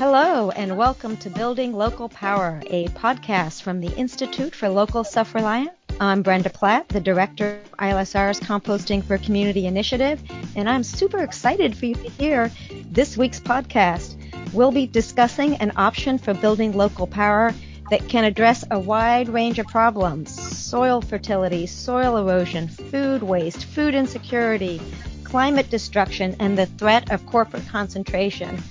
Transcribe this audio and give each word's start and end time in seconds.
Hello, 0.00 0.48
and 0.52 0.78
welcome 0.78 1.18
to 1.18 1.28
Building 1.28 1.74
Local 1.74 2.08
Power, 2.08 2.62
a 2.68 2.88
podcast 2.88 3.60
from 3.60 3.82
the 3.82 3.94
Institute 3.98 4.54
for 4.54 4.70
Local 4.70 5.04
Self 5.04 5.34
Reliance. 5.34 5.72
I'm 6.00 6.22
Brenda 6.22 6.48
Platt, 6.48 6.88
the 6.88 7.02
director 7.02 7.60
of 7.60 7.76
ILSR's 7.76 8.40
Composting 8.40 9.04
for 9.04 9.18
Community 9.18 9.66
initiative, 9.66 10.22
and 10.56 10.70
I'm 10.70 10.84
super 10.84 11.18
excited 11.18 11.76
for 11.76 11.84
you 11.84 11.96
to 11.96 12.08
hear 12.08 12.50
this 12.86 13.18
week's 13.18 13.40
podcast. 13.40 14.16
We'll 14.54 14.72
be 14.72 14.86
discussing 14.86 15.56
an 15.56 15.72
option 15.76 16.16
for 16.16 16.32
building 16.32 16.72
local 16.72 17.06
power 17.06 17.52
that 17.90 18.08
can 18.08 18.24
address 18.24 18.64
a 18.70 18.80
wide 18.80 19.28
range 19.28 19.58
of 19.58 19.66
problems 19.66 20.34
soil 20.34 21.02
fertility, 21.02 21.66
soil 21.66 22.16
erosion, 22.16 22.68
food 22.68 23.22
waste, 23.22 23.66
food 23.66 23.94
insecurity, 23.94 24.80
climate 25.24 25.68
destruction, 25.68 26.34
and 26.40 26.56
the 26.56 26.64
threat 26.64 27.12
of 27.12 27.26
corporate 27.26 27.68
concentration. 27.68 28.62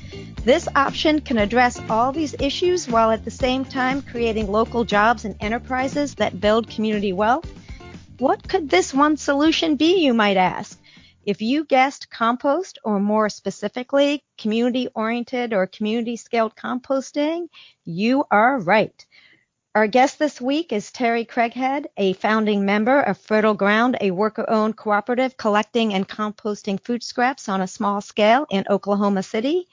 This 0.49 0.67
option 0.76 1.21
can 1.21 1.38
address 1.38 1.80
all 1.91 2.12
these 2.12 2.34
issues 2.39 2.88
while 2.88 3.12
at 3.12 3.23
the 3.23 3.30
same 3.30 3.63
time 3.63 4.02
creating 4.02 4.52
local 4.52 4.84
jobs 4.84 5.23
and 5.23 5.35
enterprises 5.39 6.16
that 6.16 6.41
build 6.41 6.67
community 6.67 7.13
wealth. 7.13 7.45
What 8.17 8.48
could 8.49 8.67
this 8.67 8.91
one 8.91 9.16
solution 9.17 9.75
be, 9.75 10.03
you 10.03 10.16
might 10.16 10.38
ask? 10.38 10.81
If 11.23 11.44
you 11.44 11.66
guessed 11.66 12.09
compost, 12.09 12.80
or 12.84 12.99
more 12.99 13.30
specifically, 13.30 14.23
community 14.39 14.88
oriented 14.95 15.53
or 15.53 15.67
community 15.67 16.16
scaled 16.16 16.55
composting, 16.55 17.50
you 17.86 18.23
are 18.31 18.59
right. 18.59 19.05
Our 19.75 19.86
guest 19.86 20.17
this 20.17 20.42
week 20.42 20.73
is 20.73 20.92
Terry 20.92 21.25
Craghead, 21.25 21.86
a 21.95 22.14
founding 22.14 22.66
member 22.66 23.00
of 23.00 23.20
Fertile 23.20 23.53
Ground, 23.53 23.97
a 24.02 24.09
worker-owned 24.09 24.75
cooperative 24.75 25.38
collecting 25.38 25.94
and 25.94 26.09
composting 26.09 26.83
food 26.83 27.03
scraps 27.03 27.47
on 27.50 27.61
a 27.61 27.67
small 27.67 28.02
scale 28.02 28.47
in 28.50 28.66
Oklahoma 28.67 29.22
City. 29.22 29.67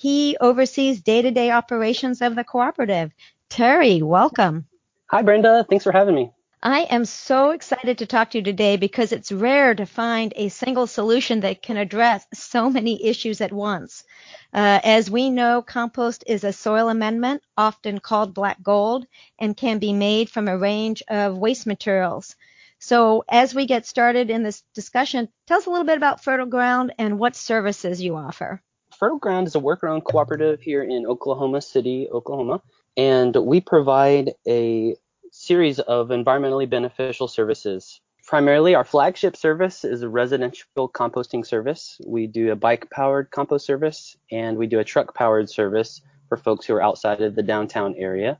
He 0.00 0.36
oversees 0.40 1.02
day-to-day 1.02 1.50
operations 1.50 2.22
of 2.22 2.36
the 2.36 2.44
cooperative. 2.44 3.10
Terry, 3.48 4.00
welcome. 4.00 4.66
Hi, 5.06 5.22
Brenda. 5.22 5.66
Thanks 5.68 5.82
for 5.82 5.90
having 5.90 6.14
me. 6.14 6.30
I 6.62 6.82
am 6.82 7.04
so 7.04 7.50
excited 7.50 7.98
to 7.98 8.06
talk 8.06 8.30
to 8.30 8.38
you 8.38 8.44
today 8.44 8.76
because 8.76 9.10
it's 9.10 9.32
rare 9.32 9.74
to 9.74 9.86
find 9.86 10.32
a 10.36 10.50
single 10.50 10.86
solution 10.86 11.40
that 11.40 11.62
can 11.62 11.76
address 11.76 12.24
so 12.32 12.70
many 12.70 13.06
issues 13.06 13.40
at 13.40 13.52
once. 13.52 14.04
Uh, 14.52 14.78
as 14.84 15.10
we 15.10 15.30
know, 15.30 15.62
compost 15.62 16.22
is 16.28 16.44
a 16.44 16.52
soil 16.52 16.90
amendment, 16.90 17.42
often 17.56 17.98
called 17.98 18.34
black 18.34 18.62
gold, 18.62 19.04
and 19.36 19.56
can 19.56 19.80
be 19.80 19.92
made 19.92 20.30
from 20.30 20.46
a 20.46 20.56
range 20.56 21.02
of 21.08 21.36
waste 21.36 21.66
materials. 21.66 22.36
So 22.78 23.24
as 23.28 23.52
we 23.52 23.66
get 23.66 23.84
started 23.84 24.30
in 24.30 24.44
this 24.44 24.62
discussion, 24.74 25.28
tell 25.48 25.58
us 25.58 25.66
a 25.66 25.70
little 25.70 25.86
bit 25.86 25.96
about 25.96 26.22
Fertile 26.22 26.46
Ground 26.46 26.94
and 26.98 27.18
what 27.18 27.34
services 27.34 28.00
you 28.00 28.14
offer. 28.14 28.62
Fertile 28.98 29.18
Ground 29.18 29.46
is 29.46 29.54
a 29.54 29.60
worker-owned 29.60 30.04
cooperative 30.04 30.60
here 30.60 30.82
in 30.82 31.06
Oklahoma 31.06 31.60
City, 31.60 32.08
Oklahoma, 32.12 32.60
and 32.96 33.34
we 33.36 33.60
provide 33.60 34.32
a 34.46 34.96
series 35.30 35.78
of 35.78 36.08
environmentally 36.08 36.68
beneficial 36.68 37.28
services 37.28 38.00
primarily 38.28 38.74
our 38.74 38.84
flagship 38.84 39.34
service 39.34 39.86
is 39.86 40.02
a 40.02 40.08
residential 40.08 40.90
composting 40.90 41.46
service. 41.46 41.98
We 42.06 42.26
do 42.26 42.52
a 42.52 42.56
bike 42.56 42.90
powered 42.90 43.30
compost 43.30 43.64
service 43.64 44.18
and 44.30 44.58
we 44.58 44.66
do 44.66 44.80
a 44.80 44.84
truck 44.84 45.14
powered 45.14 45.48
service 45.48 46.02
for 46.28 46.36
folks 46.36 46.66
who 46.66 46.74
are 46.74 46.82
outside 46.82 47.22
of 47.22 47.34
the 47.34 47.42
downtown 47.42 47.94
area. 47.96 48.38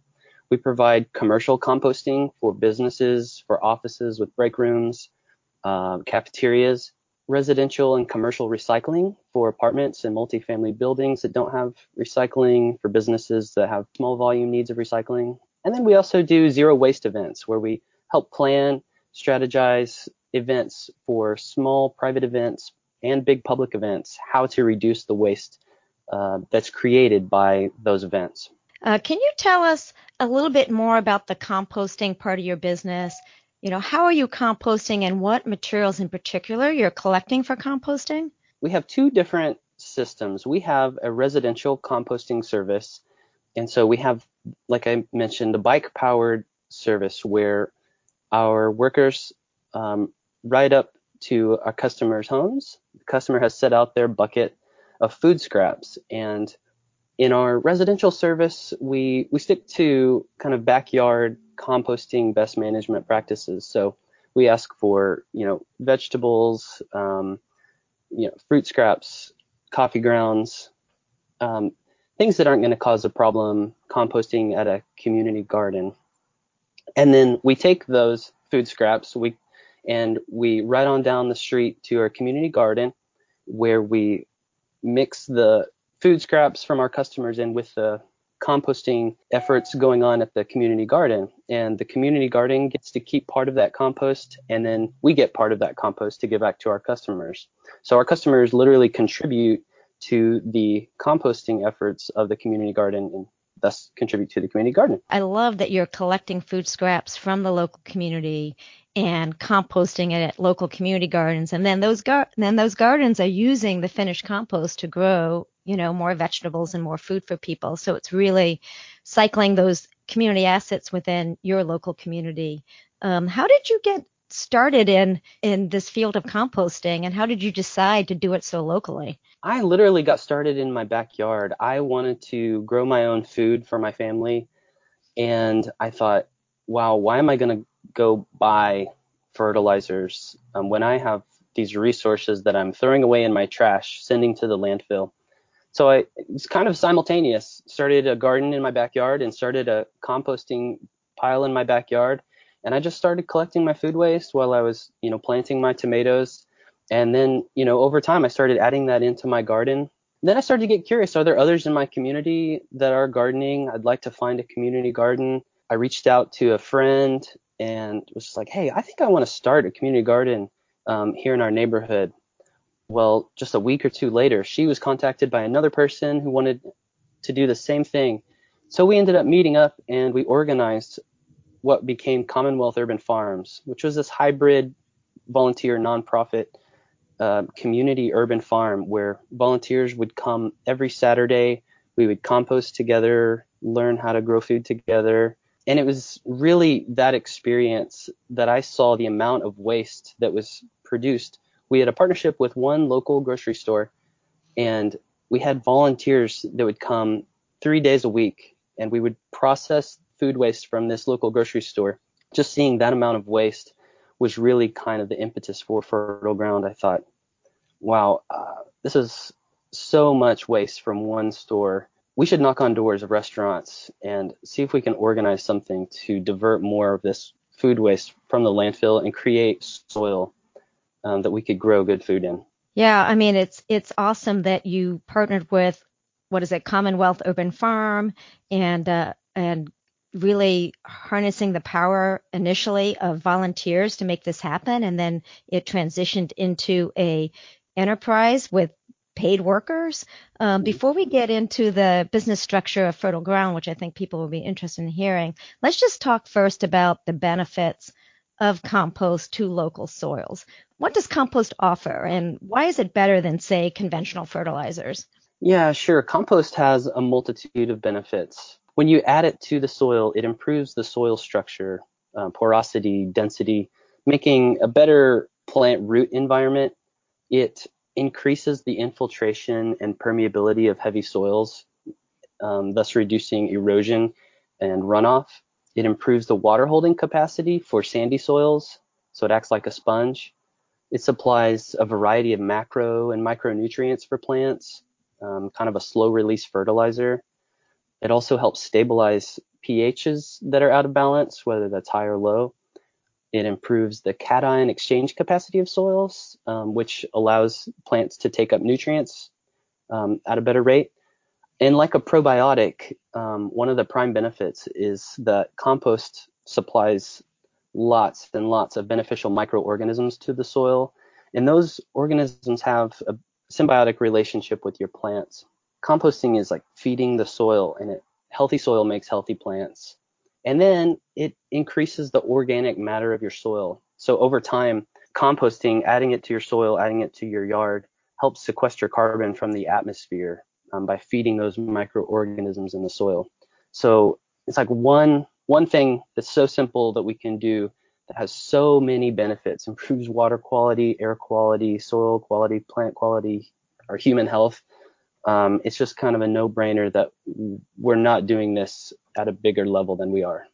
We 0.51 0.59
provide 0.59 1.11
commercial 1.15 1.59
composting 1.59 2.33
for 2.39 2.53
businesses, 2.53 3.43
for 3.47 3.65
offices 3.65 4.21
with 4.21 4.37
break 4.37 4.59
rooms, 4.59 5.09
uh, 5.65 6.01
cafeterias, 6.01 6.93
residential 7.29 7.97
and 7.97 8.09
commercial 8.09 8.49
recycling 8.49 9.15
for 9.33 9.49
apartments 9.49 10.05
and 10.05 10.17
multifamily 10.17 10.77
buildings 10.77 11.23
that 11.23 11.33
don't 11.33 11.53
have 11.53 11.75
recycling, 11.99 12.81
for 12.81 12.89
businesses 12.89 13.53
that 13.55 13.69
have 13.69 13.87
small 13.97 14.17
volume 14.17 14.51
needs 14.51 14.71
of 14.71 14.79
recycling. 14.79 15.39
And 15.65 15.75
then 15.75 15.85
we 15.85 15.95
also 15.95 16.23
do 16.23 16.51
zero 16.51 16.75
waste 16.75 17.05
events 17.05 17.47
where 17.47 17.61
we 17.61 17.83
help 18.11 18.33
plan 18.33 18.83
strategize 19.15 20.09
events 20.33 20.91
for 21.07 21.37
small 21.37 21.91
private 21.91 22.25
events 22.25 22.73
and 23.03 23.25
big 23.25 23.45
public 23.45 23.75
events, 23.75 24.19
how 24.33 24.47
to 24.47 24.65
reduce 24.65 25.05
the 25.05 25.15
waste 25.15 25.63
uh, 26.11 26.39
that's 26.51 26.71
created 26.71 27.29
by 27.29 27.69
those 27.83 28.05
events. 28.05 28.51
Uh, 28.83 28.99
can 28.99 29.19
you 29.19 29.31
tell 29.37 29.63
us 29.63 29.93
a 30.21 30.27
little 30.27 30.51
bit 30.51 30.71
more 30.71 30.97
about 30.97 31.27
the 31.27 31.35
composting 31.35 32.19
part 32.19 32.39
of 32.39 32.45
your 32.45 32.57
business? 32.57 33.15
You 33.61 33.71
know, 33.71 33.81
how 33.81 34.05
are 34.05 34.13
you 34.13 34.29
composting 34.29 35.03
and 35.03 35.21
what 35.21 35.47
materials 35.47 35.99
in 35.99 36.09
particular 36.09 36.71
you're 36.71 36.91
collecting 36.91 37.43
for 37.43 37.57
composting? 37.57 38.31
We 38.61 38.71
have 38.71 38.87
two 38.87 39.11
different 39.11 39.59
systems. 39.79 40.47
We 40.47 40.61
have 40.61 40.99
a 41.03 41.11
residential 41.11 41.77
composting 41.77 42.45
service. 42.45 43.01
And 43.57 43.69
so 43.69 43.87
we 43.87 43.97
have, 43.97 44.25
like 44.69 44.87
I 44.87 45.05
mentioned, 45.13 45.55
a 45.55 45.59
bike 45.59 45.93
powered 45.95 46.45
service 46.69 47.25
where 47.25 47.73
our 48.31 48.71
workers 48.71 49.33
um, 49.75 50.13
ride 50.45 50.73
up 50.73 50.93
to 51.21 51.59
our 51.65 51.73
customers' 51.73 52.29
homes. 52.29 52.79
The 52.97 53.05
customer 53.05 53.41
has 53.41 53.59
set 53.59 53.73
out 53.73 53.95
their 53.95 54.09
bucket 54.09 54.57
of 55.01 55.15
food 55.15 55.41
scraps, 55.41 55.99
and 56.11 56.55
in 57.17 57.33
our 57.33 57.59
residential 57.59 58.11
service, 58.11 58.73
we 58.81 59.29
we 59.31 59.39
stick 59.39 59.67
to 59.69 60.27
kind 60.39 60.55
of 60.55 60.65
backyard 60.65 61.39
composting 61.59 62.35
best 62.35 62.57
management 62.57 63.07
practices. 63.07 63.67
So 63.67 63.97
we 64.35 64.49
ask 64.49 64.75
for 64.79 65.25
you 65.33 65.47
know 65.47 65.67
vegetables, 65.81 66.83
um, 66.93 67.39
you 68.11 68.29
know 68.29 68.37
fruit 68.49 68.67
scraps, 68.67 69.33
coffee 69.71 70.01
grounds, 70.01 70.71
um, 71.41 71.73
things 72.17 72.37
that 72.37 72.47
aren't 72.47 72.63
going 72.63 72.71
to 72.71 72.77
cause 72.77 73.05
a 73.05 73.11
problem 73.11 73.75
composting 73.91 74.57
at 74.57 74.67
a 74.67 74.83
community 74.97 75.43
garden. 75.43 75.95
And 76.97 77.13
then 77.13 77.39
we 77.43 77.55
take 77.55 77.87
those 77.87 78.33
food 78.51 78.67
scraps 78.67 79.15
we 79.15 79.37
and 79.87 80.19
we 80.31 80.61
ride 80.61 80.87
on 80.87 81.03
down 81.03 81.29
the 81.29 81.35
street 81.35 81.83
to 81.85 81.99
our 82.01 82.09
community 82.09 82.49
garden 82.49 82.93
where 83.47 83.81
we 83.83 84.27
mix 84.83 85.27
the 85.27 85.67
food 86.01 86.21
scraps 86.21 86.63
from 86.63 86.81
our 86.81 86.89
customers 86.89 87.39
in 87.39 87.55
with 87.55 87.75
the 87.75 88.01
composting 88.43 89.17
efforts 89.33 89.75
going 89.75 90.03
on 90.03 90.23
at 90.23 90.35
the 90.35 90.45
community 90.45 90.87
garden. 90.87 91.29
And 91.49 91.79
the 91.79 91.85
community 91.85 92.29
garden 92.29 92.69
gets 92.69 92.91
to 92.93 93.01
keep 93.01 93.27
part 93.27 93.49
of 93.49 93.55
that 93.57 93.73
compost, 93.73 94.39
and 94.49 94.65
then 94.65 94.93
we 95.03 95.15
get 95.15 95.35
part 95.35 95.53
of 95.53 95.59
that 95.61 95.77
compost 95.77 96.21
to 96.21 96.27
give 96.27 96.41
back 96.41 96.59
to 96.61 96.71
our 96.71 96.81
customers. 96.81 97.49
So 97.83 97.97
our 97.97 98.05
customers 98.05 98.53
literally 98.53 98.89
contribute 98.89 99.63
to 100.01 100.41
the 100.45 100.89
composting 101.01 101.67
efforts 101.67 102.09
of 102.11 102.29
the 102.29 102.37
community 102.37 102.73
garden 102.73 103.11
and 103.13 103.27
thus 103.61 103.91
contribute 103.97 104.31
to 104.31 104.41
the 104.41 104.49
community 104.49 104.73
garden. 104.73 105.01
I 105.11 105.21
love 105.21 105.59
that 105.59 105.71
you're 105.71 105.87
collecting 105.87 106.41
food 106.41 106.69
scraps 106.69 107.17
from 107.17 107.43
the 107.43 107.53
local 107.53 107.81
community 107.85 108.57
and 108.95 109.39
composting 109.39 110.13
it 110.13 110.23
at 110.23 110.39
local 110.39 110.69
community 110.69 111.07
gardens 111.07 111.53
and 111.53 111.65
then 111.65 111.81
those 111.81 112.03
gar- 112.03 112.29
then 112.37 112.57
those 112.57 112.75
gardens 112.75 113.21
are 113.21 113.27
using 113.27 113.81
the 113.81 113.89
finished 113.89 114.25
compost 114.25 114.81
to 114.81 114.87
grow, 114.87 115.47
you 115.69 115.77
know, 115.77 115.93
more 115.93 116.15
vegetables 116.15 116.73
and 116.73 116.83
more 116.83 116.97
food 116.97 117.23
for 117.27 117.37
people. 117.37 117.77
So 117.77 117.95
it's 117.95 118.11
really 118.11 118.63
cycling 119.05 119.55
those 119.55 119.87
community 120.09 120.47
assets 120.47 120.91
within 120.91 121.37
your 121.43 121.63
local 121.63 121.93
community. 121.93 122.65
Um, 123.03 123.27
how 123.27 123.47
did 123.47 123.69
you 123.69 123.79
get 123.85 124.07
started 124.31 124.89
in 124.89 125.21
in 125.43 125.69
this 125.69 125.91
field 125.91 126.17
of 126.17 126.23
composting 126.23 127.05
and 127.05 127.13
how 127.13 127.27
did 127.27 127.43
you 127.43 127.53
decide 127.53 128.09
to 128.09 128.15
do 128.15 128.33
it 128.33 128.45
so 128.45 128.65
locally? 128.65 129.19
I 129.43 129.61
literally 129.61 130.03
got 130.03 130.21
started 130.21 130.57
in 130.57 130.73
my 130.73 130.85
backyard. 130.85 131.53
I 131.61 131.81
wanted 131.81 132.23
to 132.23 132.63
grow 132.63 132.87
my 132.87 133.05
own 133.05 133.25
food 133.25 133.67
for 133.67 133.79
my 133.79 133.93
family 133.93 134.49
and 135.19 135.71
I 135.79 135.91
thought, 135.91 136.29
wow, 136.67 136.97
why 136.97 137.19
am 137.19 137.29
I 137.29 137.37
going 137.37 137.59
to 137.59 137.67
go 137.93 138.27
buy 138.39 138.87
fertilizers 139.35 140.35
um, 140.55 140.71
when 140.71 140.83
I 140.83 140.97
have 140.97 141.23
these 141.55 141.77
resources 141.77 142.43
that 142.45 142.57
I'm 142.57 142.73
throwing 142.73 143.03
away 143.03 143.25
in 143.25 143.35
my 143.35 143.45
trash, 143.45 144.03
sending 144.03 144.35
to 144.37 144.47
the 144.47 144.57
landfill? 144.57 145.13
So 145.79 145.89
I 145.89 146.07
it's 146.17 146.49
kind 146.49 146.67
of 146.67 146.77
simultaneous. 146.77 147.63
Started 147.69 148.09
a 148.09 148.17
garden 148.17 148.53
in 148.53 148.61
my 148.61 148.73
backyard 148.73 149.23
and 149.23 149.33
started 149.33 149.69
a 149.69 149.87
composting 150.03 150.79
pile 151.17 151.45
in 151.45 151.53
my 151.53 151.63
backyard 151.63 152.21
and 152.65 152.75
I 152.75 152.81
just 152.81 152.97
started 152.97 153.29
collecting 153.29 153.65
my 153.65 153.75
food 153.75 153.95
waste 153.95 154.35
while 154.35 154.55
I 154.55 154.61
was, 154.61 154.91
you 155.03 155.09
know, 155.09 155.21
planting 155.21 155.61
my 155.61 155.73
tomatoes. 155.73 156.45
And 156.91 157.15
then, 157.15 157.45
you 157.55 157.65
know, 157.65 157.79
over 157.79 158.01
time 158.01 158.25
I 158.25 158.29
started 158.29 158.59
adding 158.59 158.87
that 158.87 159.05
into 159.05 159.29
my 159.29 159.41
garden. 159.43 159.89
then 160.21 160.37
I 160.37 160.41
started 160.41 160.63
to 160.63 160.75
get 160.77 160.85
curious. 160.85 161.15
Are 161.15 161.23
there 161.23 161.39
others 161.39 161.65
in 161.65 161.73
my 161.73 161.87
community 161.87 162.63
that 162.73 162.93
are 162.93 163.07
gardening? 163.07 163.71
I'd 163.71 163.85
like 163.85 164.03
to 164.03 164.11
find 164.11 164.41
a 164.41 164.51
community 164.53 164.91
garden. 164.91 165.43
I 165.71 165.75
reached 165.75 166.09
out 166.09 166.33
to 166.39 166.55
a 166.55 166.59
friend 166.59 167.25
and 167.61 168.03
was 168.17 168.25
just 168.25 168.37
like, 168.37 168.49
hey, 168.49 168.73
I 168.73 168.83
think 168.83 169.01
I 169.01 169.07
want 169.07 169.25
to 169.25 169.33
start 169.33 169.65
a 169.65 169.71
community 169.71 170.03
garden 170.03 170.51
um, 170.89 171.15
here 171.15 171.35
in 171.35 171.41
our 171.41 171.53
neighborhood. 171.53 172.13
Well, 172.89 173.31
just 173.37 173.55
a 173.55 173.61
week 173.61 173.85
or 173.85 173.91
two 173.91 174.11
later, 174.11 174.45
she 174.45 174.67
was 174.67 174.79
contacted 174.79 175.31
by 175.31 175.43
another 175.43 175.71
person 175.71 176.21
who 176.21 176.31
wanted 176.31 176.63
to 177.23 177.33
do 177.33 177.47
the 177.47 177.55
same 177.55 177.85
thing. 177.85 178.23
So 178.71 178.87
we 178.87 178.99
ended 178.99 179.15
up 179.15 179.27
meeting 179.27 179.57
up 179.57 179.81
and 179.89 180.15
we 180.15 180.25
organized 180.25 180.99
what 181.61 181.85
became 181.85 182.25
Commonwealth 182.25 182.79
Urban 182.79 182.99
Farms, 182.99 183.61
which 183.65 183.85
was 183.85 183.95
this 183.95 184.09
hybrid 184.09 184.75
volunteer 185.29 185.79
nonprofit 185.79 186.47
uh, 187.21 187.43
community 187.57 188.15
urban 188.15 188.41
farm 188.41 188.89
where 188.89 189.21
volunteers 189.33 189.95
would 189.95 190.15
come 190.15 190.53
every 190.67 190.89
Saturday 190.89 191.63
We 191.97 192.07
would 192.07 192.23
compost 192.23 192.77
together, 192.77 193.45
learn 193.61 193.97
how 193.97 194.13
to 194.13 194.23
grow 194.23 194.41
food 194.41 194.65
together. 194.65 195.37
And 195.67 195.79
it 195.79 195.85
was 195.85 196.21
really 196.25 196.87
that 196.91 197.15
experience 197.15 198.09
that 198.31 198.49
I 198.49 198.61
saw 198.61 198.97
the 198.97 199.07
amount 199.07 199.43
of 199.43 199.59
waste 199.59 200.15
that 200.21 200.33
was 200.33 200.63
produced. 200.85 201.41
We 201.71 201.81
had 201.81 201.89
a 201.89 201.93
partnership 201.93 202.37
with 202.39 202.57
one 202.57 202.89
local 202.89 203.21
grocery 203.21 203.55
store, 203.55 203.91
and 204.57 204.97
we 205.31 205.39
had 205.39 205.63
volunteers 205.65 206.45
that 206.55 206.65
would 206.65 206.81
come 206.81 207.25
three 207.61 207.81
days 207.81 208.05
a 208.05 208.09
week, 208.09 208.57
and 208.79 208.91
we 208.91 209.01
would 209.01 209.17
process 209.31 209.99
food 210.19 210.37
waste 210.37 210.69
from 210.69 210.89
this 210.89 211.07
local 211.07 211.31
grocery 211.31 211.63
store. 211.63 211.99
Just 212.35 212.53
seeing 212.53 212.79
that 212.79 212.93
amount 212.93 213.17
of 213.17 213.29
waste 213.29 213.73
was 214.19 214.39
really 214.39 214.69
kind 214.69 215.01
of 215.01 215.09
the 215.09 215.19
impetus 215.19 215.61
for 215.61 215.83
Fertile 215.83 216.35
Ground. 216.35 216.65
I 216.67 216.73
thought, 216.73 217.05
wow, 217.81 218.23
uh, 218.31 218.63
this 218.83 218.97
is 218.97 219.33
so 219.71 220.15
much 220.15 220.49
waste 220.49 220.81
from 220.81 221.05
one 221.05 221.33
store. 221.33 221.89
We 222.17 222.27
should 222.27 222.41
knock 222.41 222.61
on 222.61 222.75
doors 222.75 223.03
of 223.03 223.11
restaurants 223.11 223.91
and 224.03 224.35
see 224.45 224.63
if 224.63 224.73
we 224.73 224.81
can 224.81 224.95
organize 224.95 225.43
something 225.43 225.87
to 226.05 226.19
divert 226.19 226.63
more 226.63 226.95
of 226.95 227.03
this 227.03 227.33
food 227.57 227.79
waste 227.79 228.15
from 228.29 228.43
the 228.43 228.51
landfill 228.51 229.03
and 229.05 229.15
create 229.15 229.63
soil 229.89 230.33
um, 231.05 231.23
that 231.23 231.31
we 231.31 231.43
could 231.43 231.59
grow 231.59 231.85
good 231.85 232.05
food 232.05 232.25
in. 232.25 232.45
Yeah, 232.75 233.03
I 233.03 233.15
mean 233.15 233.37
it's 233.37 233.63
it's 233.69 233.93
awesome 233.99 234.43
that 234.43 234.67
you 234.67 235.03
partnered 235.07 235.51
with 235.51 235.83
what 236.29 236.43
is 236.43 236.53
it 236.53 236.65
Commonwealth 236.65 237.23
Open 237.25 237.51
Farm 237.51 238.13
and 238.51 238.89
uh, 238.89 239.15
and 239.35 239.73
really 240.15 240.73
harnessing 240.87 241.53
the 241.53 241.61
power 241.61 242.23
initially 242.33 242.97
of 242.99 243.19
volunteers 243.19 243.99
to 243.99 244.05
make 244.05 244.25
this 244.25 244.41
happen 244.41 244.83
and 244.83 244.99
then 244.99 245.23
it 245.47 245.67
transitioned 245.67 246.33
into 246.37 246.91
a 246.97 247.31
enterprise 247.77 248.51
with 248.51 248.71
paid 249.15 249.41
workers. 249.41 250.07
Um, 250.39 250.63
before 250.63 250.93
we 250.93 251.05
get 251.05 251.29
into 251.29 251.73
the 251.73 252.09
business 252.13 252.41
structure 252.41 252.87
of 252.87 252.95
Fertile 252.95 253.21
Ground, 253.21 253.57
which 253.57 253.67
I 253.67 253.75
think 253.75 253.97
people 253.97 254.21
will 254.21 254.29
be 254.29 254.39
interested 254.39 254.83
in 254.83 254.89
hearing, 254.89 255.35
let's 255.61 255.81
just 255.81 256.01
talk 256.01 256.29
first 256.29 256.63
about 256.63 257.05
the 257.05 257.13
benefits 257.13 257.93
of 258.41 258.63
compost 258.63 259.33
to 259.35 259.49
local 259.49 259.87
soils. 259.87 260.47
What 260.79 260.95
does 260.95 261.07
compost 261.07 261.55
offer 261.59 262.05
and 262.05 262.39
why 262.41 262.65
is 262.65 262.79
it 262.79 262.95
better 262.95 263.21
than, 263.21 263.39
say, 263.39 263.71
conventional 263.71 264.27
fertilizers? 264.27 265.07
Yeah, 265.41 265.73
sure. 265.73 266.03
Compost 266.03 266.55
has 266.57 266.87
a 266.87 267.01
multitude 267.01 267.71
of 267.71 267.81
benefits. 267.81 268.59
When 268.75 268.89
you 268.89 269.01
add 269.03 269.25
it 269.25 269.41
to 269.43 269.61
the 269.61 269.69
soil, 269.69 270.13
it 270.15 270.25
improves 270.25 270.75
the 270.75 270.85
soil 270.85 271.17
structure, 271.17 271.81
uh, 272.17 272.31
porosity, 272.31 273.07
density, 273.11 273.71
making 274.07 274.59
a 274.63 274.69
better 274.69 275.29
plant 275.47 275.83
root 275.83 276.11
environment. 276.13 276.73
It 277.31 277.67
increases 277.97 278.63
the 278.63 278.79
infiltration 278.79 279.77
and 279.81 279.99
permeability 279.99 280.71
of 280.71 280.79
heavy 280.79 281.03
soils, 281.03 281.65
um, 282.41 282.73
thus 282.73 282.95
reducing 282.95 283.49
erosion 283.49 284.13
and 284.61 284.83
runoff. 284.83 285.27
It 285.79 285.85
improves 285.85 286.27
the 286.27 286.35
water 286.35 286.67
holding 286.67 286.97
capacity 286.97 287.61
for 287.61 287.85
sandy 287.85 288.19
soils, 288.19 288.81
so 289.13 289.27
it 289.27 289.31
acts 289.31 289.53
like 289.53 289.69
a 289.69 289.71
sponge. 289.71 290.35
It 290.91 291.03
supplies 291.03 291.77
a 291.79 291.87
variety 291.87 292.33
of 292.33 292.41
macro 292.41 293.13
and 293.13 293.23
micronutrients 293.23 294.05
for 294.05 294.19
plants, 294.19 294.83
um, 295.23 295.51
kind 295.51 295.69
of 295.69 295.77
a 295.77 295.81
slow 295.81 296.09
release 296.09 296.45
fertilizer. 296.45 297.23
It 298.03 298.11
also 298.11 298.37
helps 298.37 298.61
stabilize 298.61 299.39
pHs 299.65 300.39
that 300.51 300.63
are 300.63 300.71
out 300.73 300.85
of 300.85 300.93
balance, 300.93 301.47
whether 301.47 301.69
that's 301.69 301.89
high 301.89 302.07
or 302.07 302.19
low. 302.19 302.55
It 303.33 303.47
improves 303.47 304.01
the 304.01 304.15
cation 304.15 304.71
exchange 304.71 305.15
capacity 305.15 305.61
of 305.61 305.69
soils, 305.69 306.37
um, 306.49 306.75
which 306.75 307.07
allows 307.15 307.69
plants 307.87 308.17
to 308.17 308.31
take 308.31 308.53
up 308.53 308.63
nutrients 308.63 309.31
um, 309.91 310.21
at 310.27 310.39
a 310.39 310.43
better 310.43 310.65
rate. 310.65 310.91
And 311.61 311.77
like 311.77 311.95
a 311.95 312.01
probiotic, 312.01 312.95
um, 313.15 313.51
one 313.51 313.69
of 313.69 313.77
the 313.77 313.85
prime 313.85 314.13
benefits 314.13 314.69
is 314.75 315.15
that 315.19 315.51
compost 315.57 316.29
supplies 316.45 317.23
lots 317.75 318.31
and 318.33 318.49
lots 318.49 318.77
of 318.77 318.87
beneficial 318.87 319.31
microorganisms 319.31 320.17
to 320.19 320.33
the 320.33 320.45
soil. 320.45 320.95
And 321.35 321.49
those 321.49 321.81
organisms 321.95 322.63
have 322.63 323.01
a 323.09 323.17
symbiotic 323.53 324.01
relationship 324.01 324.65
with 324.65 324.79
your 324.79 324.89
plants. 324.89 325.45
Composting 325.85 326.39
is 326.39 326.51
like 326.51 326.63
feeding 326.77 327.17
the 327.17 327.27
soil, 327.27 327.77
and 327.81 327.91
it, 327.91 328.03
healthy 328.31 328.59
soil 328.59 328.85
makes 328.85 329.09
healthy 329.09 329.35
plants. 329.35 329.97
And 330.45 330.61
then 330.61 330.99
it 331.17 331.35
increases 331.51 332.11
the 332.11 332.23
organic 332.23 332.79
matter 332.79 333.13
of 333.13 333.21
your 333.21 333.31
soil. 333.31 333.83
So 333.97 334.19
over 334.19 334.41
time, 334.41 334.87
composting, 335.15 335.83
adding 335.85 336.13
it 336.13 336.23
to 336.25 336.33
your 336.33 336.41
soil, 336.41 336.79
adding 336.79 337.01
it 337.01 337.15
to 337.15 337.27
your 337.27 337.45
yard, 337.45 337.87
helps 338.21 338.45
sequester 338.45 338.89
carbon 338.89 339.35
from 339.35 339.53
the 339.53 339.67
atmosphere 339.67 340.45
um, 340.73 340.87
by 340.87 340.99
feeding 340.99 341.37
those 341.37 341.59
microorganisms 341.59 342.75
in 342.75 342.83
the 342.83 342.91
soil. 342.91 343.27
So 343.73 344.19
it's 344.47 344.57
like 344.57 344.69
one 344.69 345.27
one 345.47 345.67
thing 345.67 346.03
that's 346.15 346.31
so 346.31 346.47
simple 346.47 346.93
that 346.93 347.03
we 347.03 347.15
can 347.15 347.39
do 347.39 347.73
that 348.09 348.17
has 348.17 348.33
so 348.33 348.81
many 348.81 349.11
benefits, 349.11 349.67
improves 349.67 350.09
water 350.09 350.39
quality, 350.39 350.97
air 351.01 351.15
quality, 351.15 351.79
soil 351.79 352.19
quality, 352.19 352.61
plant 352.61 352.95
quality, 352.95 353.51
or 353.89 353.97
human 353.97 354.27
health. 354.27 354.63
Um, 355.27 355.61
it's 355.65 355.77
just 355.77 355.97
kind 355.97 356.15
of 356.17 356.23
a 356.23 356.27
no-brainer 356.27 356.93
that 356.93 357.11
we're 357.77 357.97
not 357.97 358.27
doing 358.27 358.55
this 358.55 358.93
at 359.17 359.29
a 359.29 359.33
bigger 359.33 359.67
level 359.67 359.97
than 359.97 360.11
we 360.11 360.23
are. 360.23 360.47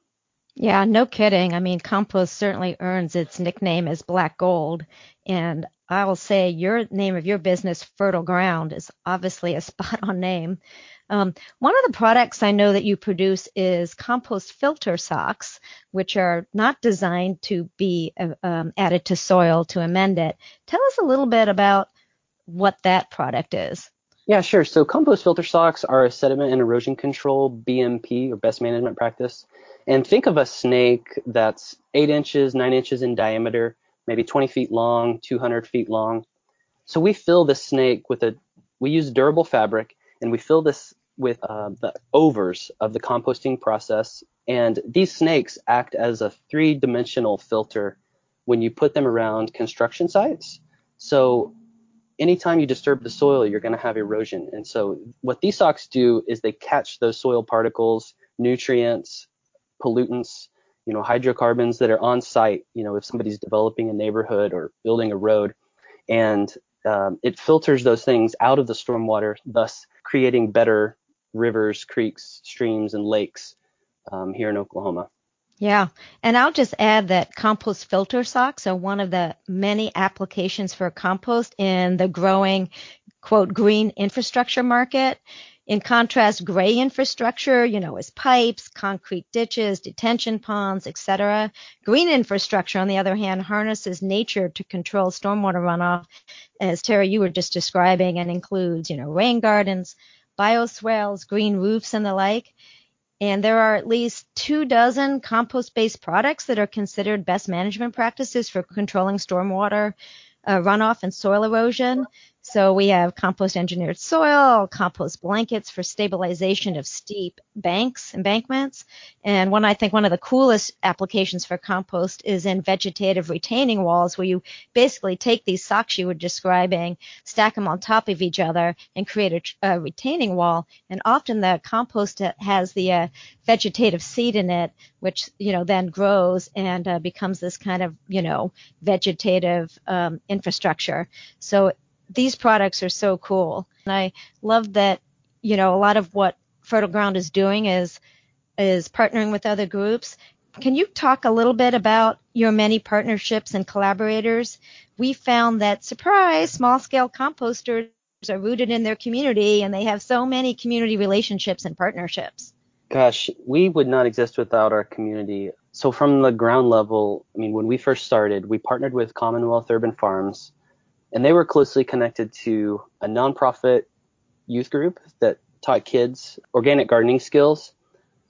Yeah, 0.57 0.85
no 0.85 1.07
kidding. 1.07 1.53
I 1.53 1.61
mean, 1.61 1.81
compost 1.81 2.35
certainly 2.35 2.77
earns 2.81 3.17
its 3.17 3.39
nickname 3.41 3.89
as 3.89 4.03
black 4.03 4.37
gold. 4.39 4.85
And 5.27 5.67
I 5.89 6.05
will 6.05 6.17
say 6.17 6.51
your 6.51 6.87
name 6.91 7.17
of 7.17 7.27
your 7.27 7.39
business, 7.39 7.83
Fertile 7.97 8.23
Ground, 8.23 8.73
is 8.73 8.91
obviously 9.07 9.55
a 9.55 9.61
spot 9.61 10.01
on 10.03 10.21
name. 10.21 10.59
Um, 11.11 11.35
one 11.59 11.75
of 11.77 11.85
the 11.93 11.97
products 11.99 12.43
I 12.43 12.53
know 12.53 12.73
that 12.73 12.85
you 12.85 12.97
produce 12.97 13.49
is 13.55 13.95
compost 13.95 14.53
filter 14.55 14.97
socks, 14.97 15.61
which 15.91 16.17
are 16.17 16.47
not 16.55 16.81
designed 16.81 17.43
to 17.43 17.69
be 17.77 18.13
uh, 18.19 18.35
um, 18.43 18.73
added 18.77 19.05
to 19.07 19.17
soil 19.17 19.65
to 19.67 19.81
amend 19.81 20.19
it. 20.19 20.37
Tell 20.67 20.83
us 20.87 20.99
a 20.99 21.05
little 21.05 21.27
bit 21.27 21.49
about 21.49 21.89
what 22.47 22.79
that 22.85 23.11
product 23.11 23.55
is. 23.55 23.91
Yeah, 24.27 24.41
sure. 24.41 24.65
So 24.65 24.85
compost 24.85 25.23
filter 25.23 25.43
socks 25.43 25.85
are 25.85 26.07
a 26.07 26.11
sediment 26.11 26.53
and 26.53 26.61
erosion 26.61 26.97
control 26.97 27.51
BMP 27.51 28.33
or 28.33 28.37
best 28.37 28.63
management 28.63 28.97
practice. 28.97 29.45
And 29.87 30.07
think 30.07 30.27
of 30.27 30.39
a 30.39 30.47
snake 30.47 31.09
that's 31.27 31.77
eight 31.93 32.09
inches, 32.09 32.55
nine 32.55 32.73
inches 32.73 33.03
in 33.03 33.15
diameter, 33.15 33.77
maybe 34.07 34.25
20 34.25 34.47
feet 34.47 34.73
long, 34.73 35.21
200 35.23 35.67
feet 35.67 35.91
long. 35.91 36.25
So 36.87 37.01
we 37.01 37.13
fill 37.13 37.45
the 37.45 37.55
snake 37.55 38.09
with 38.09 38.23
a, 38.23 38.35
we 38.81 38.91
use 38.91 39.11
durable 39.11 39.45
fabric 39.45 39.95
and 40.23 40.33
we 40.33 40.39
fill 40.39 40.63
this 40.63 40.95
with 41.19 41.39
uh, 41.43 41.71
the 41.81 41.93
overs 42.15 42.71
of 42.81 42.95
the 42.95 43.01
composting 43.01 43.61
process. 43.61 44.25
And 44.49 44.81
these 44.89 45.15
snakes 45.15 45.59
act 45.69 45.95
as 45.95 46.23
a 46.23 46.33
three 46.51 46.75
dimensional 46.75 47.37
filter 47.37 47.99
when 48.47 48.63
you 48.63 48.71
put 48.71 48.95
them 48.95 49.07
around 49.07 49.53
construction 49.53 50.09
sites. 50.09 50.61
So 50.97 51.55
anytime 52.19 52.61
you 52.61 52.67
disturb 52.67 53.03
the 53.03 53.11
soil, 53.11 53.47
you're 53.47 53.61
going 53.61 53.73
to 53.75 53.79
have 53.79 53.97
erosion. 53.97 54.49
And 54.53 54.67
so 54.67 54.99
what 55.21 55.41
these 55.41 55.57
socks 55.57 55.87
do 55.87 56.23
is 56.29 56.41
they 56.41 56.53
catch 56.53 56.99
those 56.99 57.19
soil 57.19 57.43
particles, 57.43 58.15
nutrients, 58.39 59.27
pollutants, 59.83 60.49
you 60.87 60.93
know, 60.93 61.03
hydrocarbons 61.03 61.79
that 61.79 61.91
are 61.91 62.01
on 62.01 62.21
site, 62.21 62.65
you 62.75 62.85
know, 62.85 62.97
if 62.97 63.05
somebody's 63.05 63.39
developing 63.39 63.89
a 63.89 63.93
neighborhood 63.93 64.53
or 64.53 64.71
building 64.83 65.13
a 65.13 65.17
road, 65.17 65.55
and 66.09 66.55
um, 66.85 67.19
it 67.23 67.39
filters 67.39 67.85
those 67.85 68.05
things 68.05 68.35
out 68.41 68.59
of 68.59 68.67
the 68.67 68.75
stormwater, 68.75 69.37
thus 69.47 69.87
creating 70.03 70.53
better 70.53 70.97
rivers, 71.33 71.85
creeks, 71.85 72.41
streams, 72.45 72.95
and 72.95 73.05
lakes 73.05 73.57
um, 74.13 74.35
here 74.35 74.51
in 74.51 74.57
Oklahoma. 74.57 75.09
Yeah, 75.65 75.89
and 76.23 76.37
I'll 76.37 76.53
just 76.53 76.75
add 76.79 77.09
that 77.09 77.35
compost 77.35 77.87
filter 77.87 78.23
socks 78.23 78.67
are 78.67 78.77
one 78.77 79.01
of 79.01 79.11
the 79.11 79.35
many 79.49 79.91
applications 79.95 80.75
for 80.75 80.91
compost 80.91 81.55
in 81.57 81.97
the 81.97 82.07
growing, 82.07 82.69
quote, 83.23 83.55
green 83.55 83.89
infrastructure 83.97 84.63
market. 84.63 85.19
In 85.67 85.81
contrast, 85.81 86.45
gray 86.45 86.75
infrastructure, 86.77 87.65
you 87.65 87.81
know, 87.81 87.97
is 87.97 88.11
pipes, 88.11 88.69
concrete 88.69 89.25
ditches, 89.33 89.81
detention 89.81 90.39
ponds, 90.39 90.87
etc. 90.87 91.51
Green 91.87 92.11
infrastructure, 92.11 92.81
on 92.81 92.89
the 92.89 92.99
other 92.99 93.17
hand, 93.17 93.41
harnesses 93.41 94.03
nature 94.03 94.51
to 94.51 94.65
control 94.65 95.11
stormwater 95.11 95.63
runoff, 95.63 96.05
as 96.61 96.83
Terry, 96.83 97.09
you 97.09 97.21
were 97.21 97.31
just 97.31 97.55
describing, 97.55 98.19
and 98.19 98.31
includes, 98.31 98.91
you 98.91 98.99
know, 98.99 99.11
rain 99.11 99.41
gardens, 99.41 99.97
bioswales, 100.39 101.27
green 101.27 101.57
roofs, 101.57 101.95
and 101.95 102.05
the 102.05 102.13
like. 102.13 102.53
And 103.21 103.43
there 103.43 103.59
are 103.61 103.77
at 103.77 103.87
least 103.87 104.27
two 104.35 104.65
dozen 104.65 105.21
compost 105.21 105.75
based 105.75 106.03
products 106.03 106.47
that 106.47 106.59
are 106.59 106.67
considered 106.67 107.25
best 107.25 107.49
management 107.49 107.95
practices 107.95 108.49
for 108.49 108.63
controlling 108.63 109.17
stormwater 109.17 109.95
uh, 110.47 110.59
runoff 110.59 111.03
and 111.03 111.15
soil 111.15 111.45
erosion. 111.45 112.07
So 112.47 112.75
we 112.75 112.89
have 112.89 113.15
compost 113.15 113.57
engineered 113.57 113.99
soil, 113.99 114.67
compost 114.67 115.23
blankets 115.23 115.71
for 115.71 115.83
stabilization 115.83 116.77
of 116.77 116.87
steep 116.87 117.41
banks, 117.57 118.13
embankments. 118.13 118.85
And 119.25 119.51
one, 119.51 119.65
I 119.65 119.73
think 119.73 119.95
one 119.95 120.05
of 120.05 120.11
the 120.11 120.19
coolest 120.19 120.73
applications 120.83 121.47
for 121.47 121.57
compost 121.57 122.21
is 122.23 122.45
in 122.45 122.61
vegetative 122.61 123.31
retaining 123.31 123.83
walls 123.83 124.19
where 124.19 124.27
you 124.27 124.43
basically 124.75 125.17
take 125.17 125.47
these 125.47 125.65
socks 125.65 125.97
you 125.97 126.07
were 126.07 126.13
describing, 126.13 126.99
stack 127.25 127.55
them 127.55 127.67
on 127.67 127.81
top 127.81 128.11
of 128.11 128.21
each 128.21 128.39
other 128.39 128.77
and 128.95 129.09
create 129.09 129.57
a, 129.63 129.73
a 129.77 129.81
retaining 129.81 130.37
wall. 130.37 130.69
And 130.91 131.01
often 131.07 131.41
the 131.41 131.63
compost 131.65 132.21
has 132.41 132.75
the 132.75 132.93
uh, 132.93 133.09
vegetative 133.47 134.03
seed 134.03 134.37
in 134.37 134.51
it, 134.51 134.71
which, 135.01 135.31
you 135.39 135.53
know, 135.53 135.65
then 135.65 135.87
grows 135.87 136.51
and 136.55 136.87
uh, 136.87 136.99
becomes 136.99 137.41
this 137.41 137.57
kind 137.57 137.83
of, 137.83 137.95
you 138.07 138.21
know, 138.21 138.53
vegetative 138.83 139.77
um, 139.87 140.21
infrastructure. 140.29 141.09
So 141.39 141.73
these 142.11 142.35
products 142.35 142.83
are 142.83 142.89
so 142.89 143.19
cool. 143.19 143.67
And 143.85 143.93
I 143.93 144.13
love 144.43 144.75
that, 144.75 145.01
you 145.43 145.57
know, 145.57 145.75
a 145.75 145.79
lot 145.79 145.97
of 145.97 146.15
what 146.15 146.37
Fertile 146.63 146.89
Ground 146.89 147.17
is 147.17 147.31
doing 147.31 147.67
is 147.67 148.01
is 148.57 148.89
partnering 148.89 149.33
with 149.33 149.47
other 149.47 149.67
groups. 149.67 150.17
Can 150.61 150.77
you 150.77 150.87
talk 150.87 151.25
a 151.25 151.31
little 151.31 151.53
bit 151.53 151.75
about 151.75 152.21
your 152.33 152.53
many 152.53 152.79
partnerships 152.79 153.55
and 153.55 153.67
collaborators? 153.67 154.59
We 154.97 155.13
found 155.13 155.61
that 155.61 155.83
surprise, 155.83 156.53
small 156.53 156.79
scale 156.79 157.09
composters 157.09 157.89
are 158.29 158.39
rooted 158.39 158.71
in 158.71 158.85
their 158.85 158.95
community 158.95 159.63
and 159.63 159.75
they 159.75 159.85
have 159.85 160.03
so 160.03 160.25
many 160.25 160.55
community 160.55 160.97
relationships 160.97 161.65
and 161.65 161.77
partnerships. 161.77 162.55
Gosh, 162.89 163.29
we 163.45 163.69
would 163.69 163.89
not 163.89 164.07
exist 164.07 164.39
without 164.39 164.73
our 164.73 164.85
community. 164.85 165.51
So 165.73 165.91
from 165.91 166.23
the 166.23 166.31
ground 166.31 166.71
level, 166.71 167.27
I 167.35 167.41
mean, 167.41 167.53
when 167.53 167.67
we 167.67 167.77
first 167.77 168.07
started, 168.07 168.47
we 168.47 168.59
partnered 168.59 168.95
with 168.95 169.13
Commonwealth 169.15 169.69
Urban 169.69 169.93
Farms 169.93 170.53
and 171.15 171.25
they 171.25 171.33
were 171.33 171.45
closely 171.45 171.85
connected 171.85 172.33
to 172.33 172.83
a 173.01 173.07
nonprofit 173.07 173.85
youth 174.47 174.69
group 174.69 174.99
that 175.21 175.39
taught 175.63 175.85
kids 175.85 176.39
organic 176.53 176.89
gardening 176.89 177.21
skills. 177.21 177.73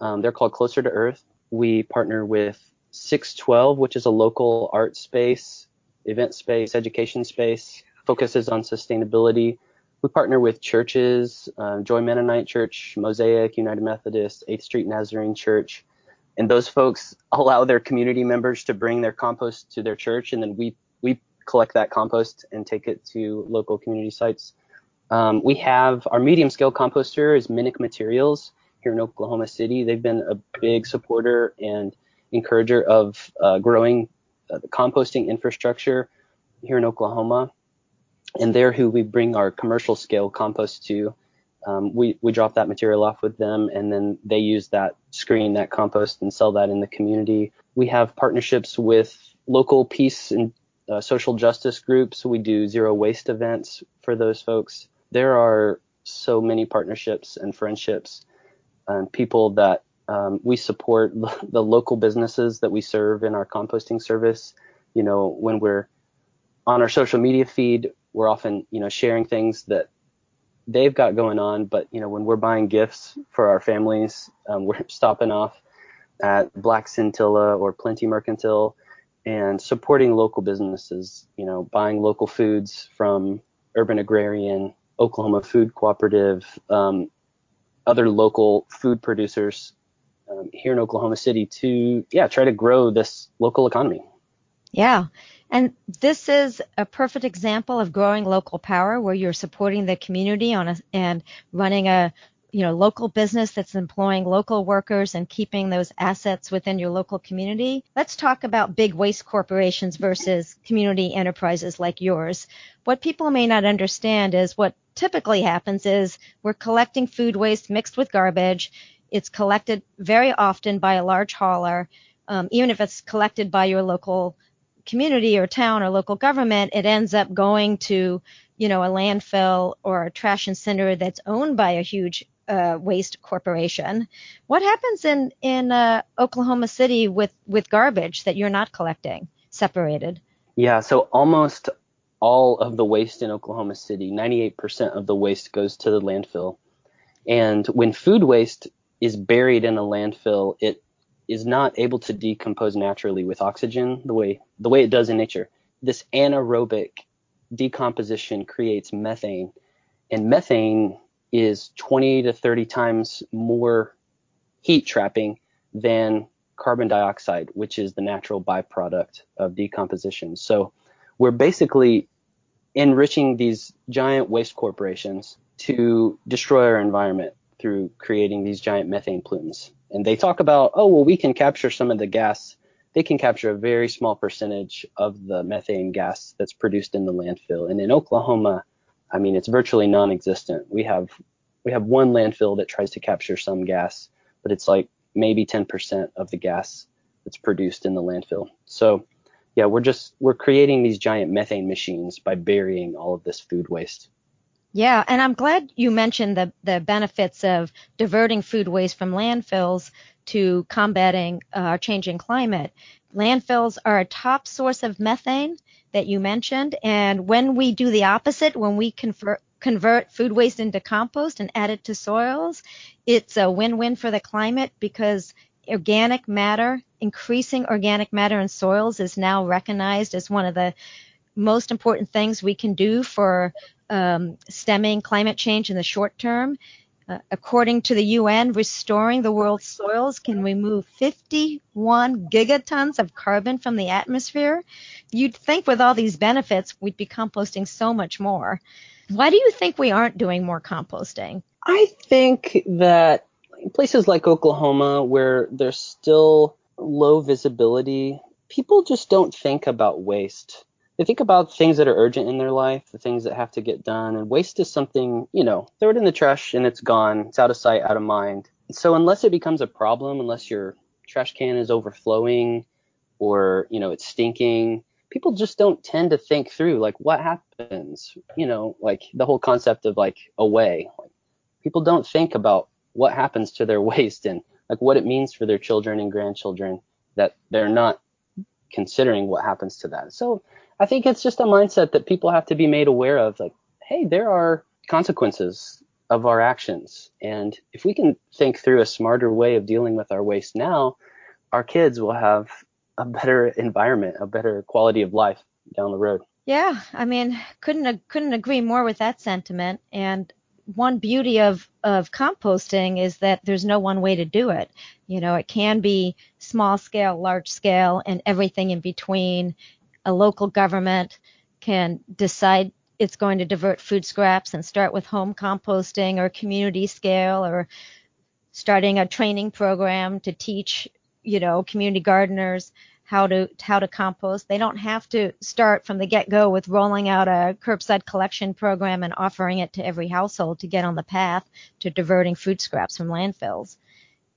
Um, 0.00 0.20
they're 0.20 0.32
called 0.32 0.52
Closer 0.52 0.82
to 0.82 0.90
Earth. 0.90 1.24
We 1.50 1.82
partner 1.84 2.24
with 2.26 2.62
612, 2.90 3.78
which 3.78 3.96
is 3.96 4.04
a 4.04 4.10
local 4.10 4.70
art 4.72 4.96
space, 4.96 5.66
event 6.04 6.34
space, 6.34 6.74
education 6.74 7.24
space, 7.24 7.82
focuses 8.06 8.48
on 8.48 8.62
sustainability. 8.62 9.58
We 10.02 10.10
partner 10.10 10.38
with 10.38 10.60
churches, 10.60 11.48
uh, 11.56 11.80
Joy 11.80 12.02
Mennonite 12.02 12.46
Church, 12.46 12.94
Mosaic, 12.98 13.56
United 13.56 13.82
Methodist, 13.82 14.44
8th 14.48 14.62
Street 14.62 14.86
Nazarene 14.86 15.34
Church. 15.34 15.84
And 16.36 16.50
those 16.50 16.68
folks 16.68 17.16
allow 17.32 17.64
their 17.64 17.80
community 17.80 18.24
members 18.24 18.64
to 18.64 18.74
bring 18.74 19.00
their 19.00 19.12
compost 19.12 19.72
to 19.72 19.82
their 19.82 19.96
church, 19.96 20.32
and 20.32 20.42
then 20.42 20.56
we 20.56 20.76
we 21.00 21.20
collect 21.46 21.74
that 21.74 21.90
compost 21.90 22.44
and 22.52 22.66
take 22.66 22.86
it 22.86 23.04
to 23.06 23.46
local 23.48 23.78
community 23.78 24.10
sites. 24.10 24.54
Um, 25.10 25.42
we 25.44 25.54
have 25.56 26.06
our 26.10 26.20
medium 26.20 26.50
scale 26.50 26.72
composter 26.72 27.36
is 27.36 27.48
Minick 27.48 27.78
Materials 27.78 28.52
here 28.82 28.92
in 28.92 29.00
Oklahoma 29.00 29.46
City. 29.46 29.84
They've 29.84 30.00
been 30.00 30.24
a 30.28 30.36
big 30.60 30.86
supporter 30.86 31.54
and 31.60 31.94
encourager 32.32 32.82
of 32.82 33.30
uh, 33.40 33.58
growing 33.58 34.08
uh, 34.50 34.58
the 34.58 34.68
composting 34.68 35.28
infrastructure 35.28 36.08
here 36.62 36.78
in 36.78 36.84
Oklahoma. 36.84 37.52
And 38.40 38.54
they're 38.54 38.72
who 38.72 38.90
we 38.90 39.02
bring 39.02 39.36
our 39.36 39.50
commercial 39.50 39.94
scale 39.94 40.28
compost 40.28 40.84
to. 40.86 41.14
Um, 41.66 41.94
we, 41.94 42.18
we 42.20 42.32
drop 42.32 42.54
that 42.54 42.68
material 42.68 43.04
off 43.04 43.22
with 43.22 43.38
them 43.38 43.70
and 43.74 43.92
then 43.92 44.18
they 44.24 44.38
use 44.38 44.68
that 44.68 44.96
screen, 45.10 45.54
that 45.54 45.70
compost 45.70 46.20
and 46.20 46.32
sell 46.32 46.52
that 46.52 46.68
in 46.68 46.80
the 46.80 46.86
community. 46.86 47.52
We 47.74 47.86
have 47.86 48.14
partnerships 48.16 48.78
with 48.78 49.16
local 49.46 49.84
peace 49.84 50.30
and 50.30 50.52
uh, 50.88 51.00
social 51.00 51.34
justice 51.34 51.78
groups. 51.78 52.24
We 52.24 52.38
do 52.38 52.68
zero 52.68 52.92
waste 52.94 53.28
events 53.28 53.82
for 54.02 54.16
those 54.16 54.40
folks. 54.40 54.88
There 55.10 55.38
are 55.38 55.80
so 56.04 56.40
many 56.40 56.66
partnerships 56.66 57.36
and 57.36 57.54
friendships 57.54 58.24
and 58.86 59.10
people 59.10 59.50
that 59.50 59.82
um, 60.08 60.40
we 60.42 60.56
support 60.56 61.12
the 61.48 61.62
local 61.62 61.96
businesses 61.96 62.60
that 62.60 62.70
we 62.70 62.80
serve 62.80 63.22
in 63.22 63.34
our 63.34 63.46
composting 63.46 64.00
service. 64.00 64.54
You 64.94 65.02
know, 65.02 65.28
when 65.28 65.58
we're 65.58 65.88
on 66.66 66.82
our 66.82 66.88
social 66.88 67.20
media 67.20 67.44
feed, 67.44 67.90
we're 68.12 68.28
often, 68.28 68.66
you 68.70 68.80
know, 68.80 68.88
sharing 68.88 69.24
things 69.24 69.64
that 69.64 69.88
they've 70.68 70.94
got 70.94 71.16
going 71.16 71.38
on. 71.38 71.66
But, 71.66 71.88
you 71.90 72.00
know, 72.00 72.08
when 72.08 72.24
we're 72.24 72.36
buying 72.36 72.68
gifts 72.68 73.18
for 73.30 73.48
our 73.48 73.60
families, 73.60 74.30
um, 74.48 74.64
we're 74.66 74.86
stopping 74.88 75.30
off 75.30 75.60
at 76.22 76.52
Black 76.60 76.86
Scintilla 76.86 77.56
or 77.56 77.72
Plenty 77.72 78.06
Mercantile 78.06 78.76
and 79.26 79.60
supporting 79.60 80.12
local 80.12 80.42
businesses, 80.42 81.26
you 81.36 81.46
know, 81.46 81.68
buying 81.72 82.00
local 82.00 82.26
foods 82.26 82.88
from 82.96 83.40
Urban 83.76 83.98
Agrarian, 83.98 84.74
Oklahoma 84.98 85.42
Food 85.42 85.74
Cooperative, 85.74 86.44
um, 86.70 87.10
other 87.86 88.08
local 88.08 88.66
food 88.70 89.02
producers 89.02 89.72
um, 90.30 90.50
here 90.52 90.72
in 90.72 90.78
Oklahoma 90.78 91.16
City 91.16 91.46
to, 91.46 92.06
yeah, 92.10 92.28
try 92.28 92.44
to 92.44 92.52
grow 92.52 92.90
this 92.90 93.28
local 93.38 93.66
economy. 93.66 94.02
Yeah. 94.72 95.06
And 95.50 95.74
this 96.00 96.28
is 96.28 96.60
a 96.76 96.84
perfect 96.84 97.24
example 97.24 97.78
of 97.78 97.92
growing 97.92 98.24
local 98.24 98.58
power 98.58 99.00
where 99.00 99.14
you're 99.14 99.32
supporting 99.32 99.86
the 99.86 99.96
community 99.96 100.52
on 100.54 100.68
a, 100.68 100.76
and 100.92 101.22
running 101.52 101.86
a 101.86 102.12
you 102.54 102.60
know, 102.60 102.72
local 102.72 103.08
business 103.08 103.50
that's 103.50 103.74
employing 103.74 104.24
local 104.24 104.64
workers 104.64 105.16
and 105.16 105.28
keeping 105.28 105.70
those 105.70 105.92
assets 105.98 106.52
within 106.52 106.78
your 106.78 106.90
local 106.90 107.18
community. 107.18 107.82
Let's 107.96 108.14
talk 108.14 108.44
about 108.44 108.76
big 108.76 108.94
waste 108.94 109.26
corporations 109.26 109.96
versus 109.96 110.54
community 110.64 111.12
enterprises 111.12 111.80
like 111.80 112.00
yours. 112.00 112.46
What 112.84 113.00
people 113.00 113.32
may 113.32 113.48
not 113.48 113.64
understand 113.64 114.36
is 114.36 114.56
what 114.56 114.76
typically 114.94 115.42
happens 115.42 115.84
is 115.84 116.20
we're 116.44 116.54
collecting 116.54 117.08
food 117.08 117.34
waste 117.34 117.70
mixed 117.70 117.96
with 117.96 118.12
garbage. 118.12 118.70
It's 119.10 119.30
collected 119.30 119.82
very 119.98 120.30
often 120.32 120.78
by 120.78 120.94
a 120.94 121.04
large 121.04 121.34
hauler. 121.34 121.88
Um, 122.28 122.46
even 122.52 122.70
if 122.70 122.80
it's 122.80 123.00
collected 123.00 123.50
by 123.50 123.64
your 123.64 123.82
local 123.82 124.36
community 124.86 125.38
or 125.38 125.48
town 125.48 125.82
or 125.82 125.90
local 125.90 126.14
government, 126.14 126.70
it 126.72 126.86
ends 126.86 127.14
up 127.14 127.34
going 127.34 127.78
to, 127.78 128.22
you 128.56 128.68
know, 128.68 128.84
a 128.84 128.88
landfill 128.88 129.74
or 129.82 130.04
a 130.04 130.10
trash 130.12 130.46
incinerator 130.46 130.94
that's 130.94 131.20
owned 131.26 131.56
by 131.56 131.72
a 131.72 131.82
huge 131.82 132.24
uh, 132.48 132.78
waste 132.80 133.22
corporation. 133.22 134.08
What 134.46 134.62
happens 134.62 135.04
in 135.04 135.32
in 135.42 135.72
uh, 135.72 136.02
Oklahoma 136.18 136.68
City 136.68 137.08
with 137.08 137.32
with 137.46 137.70
garbage 137.70 138.24
that 138.24 138.36
you're 138.36 138.50
not 138.50 138.72
collecting 138.72 139.28
separated? 139.50 140.20
Yeah, 140.56 140.80
so 140.80 141.00
almost 141.12 141.68
all 142.20 142.58
of 142.58 142.76
the 142.76 142.84
waste 142.84 143.22
in 143.22 143.30
Oklahoma 143.30 143.74
City, 143.74 144.10
98% 144.10 144.96
of 144.96 145.06
the 145.06 145.14
waste 145.14 145.52
goes 145.52 145.76
to 145.78 145.90
the 145.90 146.00
landfill. 146.00 146.56
And 147.28 147.66
when 147.66 147.92
food 147.92 148.24
waste 148.24 148.68
is 149.00 149.16
buried 149.16 149.64
in 149.64 149.76
a 149.76 149.82
landfill, 149.82 150.56
it 150.60 150.82
is 151.28 151.44
not 151.44 151.78
able 151.78 151.98
to 151.98 152.12
decompose 152.12 152.76
naturally 152.76 153.24
with 153.24 153.42
oxygen 153.42 154.02
the 154.04 154.14
way 154.14 154.40
the 154.58 154.68
way 154.68 154.84
it 154.84 154.90
does 154.90 155.08
in 155.08 155.16
nature. 155.16 155.48
This 155.82 156.04
anaerobic 156.12 156.90
decomposition 157.54 158.44
creates 158.44 158.92
methane, 158.92 159.52
and 160.10 160.28
methane 160.28 160.98
is 161.34 161.70
20 161.78 162.22
to 162.22 162.32
30 162.32 162.64
times 162.64 163.24
more 163.32 163.96
heat 164.60 164.86
trapping 164.86 165.36
than 165.74 166.28
carbon 166.54 166.86
dioxide, 166.86 167.48
which 167.54 167.76
is 167.76 167.94
the 167.94 168.00
natural 168.00 168.40
byproduct 168.40 169.22
of 169.36 169.56
decomposition. 169.56 170.36
So 170.36 170.72
we're 171.18 171.32
basically 171.32 172.08
enriching 172.76 173.36
these 173.36 173.72
giant 173.90 174.30
waste 174.30 174.54
corporations 174.54 175.36
to 175.56 176.16
destroy 176.28 176.66
our 176.66 176.78
environment 176.78 177.34
through 177.58 177.90
creating 177.98 178.44
these 178.44 178.60
giant 178.60 178.88
methane 178.88 179.20
plumes. 179.20 179.72
And 179.90 180.06
they 180.06 180.14
talk 180.14 180.38
about, 180.38 180.70
oh, 180.74 180.86
well, 180.86 181.04
we 181.04 181.16
can 181.16 181.34
capture 181.34 181.70
some 181.70 181.90
of 181.90 181.98
the 181.98 182.06
gas. 182.06 182.54
They 182.92 183.02
can 183.02 183.18
capture 183.18 183.50
a 183.50 183.58
very 183.58 183.88
small 183.88 184.14
percentage 184.14 184.86
of 184.96 185.26
the 185.26 185.42
methane 185.42 185.90
gas 185.90 186.36
that's 186.38 186.52
produced 186.52 186.94
in 186.94 187.06
the 187.06 187.12
landfill. 187.12 187.68
And 187.68 187.80
in 187.80 187.90
Oklahoma, 187.90 188.62
I 189.14 189.18
mean, 189.18 189.36
it's 189.36 189.48
virtually 189.48 189.86
non-existent. 189.86 190.66
We 190.68 190.82
have 190.82 191.08
we 191.64 191.70
have 191.70 191.84
one 191.84 192.12
landfill 192.12 192.58
that 192.58 192.68
tries 192.68 192.90
to 192.90 193.00
capture 193.00 193.36
some 193.36 193.64
gas, 193.64 194.08
but 194.42 194.52
it's 194.52 194.68
like 194.68 194.88
maybe 195.14 195.46
10% 195.46 196.08
of 196.16 196.30
the 196.30 196.36
gas 196.36 196.86
that's 197.24 197.38
produced 197.38 197.86
in 197.86 197.94
the 197.94 198.02
landfill. 198.02 198.48
So 198.66 199.06
yeah, 199.54 199.66
we're 199.66 199.80
just 199.80 200.14
we're 200.18 200.34
creating 200.34 200.82
these 200.82 200.98
giant 200.98 201.30
methane 201.30 201.68
machines 201.68 202.18
by 202.18 202.34
burying 202.34 202.96
all 202.96 203.14
of 203.14 203.22
this 203.22 203.38
food 203.40 203.68
waste. 203.68 204.08
Yeah, 204.72 205.04
and 205.06 205.22
I'm 205.22 205.34
glad 205.34 205.70
you 205.76 205.92
mentioned 205.92 206.36
the 206.36 206.52
the 206.64 206.80
benefits 206.80 207.44
of 207.44 207.72
diverting 207.96 208.42
food 208.42 208.66
waste 208.66 208.98
from 208.98 209.12
landfills 209.12 209.92
to 210.26 210.66
combating 210.68 211.42
uh, 211.52 211.78
changing 211.78 212.18
climate. 212.18 212.72
Landfills 213.14 213.78
are 213.84 214.00
a 214.00 214.04
top 214.04 214.48
source 214.48 214.82
of 214.82 214.98
methane 214.98 215.56
that 215.94 216.06
you 216.06 216.20
mentioned, 216.20 216.74
and 216.82 217.26
when 217.26 217.54
we 217.54 217.72
do 217.72 217.90
the 217.90 218.04
opposite, 218.04 218.54
when 218.54 218.76
we 218.76 218.90
convert 218.90 219.40
convert 219.60 220.12
food 220.12 220.30
waste 220.30 220.60
into 220.60 220.78
compost 220.78 221.40
and 221.40 221.50
add 221.54 221.70
it 221.70 221.84
to 221.84 221.94
soils, 221.94 222.62
it's 223.06 223.38
a 223.38 223.50
win-win 223.50 223.96
for 223.96 224.10
the 224.10 224.20
climate 224.20 224.70
because 224.78 225.32
organic 225.66 226.28
matter, 226.28 226.82
increasing 227.00 227.64
organic 227.64 228.12
matter 228.12 228.38
in 228.38 228.48
soils 228.48 229.00
is 229.00 229.16
now 229.16 229.46
recognized 229.46 230.14
as 230.14 230.28
one 230.28 230.44
of 230.44 230.54
the 230.54 230.74
most 231.34 231.70
important 231.70 232.10
things 232.10 232.42
we 232.42 232.54
can 232.54 232.74
do 232.74 233.02
for 233.02 233.54
um, 233.88 234.36
stemming 234.50 235.00
climate 235.00 235.38
change 235.38 235.70
in 235.70 235.76
the 235.76 235.82
short 235.82 236.18
term. 236.18 236.58
Uh, 237.06 237.18
according 237.30 237.82
to 237.82 237.94
the 237.94 238.04
UN, 238.18 238.52
restoring 238.52 239.20
the 239.20 239.32
world's 239.32 239.66
soils 239.66 240.18
can 240.18 240.42
remove 240.42 240.86
51 240.98 242.30
gigatons 242.30 242.98
of 242.98 243.14
carbon 243.14 243.58
from 243.58 243.76
the 243.76 243.90
atmosphere. 243.90 244.62
You'd 245.10 245.36
think 245.36 245.66
with 245.66 245.82
all 245.82 245.94
these 245.94 246.16
benefits, 246.16 246.74
we'd 246.80 246.96
be 246.96 247.06
composting 247.06 247.68
so 247.68 247.92
much 247.92 248.18
more. 248.18 248.58
Why 249.10 249.28
do 249.28 249.36
you 249.36 249.50
think 249.50 249.78
we 249.78 249.90
aren't 249.90 250.16
doing 250.16 250.44
more 250.44 250.62
composting? 250.62 251.42
I 251.66 251.88
think 252.04 252.62
that 252.66 253.26
places 253.74 254.08
like 254.08 254.26
Oklahoma, 254.26 255.04
where 255.04 255.48
there's 255.50 255.78
still 255.78 256.56
low 256.78 257.20
visibility, 257.20 258.18
people 258.48 258.82
just 258.82 259.10
don't 259.10 259.34
think 259.34 259.66
about 259.66 260.02
waste 260.02 260.64
they 260.96 261.04
think 261.04 261.20
about 261.20 261.54
things 261.54 261.76
that 261.76 261.88
are 261.88 261.96
urgent 261.96 262.28
in 262.28 262.38
their 262.38 262.52
life, 262.52 262.84
the 262.92 262.98
things 262.98 263.24
that 263.24 263.34
have 263.34 263.50
to 263.52 263.60
get 263.60 263.84
done, 263.84 264.16
and 264.16 264.30
waste 264.30 264.60
is 264.60 264.70
something, 264.70 265.26
you 265.32 265.42
know, 265.42 265.66
throw 265.80 265.90
it 265.90 265.96
in 265.96 266.04
the 266.04 266.12
trash 266.12 266.54
and 266.54 266.66
it's 266.66 266.80
gone. 266.80 267.20
It's 267.28 267.38
out 267.38 267.50
of 267.50 267.56
sight, 267.56 267.82
out 267.82 267.96
of 267.96 268.02
mind. 268.02 268.50
So 268.70 268.94
unless 268.94 269.24
it 269.24 269.32
becomes 269.32 269.60
a 269.60 269.66
problem, 269.66 270.20
unless 270.20 270.50
your 270.50 270.76
trash 271.06 271.34
can 271.34 271.56
is 271.56 271.70
overflowing 271.70 272.64
or, 273.18 273.66
you 273.70 273.80
know, 273.80 273.90
it's 273.90 274.06
stinking, 274.06 274.84
people 275.10 275.32
just 275.32 275.58
don't 275.58 275.82
tend 275.82 276.10
to 276.10 276.18
think 276.18 276.50
through 276.50 276.78
like 276.78 276.98
what 277.00 277.20
happens, 277.20 278.16
you 278.36 278.46
know, 278.46 278.76
like 278.80 279.02
the 279.14 279.26
whole 279.26 279.38
concept 279.38 279.86
of 279.86 279.96
like 279.96 280.18
away. 280.38 280.88
Like, 280.98 281.10
people 281.62 281.82
don't 281.82 282.06
think 282.06 282.34
about 282.34 282.68
what 282.92 283.12
happens 283.12 283.50
to 283.52 283.66
their 283.66 283.80
waste 283.92 284.26
and 284.26 284.42
like 284.68 284.80
what 284.80 284.96
it 284.96 285.04
means 285.04 285.34
for 285.34 285.44
their 285.44 285.58
children 285.58 285.98
and 285.98 286.10
grandchildren 286.12 286.80
that 287.16 287.36
they're 287.50 287.68
not 287.68 288.00
considering 288.72 289.26
what 289.26 289.44
happens 289.44 289.76
to 289.78 289.88
that. 289.88 290.12
So 290.12 290.42
I 290.80 290.86
think 290.86 291.06
it's 291.06 291.22
just 291.22 291.40
a 291.40 291.44
mindset 291.44 291.92
that 291.92 292.06
people 292.06 292.30
have 292.30 292.46
to 292.46 292.54
be 292.54 292.66
made 292.66 292.88
aware 292.88 293.18
of. 293.18 293.38
Like, 293.38 293.54
hey, 293.82 294.04
there 294.04 294.30
are 294.30 294.64
consequences 294.88 295.82
of 296.10 296.26
our 296.26 296.40
actions. 296.40 297.10
And 297.22 297.58
if 297.72 297.84
we 297.84 297.94
can 297.94 298.16
think 298.34 298.58
through 298.58 298.80
a 298.80 298.86
smarter 298.86 299.32
way 299.32 299.56
of 299.56 299.66
dealing 299.66 299.96
with 299.96 300.12
our 300.12 300.22
waste 300.22 300.54
now, 300.56 300.96
our 301.52 301.62
kids 301.62 302.00
will 302.00 302.12
have 302.12 302.48
a 302.98 303.04
better 303.04 303.48
environment, 303.48 304.16
a 304.20 304.26
better 304.26 304.62
quality 304.62 305.02
of 305.02 305.14
life 305.14 305.42
down 305.76 305.90
the 305.90 305.98
road. 305.98 306.22
Yeah, 306.46 306.80
I 306.92 307.04
mean, 307.06 307.40
couldn't 307.60 308.06
couldn't 308.08 308.34
agree 308.34 308.60
more 308.60 308.84
with 308.84 308.98
that 308.98 309.20
sentiment. 309.20 309.80
And 309.92 310.30
one 310.74 310.98
beauty 310.98 311.40
of 311.40 311.68
of 311.82 312.10
composting 312.10 313.02
is 313.02 313.18
that 313.18 313.40
there's 313.44 313.64
no 313.64 313.78
one 313.78 314.00
way 314.00 314.16
to 314.16 314.24
do 314.24 314.50
it. 314.50 314.70
You 315.06 315.20
know, 315.20 315.34
it 315.36 315.48
can 315.48 315.80
be 315.80 316.16
small 316.38 316.78
scale, 316.78 317.20
large 317.20 317.50
scale, 317.50 318.02
and 318.04 318.22
everything 318.26 318.70
in 318.70 318.80
between 318.80 319.54
a 320.04 320.12
local 320.12 320.46
government 320.46 321.18
can 321.60 322.00
decide 322.14 322.72
it's 322.98 323.16
going 323.16 323.38
to 323.38 323.44
divert 323.44 323.80
food 323.80 324.04
scraps 324.04 324.54
and 324.54 324.64
start 324.64 324.92
with 324.92 325.06
home 325.06 325.34
composting 325.34 326.18
or 326.18 326.28
community 326.28 326.86
scale 326.86 327.44
or 327.44 327.68
starting 328.52 328.98
a 328.98 329.06
training 329.06 329.50
program 329.50 330.20
to 330.20 330.32
teach, 330.32 330.88
you 331.22 331.40
know, 331.40 331.62
community 331.62 332.00
gardeners 332.00 332.72
how 333.02 333.26
to 333.26 333.48
how 333.60 333.78
to 333.78 333.88
compost. 333.88 334.48
They 334.48 334.58
don't 334.58 334.78
have 334.78 335.08
to 335.10 335.32
start 335.40 335.84
from 335.84 335.98
the 335.98 336.06
get-go 336.06 336.48
with 336.48 336.68
rolling 336.68 337.08
out 337.08 337.28
a 337.28 337.56
curbside 337.60 338.06
collection 338.06 338.54
program 338.54 339.02
and 339.02 339.12
offering 339.16 339.58
it 339.58 339.74
to 339.74 339.84
every 339.84 340.08
household 340.08 340.60
to 340.60 340.66
get 340.66 340.84
on 340.84 340.94
the 340.94 341.02
path 341.02 341.44
to 341.80 341.90
diverting 341.90 342.34
food 342.34 342.60
scraps 342.60 342.96
from 342.96 343.08
landfills. 343.08 343.76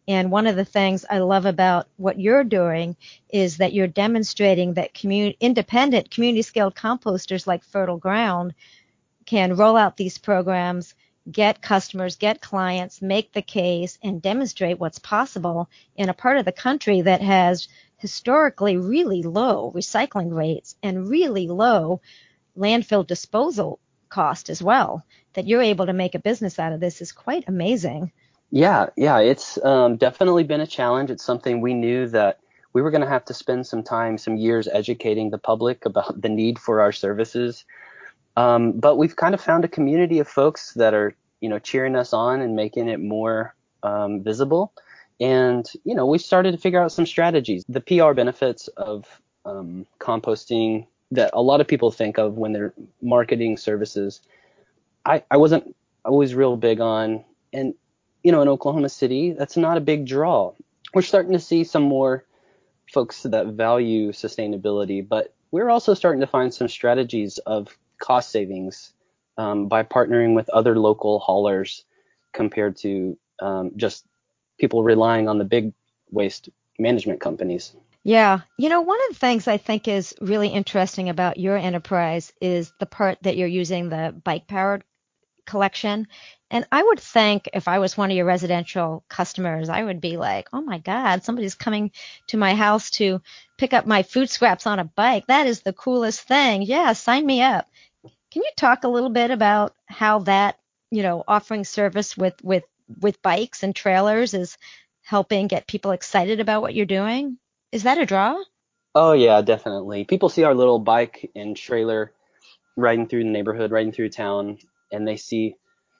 And 0.08 0.32
one 0.32 0.48
of 0.48 0.56
the 0.56 0.66
things 0.66 1.06
I 1.10 1.20
love 1.20 1.46
about 1.46 1.88
what 1.98 2.20
you're 2.20 2.46
doing 2.46 2.96
is 3.30 3.58
that 3.58 3.74
you're 3.74 3.88
demonstrating 3.88 4.76
that 4.76 4.94
community, 4.94 5.36
independent 5.42 6.10
community 6.12 6.44
scale 6.44 6.72
composters 6.72 7.46
like 7.46 7.64
Fertile 7.64 7.98
Ground 7.98 8.54
can 9.26 9.58
roll 9.58 9.76
out 9.76 9.98
these 9.98 10.18
programs, 10.18 10.96
get 11.30 11.62
customers, 11.62 12.16
get 12.16 12.40
clients, 12.40 13.02
make 13.02 13.34
the 13.34 13.42
case, 13.42 14.00
and 14.02 14.22
demonstrate 14.22 14.80
what's 14.80 15.00
possible 15.00 15.70
in 15.98 16.08
a 16.08 16.14
part 16.14 16.38
of 16.38 16.46
the 16.46 16.54
country 16.54 17.02
that 17.02 17.22
has 17.22 17.68
historically 17.98 18.78
really 18.78 19.24
low 19.24 19.74
recycling 19.76 20.34
rates 20.34 20.76
and 20.82 21.10
really 21.10 21.48
low 21.48 22.00
landfill 22.58 23.06
disposal 23.06 23.80
cost 24.08 24.50
as 24.50 24.64
well. 24.64 25.06
That 25.34 25.48
you're 25.48 25.62
able 25.62 25.88
to 25.88 25.94
make 25.94 26.16
a 26.16 26.20
business 26.20 26.60
out 26.60 26.72
of 26.72 26.80
this 26.80 27.02
is 27.02 27.12
quite 27.12 27.44
amazing. 27.48 28.14
Yeah, 28.52 28.88
yeah, 28.96 29.20
it's 29.20 29.64
um, 29.64 29.98
definitely 29.98 30.44
been 30.44 30.62
a 30.62 30.68
challenge. 30.68 31.12
It's 31.12 31.24
something 31.24 31.60
we 31.60 31.74
knew 31.74 32.08
that 32.08 32.40
we 32.74 32.82
were 32.82 32.92
going 32.92 33.02
to 33.02 33.08
have 33.08 33.26
to 33.26 33.34
spend 33.34 33.68
some 33.68 33.84
time, 33.84 34.18
some 34.18 34.38
years 34.38 34.68
educating 34.72 35.30
the 35.32 35.38
public 35.38 35.86
about 35.86 36.22
the 36.22 36.30
need 36.30 36.60
for 36.60 36.80
our 36.80 36.92
services. 36.92 37.66
Um, 38.38 38.74
but 38.74 38.98
we've 38.98 39.16
kind 39.16 39.34
of 39.34 39.42
found 39.42 39.66
a 39.66 39.68
community 39.68 40.20
of 40.20 40.28
folks 40.28 40.74
that 40.76 40.94
are, 40.94 41.14
you 41.42 41.50
know, 41.50 41.60
cheering 41.60 41.96
us 41.96 42.14
on 42.14 42.40
and 42.40 42.56
making 42.56 42.88
it 42.88 43.00
more 43.00 43.56
um, 43.84 44.24
visible. 44.24 44.72
And, 45.20 45.68
you 45.84 45.96
know, 45.96 46.06
we 46.06 46.20
started 46.20 46.52
to 46.52 46.58
figure 46.58 46.80
out 46.82 46.92
some 46.92 47.08
strategies. 47.08 47.66
The 47.68 47.82
PR 47.82 48.14
benefits 48.14 48.68
of 48.78 49.06
um, 49.44 49.88
composting 50.00 50.86
that 51.12 51.32
a 51.34 51.42
lot 51.42 51.62
of 51.62 51.68
people 51.68 51.90
think 51.90 52.18
of 52.18 52.38
when 52.38 52.54
they're 52.54 52.74
marketing 53.02 53.58
services, 53.58 54.22
I, 55.06 55.24
I 55.32 55.38
wasn't 55.38 55.76
always 56.06 56.36
real 56.36 56.58
big 56.58 56.80
on. 56.80 57.24
And 57.54 57.74
you 58.28 58.34
know, 58.34 58.42
in 58.42 58.50
Oklahoma 58.50 58.90
City, 58.90 59.32
that's 59.32 59.56
not 59.56 59.78
a 59.78 59.80
big 59.80 60.06
draw. 60.06 60.52
We're 60.94 61.02
starting 61.02 61.32
to 61.32 61.40
see 61.40 61.64
some 61.64 61.84
more 61.84 62.26
folks 62.92 63.24
that 63.24 63.48
value 63.48 64.12
sustainability, 64.12 65.08
but 65.08 65.34
we're 65.52 65.70
also 65.70 65.94
starting 65.94 66.20
to 66.20 66.28
find 66.28 66.54
some 66.54 66.68
strategies 66.68 67.38
of 67.38 67.70
cost 68.02 68.30
savings 68.30 68.92
um, 69.38 69.70
by 69.70 69.84
partnering 69.84 70.36
with 70.36 70.50
other 70.50 70.78
local 70.78 71.20
haulers 71.20 71.86
compared 72.34 72.76
to 72.80 73.18
um, 73.42 73.72
just 73.78 74.04
people 74.60 74.84
relying 74.84 75.30
on 75.30 75.38
the 75.38 75.46
big 75.46 75.72
waste 76.12 76.50
management 76.78 77.22
companies. 77.22 77.78
Yeah. 78.04 78.42
You 78.58 78.68
know, 78.68 78.82
one 78.82 79.00
of 79.08 79.14
the 79.14 79.20
things 79.20 79.48
I 79.48 79.56
think 79.56 79.88
is 79.88 80.14
really 80.20 80.50
interesting 80.50 81.08
about 81.08 81.38
your 81.38 81.56
enterprise 81.56 82.34
is 82.42 82.74
the 82.82 82.88
part 82.88 83.20
that 83.22 83.38
you're 83.38 83.48
using 83.48 83.88
the 83.88 84.14
bike 84.22 84.48
powered 84.48 84.84
collection. 85.46 86.08
And 86.50 86.66
I 86.72 86.82
would 86.82 87.00
think 87.00 87.50
if 87.54 87.68
I 87.68 87.80
was 87.80 87.98
one 87.98 88.10
of 88.10 88.16
your 88.16 88.26
residential 88.26 89.04
customers, 89.10 89.68
I 89.68 89.84
would 89.84 90.00
be 90.00 90.16
like, 90.16 90.48
oh 90.54 90.62
my 90.62 90.78
God, 90.78 91.24
somebody's 91.24 91.56
coming 91.56 91.92
to 92.28 92.38
my 92.38 92.56
house 92.56 92.90
to 92.92 93.22
pick 93.58 93.74
up 93.74 93.86
my 93.86 94.04
food 94.04 94.30
scraps 94.30 94.66
on 94.66 94.80
a 94.80 94.86
bike. 94.86 95.28
That 95.28 95.48
is 95.48 95.62
the 95.62 95.74
coolest 95.74 96.22
thing. 96.22 96.62
Yeah, 96.62 96.94
sign 96.94 97.26
me 97.26 97.42
up. 97.42 97.68
Can 98.32 98.44
you 98.44 98.52
talk 98.56 98.84
a 98.84 98.90
little 98.90 99.10
bit 99.10 99.30
about 99.30 99.76
how 99.88 100.20
that, 100.20 100.58
you 100.90 101.04
know, 101.04 101.24
offering 101.28 101.66
service 101.66 102.16
with, 102.16 102.42
with, 102.44 102.64
with 103.02 103.22
bikes 103.22 103.64
and 103.64 103.76
trailers 103.76 104.34
is 104.34 104.58
helping 105.04 105.48
get 105.48 105.68
people 105.68 105.92
excited 105.92 106.40
about 106.40 106.62
what 106.62 106.76
you're 106.76 106.86
doing? 106.86 107.38
Is 107.74 107.84
that 107.84 107.98
a 107.98 108.06
draw? 108.06 108.42
Oh 108.96 109.12
yeah, 109.12 109.42
definitely. 109.42 110.06
People 110.06 110.30
see 110.30 110.44
our 110.44 110.56
little 110.56 110.80
bike 110.80 111.30
and 111.36 111.56
trailer 111.58 112.14
riding 112.78 113.08
through 113.08 113.26
the 113.26 113.30
neighborhood, 113.30 113.72
riding 113.72 113.92
through 113.92 114.10
town, 114.10 114.60
and 114.92 115.08
they 115.08 115.18
see 115.18 115.56